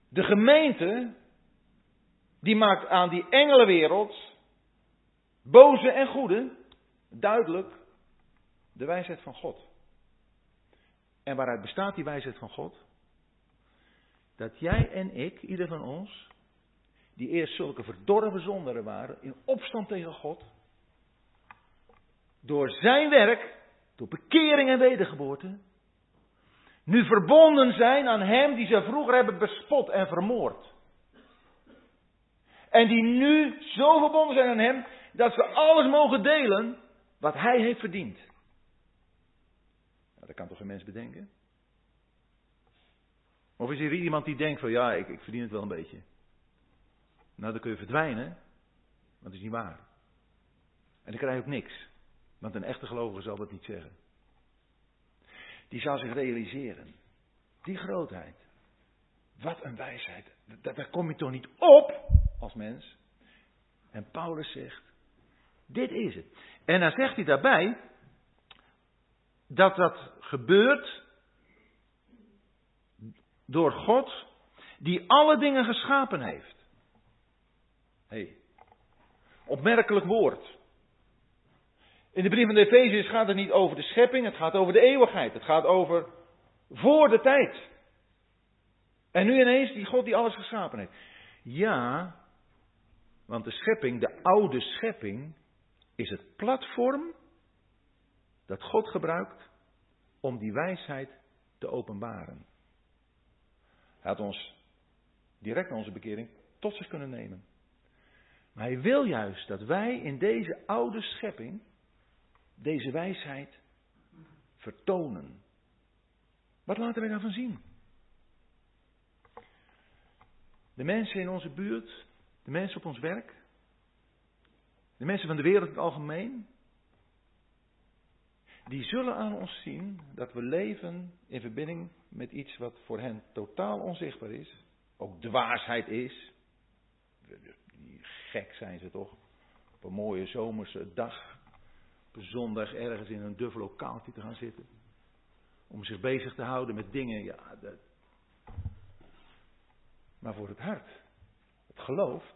[0.09, 1.13] De gemeente,
[2.39, 4.33] die maakt aan die engelenwereld,
[5.41, 6.51] boze en goede,
[7.09, 7.73] duidelijk
[8.73, 9.67] de wijsheid van God.
[11.23, 12.75] En waaruit bestaat die wijsheid van God?
[14.35, 16.27] Dat jij en ik, ieder van ons,
[17.13, 20.43] die eerst zulke verdorven zonderen waren, in opstand tegen God,
[22.49, 23.55] door zijn werk,
[23.95, 25.57] door bekering en wedergeboorte,
[26.83, 30.73] nu verbonden zijn aan hem die ze vroeger hebben bespot en vermoord.
[32.69, 36.77] En die nu zo verbonden zijn aan hem dat ze alles mogen delen
[37.19, 38.17] wat hij heeft verdiend.
[40.15, 41.29] Nou, dat kan toch geen mens bedenken?
[43.57, 46.01] Of is er iemand die denkt van ja, ik, ik verdien het wel een beetje.
[47.35, 49.79] Nou, dan kun je verdwijnen, want dat is niet waar.
[51.03, 51.88] En dan krijg je ook niks.
[52.39, 53.91] Want een echte gelovige zal dat niet zeggen.
[55.67, 56.95] Die zal zich realiseren.
[57.63, 58.35] Die grootheid.
[59.41, 60.35] Wat een wijsheid.
[60.61, 62.09] Daar, kom je toch niet op
[62.39, 62.97] als mens.
[63.91, 64.83] En Paulus zegt,
[65.65, 66.25] dit is het.
[66.65, 67.77] En dan zegt hij daarbij
[69.47, 71.03] dat dat gebeurt
[73.45, 74.25] door God
[74.77, 76.67] die alle dingen geschapen heeft.
[78.07, 78.37] hey,
[79.45, 80.58] opmerkelijk woord.
[82.19, 84.73] In de brief van de Efeziërs gaat het niet over de schepping, het gaat over
[84.73, 85.33] de eeuwigheid.
[85.33, 86.05] Het gaat over
[86.69, 87.69] voor de tijd.
[89.11, 90.91] En nu ineens die God die alles geschapen heeft.
[91.43, 92.15] Ja,
[93.25, 95.35] want de schepping, de oude schepping,
[95.95, 97.13] is het platform
[98.45, 99.49] dat God gebruikt
[100.19, 101.09] om die wijsheid
[101.57, 102.45] te openbaren.
[103.99, 104.55] Hij had ons
[105.41, 106.29] direct onze bekering
[106.59, 107.43] tot zich kunnen nemen.
[108.53, 111.61] Maar hij wil juist dat wij in deze oude schepping
[112.61, 113.59] deze wijsheid
[114.57, 115.41] vertonen.
[116.63, 117.59] Wat laten wij daarvan zien?
[120.73, 122.05] De mensen in onze buurt,
[122.43, 123.35] de mensen op ons werk,
[124.97, 126.47] de mensen van de wereld in het algemeen,
[128.63, 133.23] die zullen aan ons zien dat we leven in verbinding met iets wat voor hen
[133.33, 134.65] totaal onzichtbaar is,
[134.97, 136.31] ook dwaasheid is.
[138.01, 139.11] Gek zijn ze toch?
[139.75, 141.38] Op een mooie zomerse dag
[142.09, 144.67] op een zondag ergens in een duf lokaaltje te gaan zitten.
[145.67, 147.55] Om zich bezig te houden met dingen, ja.
[147.61, 147.79] Dat...
[150.19, 151.01] Maar voor het hart,
[151.67, 152.33] het geloof,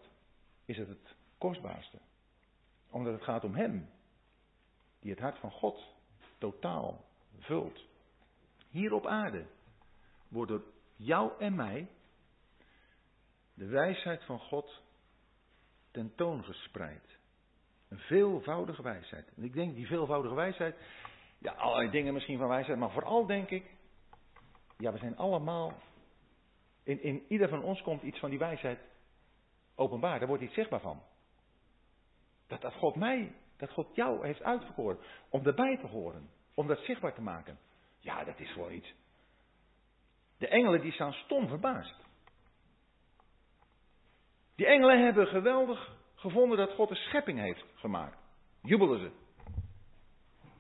[0.65, 1.99] is het het kostbaarste.
[2.89, 3.89] Omdat het gaat om Hem,
[4.99, 5.95] die het hart van God
[6.37, 7.05] totaal
[7.39, 7.85] vult.
[8.69, 9.45] Hier op aarde
[10.27, 10.63] wordt door
[10.95, 11.89] jou en mij
[13.53, 14.81] de wijsheid van God
[15.91, 17.21] tentoongespreid.
[17.93, 19.33] Een veelvoudige wijsheid.
[19.35, 20.75] En ik denk die veelvoudige wijsheid,
[21.37, 23.65] ja, allerlei dingen misschien van wijsheid, maar vooral denk ik,
[24.77, 25.73] ja, we zijn allemaal,
[26.83, 28.79] in, in ieder van ons komt iets van die wijsheid
[29.75, 30.19] openbaar.
[30.19, 31.03] Daar wordt iets zichtbaar van.
[32.47, 34.99] Dat, dat God mij, dat God jou heeft uitverkoren
[35.29, 37.59] om erbij te horen, om dat zichtbaar te maken.
[37.99, 38.93] Ja, dat is voor iets.
[40.37, 42.05] De engelen die staan stom verbaasd.
[44.55, 48.17] Die engelen hebben geweldig gevonden dat God een schepping heeft gemaakt.
[48.61, 49.11] Jubelden ze.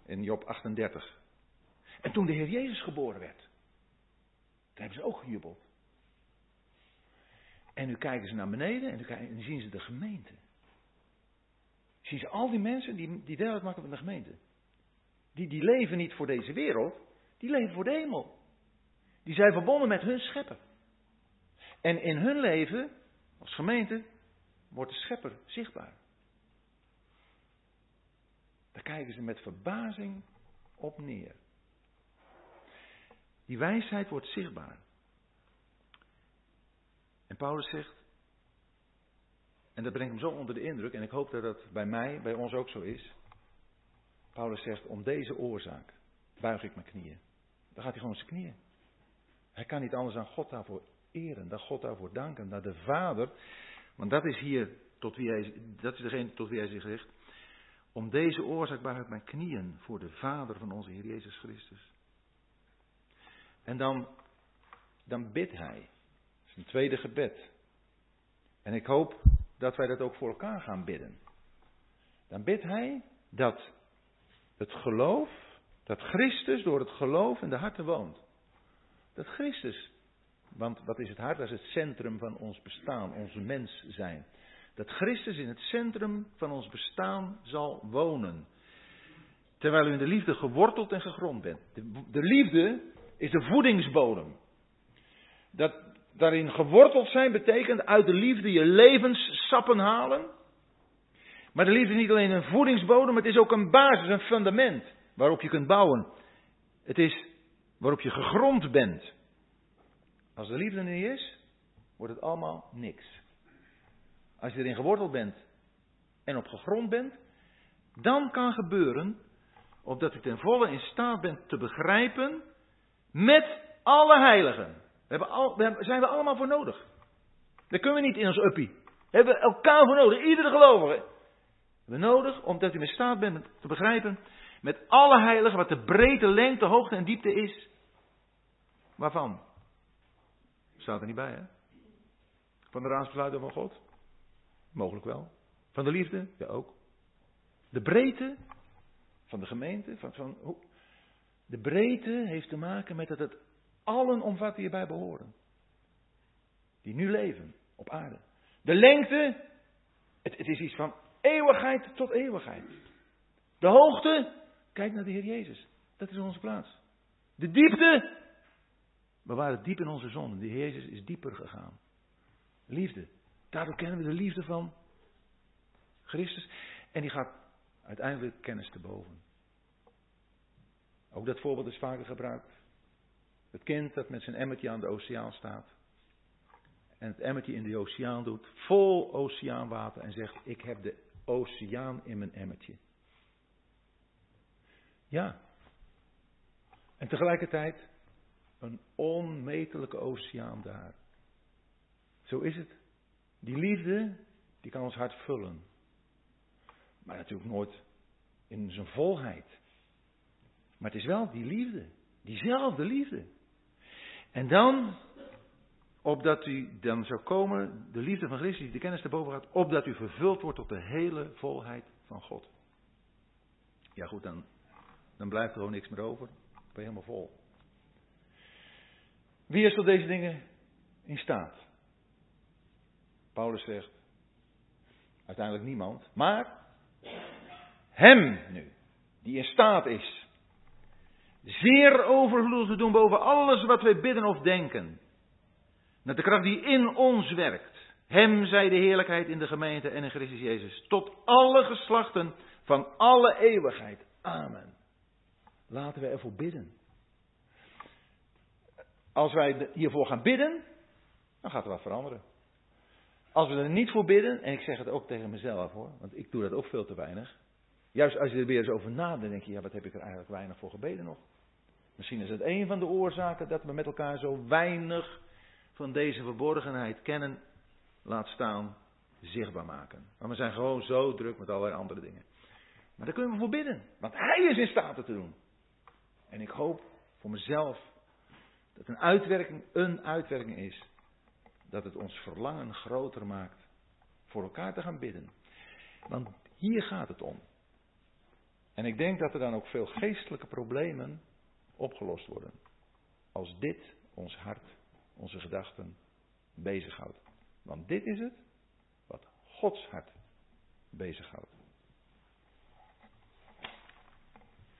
[0.05, 1.19] In Job 38.
[2.01, 3.37] En toen de Heer Jezus geboren werd,
[4.73, 5.59] toen hebben ze ook gejubeld.
[7.73, 10.33] En nu kijken ze naar beneden en dan zien ze de gemeente.
[12.01, 14.35] Zien ze al die mensen die, die deel uitmaken van de gemeente.
[15.33, 16.95] Die, die leven niet voor deze wereld,
[17.37, 18.37] die leven voor de hemel.
[19.23, 20.57] Die zijn verbonden met hun schepper.
[21.81, 22.91] En in hun leven,
[23.39, 24.03] als gemeente,
[24.73, 25.93] wordt de schepper zichtbaar.
[28.71, 30.23] Daar kijken ze met verbazing
[30.75, 31.35] op neer.
[33.45, 34.77] Die wijsheid wordt zichtbaar.
[37.27, 37.95] En Paulus zegt,
[39.73, 42.21] en dat brengt hem zo onder de indruk, en ik hoop dat dat bij mij,
[42.21, 43.13] bij ons ook zo is.
[44.33, 45.93] Paulus zegt, om deze oorzaak
[46.39, 47.19] buig ik mijn knieën.
[47.73, 48.55] Dan gaat hij gewoon zijn knieën.
[49.53, 50.81] Hij kan niet anders dan God daarvoor
[51.11, 53.29] eren, dan God daarvoor danken, naar de Vader
[53.95, 57.07] want dat is hier tot wie hij, dat is degene tot wie hij zich richt.
[57.91, 61.91] Om deze oorzaak buig mijn knieën voor de Vader van onze Heer Jezus Christus.
[63.63, 64.07] En dan,
[65.05, 65.79] dan bidt hij.
[65.79, 67.51] Dat is een tweede gebed.
[68.63, 69.21] En ik hoop
[69.57, 71.19] dat wij dat ook voor elkaar gaan bidden.
[72.27, 73.71] Dan bidt hij dat
[74.57, 75.29] het geloof
[75.83, 78.21] Dat Christus door het geloof in de harten woont.
[79.13, 79.91] Dat Christus,
[80.57, 81.37] want wat is het hart?
[81.37, 84.25] Dat is het centrum van ons bestaan, ons mens zijn.
[84.75, 88.45] Dat Christus in het centrum van ons bestaan zal wonen.
[89.57, 91.59] Terwijl u in de liefde geworteld en gegrond bent.
[91.73, 92.81] De, de liefde
[93.17, 94.35] is de voedingsbodem.
[95.51, 95.73] Dat
[96.13, 100.25] daarin geworteld zijn betekent uit de liefde je levenssappen halen.
[101.53, 104.83] Maar de liefde is niet alleen een voedingsbodem, het is ook een basis, een fundament
[105.15, 106.07] waarop je kunt bouwen.
[106.83, 107.25] Het is
[107.77, 109.13] waarop je gegrond bent.
[110.35, 111.39] Als de liefde niet is,
[111.97, 113.21] wordt het allemaal niks.
[114.39, 115.35] Als je erin geworteld bent
[116.23, 117.13] en op gegrond bent,
[118.01, 119.17] dan kan gebeuren,
[119.83, 122.41] opdat u ten volle in staat bent te begrijpen,
[123.11, 124.73] met alle heiligen.
[124.73, 126.85] We hebben al, daar zijn we allemaal voor nodig.
[127.67, 128.67] Daar kunnen we niet in ons uppie.
[129.11, 131.03] We hebben elkaar voor nodig, iedere gelovige.
[131.85, 134.19] We hebben nodig, omdat u in staat bent te begrijpen,
[134.61, 137.69] met alle heiligen, wat de breedte, lengte, hoogte en diepte is.
[138.95, 139.39] Waarvan?
[140.83, 141.43] Staat er niet bij, hè?
[142.59, 143.81] Van de raadsbesluiten van God?
[144.71, 145.31] Mogelijk wel.
[145.71, 146.27] Van de liefde?
[146.37, 146.73] Ja, ook.
[147.69, 148.37] De breedte
[149.25, 149.97] van de gemeente?
[149.97, 150.57] Van, van,
[151.45, 153.37] de breedte heeft te maken met dat het
[153.83, 155.33] allen omvat die hierbij behoren.
[156.81, 158.19] Die nu leven op aarde.
[158.61, 159.49] De lengte,
[160.21, 162.65] het, het is iets van eeuwigheid tot eeuwigheid.
[163.59, 164.33] De hoogte,
[164.73, 165.67] kijk naar de Heer Jezus.
[165.97, 166.77] Dat is onze plaats.
[167.35, 168.21] De diepte,
[169.23, 170.37] we waren diep in onze zonde.
[170.37, 171.79] De Heer Jezus is dieper gegaan.
[172.65, 173.07] Liefde.
[173.49, 174.73] Daardoor kennen we de liefde van
[176.03, 176.49] Christus.
[176.91, 177.33] En die gaat
[177.81, 179.21] uiteindelijk kennis te boven.
[181.11, 182.61] Ook dat voorbeeld is vaker gebruikt.
[183.51, 185.75] Het kind dat met zijn emmertje aan de oceaan staat.
[186.97, 190.01] En het emmertje in de oceaan doet, vol oceaanwater.
[190.01, 192.77] En zegt, ik heb de oceaan in mijn emmertje.
[195.07, 195.41] Ja.
[196.97, 197.89] En tegelijkertijd
[198.63, 200.95] een onmetelijke oceaan daar.
[202.23, 202.77] Zo is het.
[203.39, 204.15] Die liefde,
[204.61, 205.63] die kan ons hart vullen.
[207.03, 207.83] Maar natuurlijk nooit
[208.47, 209.59] in zijn volheid.
[210.77, 211.85] Maar het is wel die liefde.
[212.21, 213.25] Diezelfde liefde.
[214.31, 214.97] En dan,
[216.01, 219.85] opdat u dan zou komen, de liefde van Christus, die de kennis erboven gaat, opdat
[219.85, 222.49] u vervuld wordt tot de hele volheid van God.
[223.93, 224.45] Ja goed, dan,
[225.17, 226.27] dan blijft er gewoon niks meer over.
[226.27, 227.42] Dan ben helemaal vol.
[229.47, 230.41] Wie is tot deze dingen
[231.05, 231.63] in staat?
[233.33, 233.89] Paulus zegt,
[235.25, 236.47] uiteindelijk niemand, maar
[237.89, 238.71] hem nu,
[239.23, 240.27] die in staat is,
[241.43, 244.99] zeer overvloedig te doen boven alles wat wij bidden of denken.
[246.03, 247.71] Met de kracht die in ons werkt.
[248.07, 250.85] Hem zij de heerlijkheid in de gemeente en in Christus Jezus.
[250.87, 252.33] Tot alle geslachten
[252.63, 254.05] van alle eeuwigheid.
[254.21, 254.73] Amen.
[255.67, 256.71] Laten we ervoor bidden.
[259.13, 260.63] Als wij hiervoor gaan bidden,
[261.41, 262.21] dan gaat er wat veranderen.
[263.31, 266.17] Als we er niet voor bidden, en ik zeg het ook tegen mezelf hoor, want
[266.17, 267.37] ik doe dat ook veel te weinig.
[267.91, 269.99] Juist als je er weer eens over nadenkt, denk je, ja, wat heb ik er
[269.99, 271.17] eigenlijk weinig voor gebeden nog?
[271.95, 275.21] Misschien is het een van de oorzaken dat we met elkaar zo weinig
[275.73, 277.39] van deze verborgenheid kennen,
[278.01, 278.75] laat staan,
[279.21, 280.05] zichtbaar maken.
[280.19, 282.23] Maar we zijn gewoon zo druk met allerlei andere dingen.
[282.95, 285.33] Maar daar kunnen we voor bidden, want Hij is in staat het te doen.
[286.29, 286.81] En ik hoop
[287.19, 287.79] voor mezelf
[288.73, 290.89] dat een uitwerking een uitwerking is
[291.69, 293.67] dat het ons verlangen groter maakt
[294.27, 295.29] voor elkaar te gaan bidden.
[296.07, 297.39] Want hier gaat het om.
[298.73, 301.21] En ik denk dat er dan ook veel geestelijke problemen
[301.75, 302.51] opgelost worden.
[303.31, 304.75] Als dit ons hart,
[305.13, 305.97] onze gedachten
[306.53, 307.21] bezighoudt.
[307.61, 308.33] Want dit is het
[309.07, 310.11] wat Gods hart
[310.89, 311.52] bezighoudt.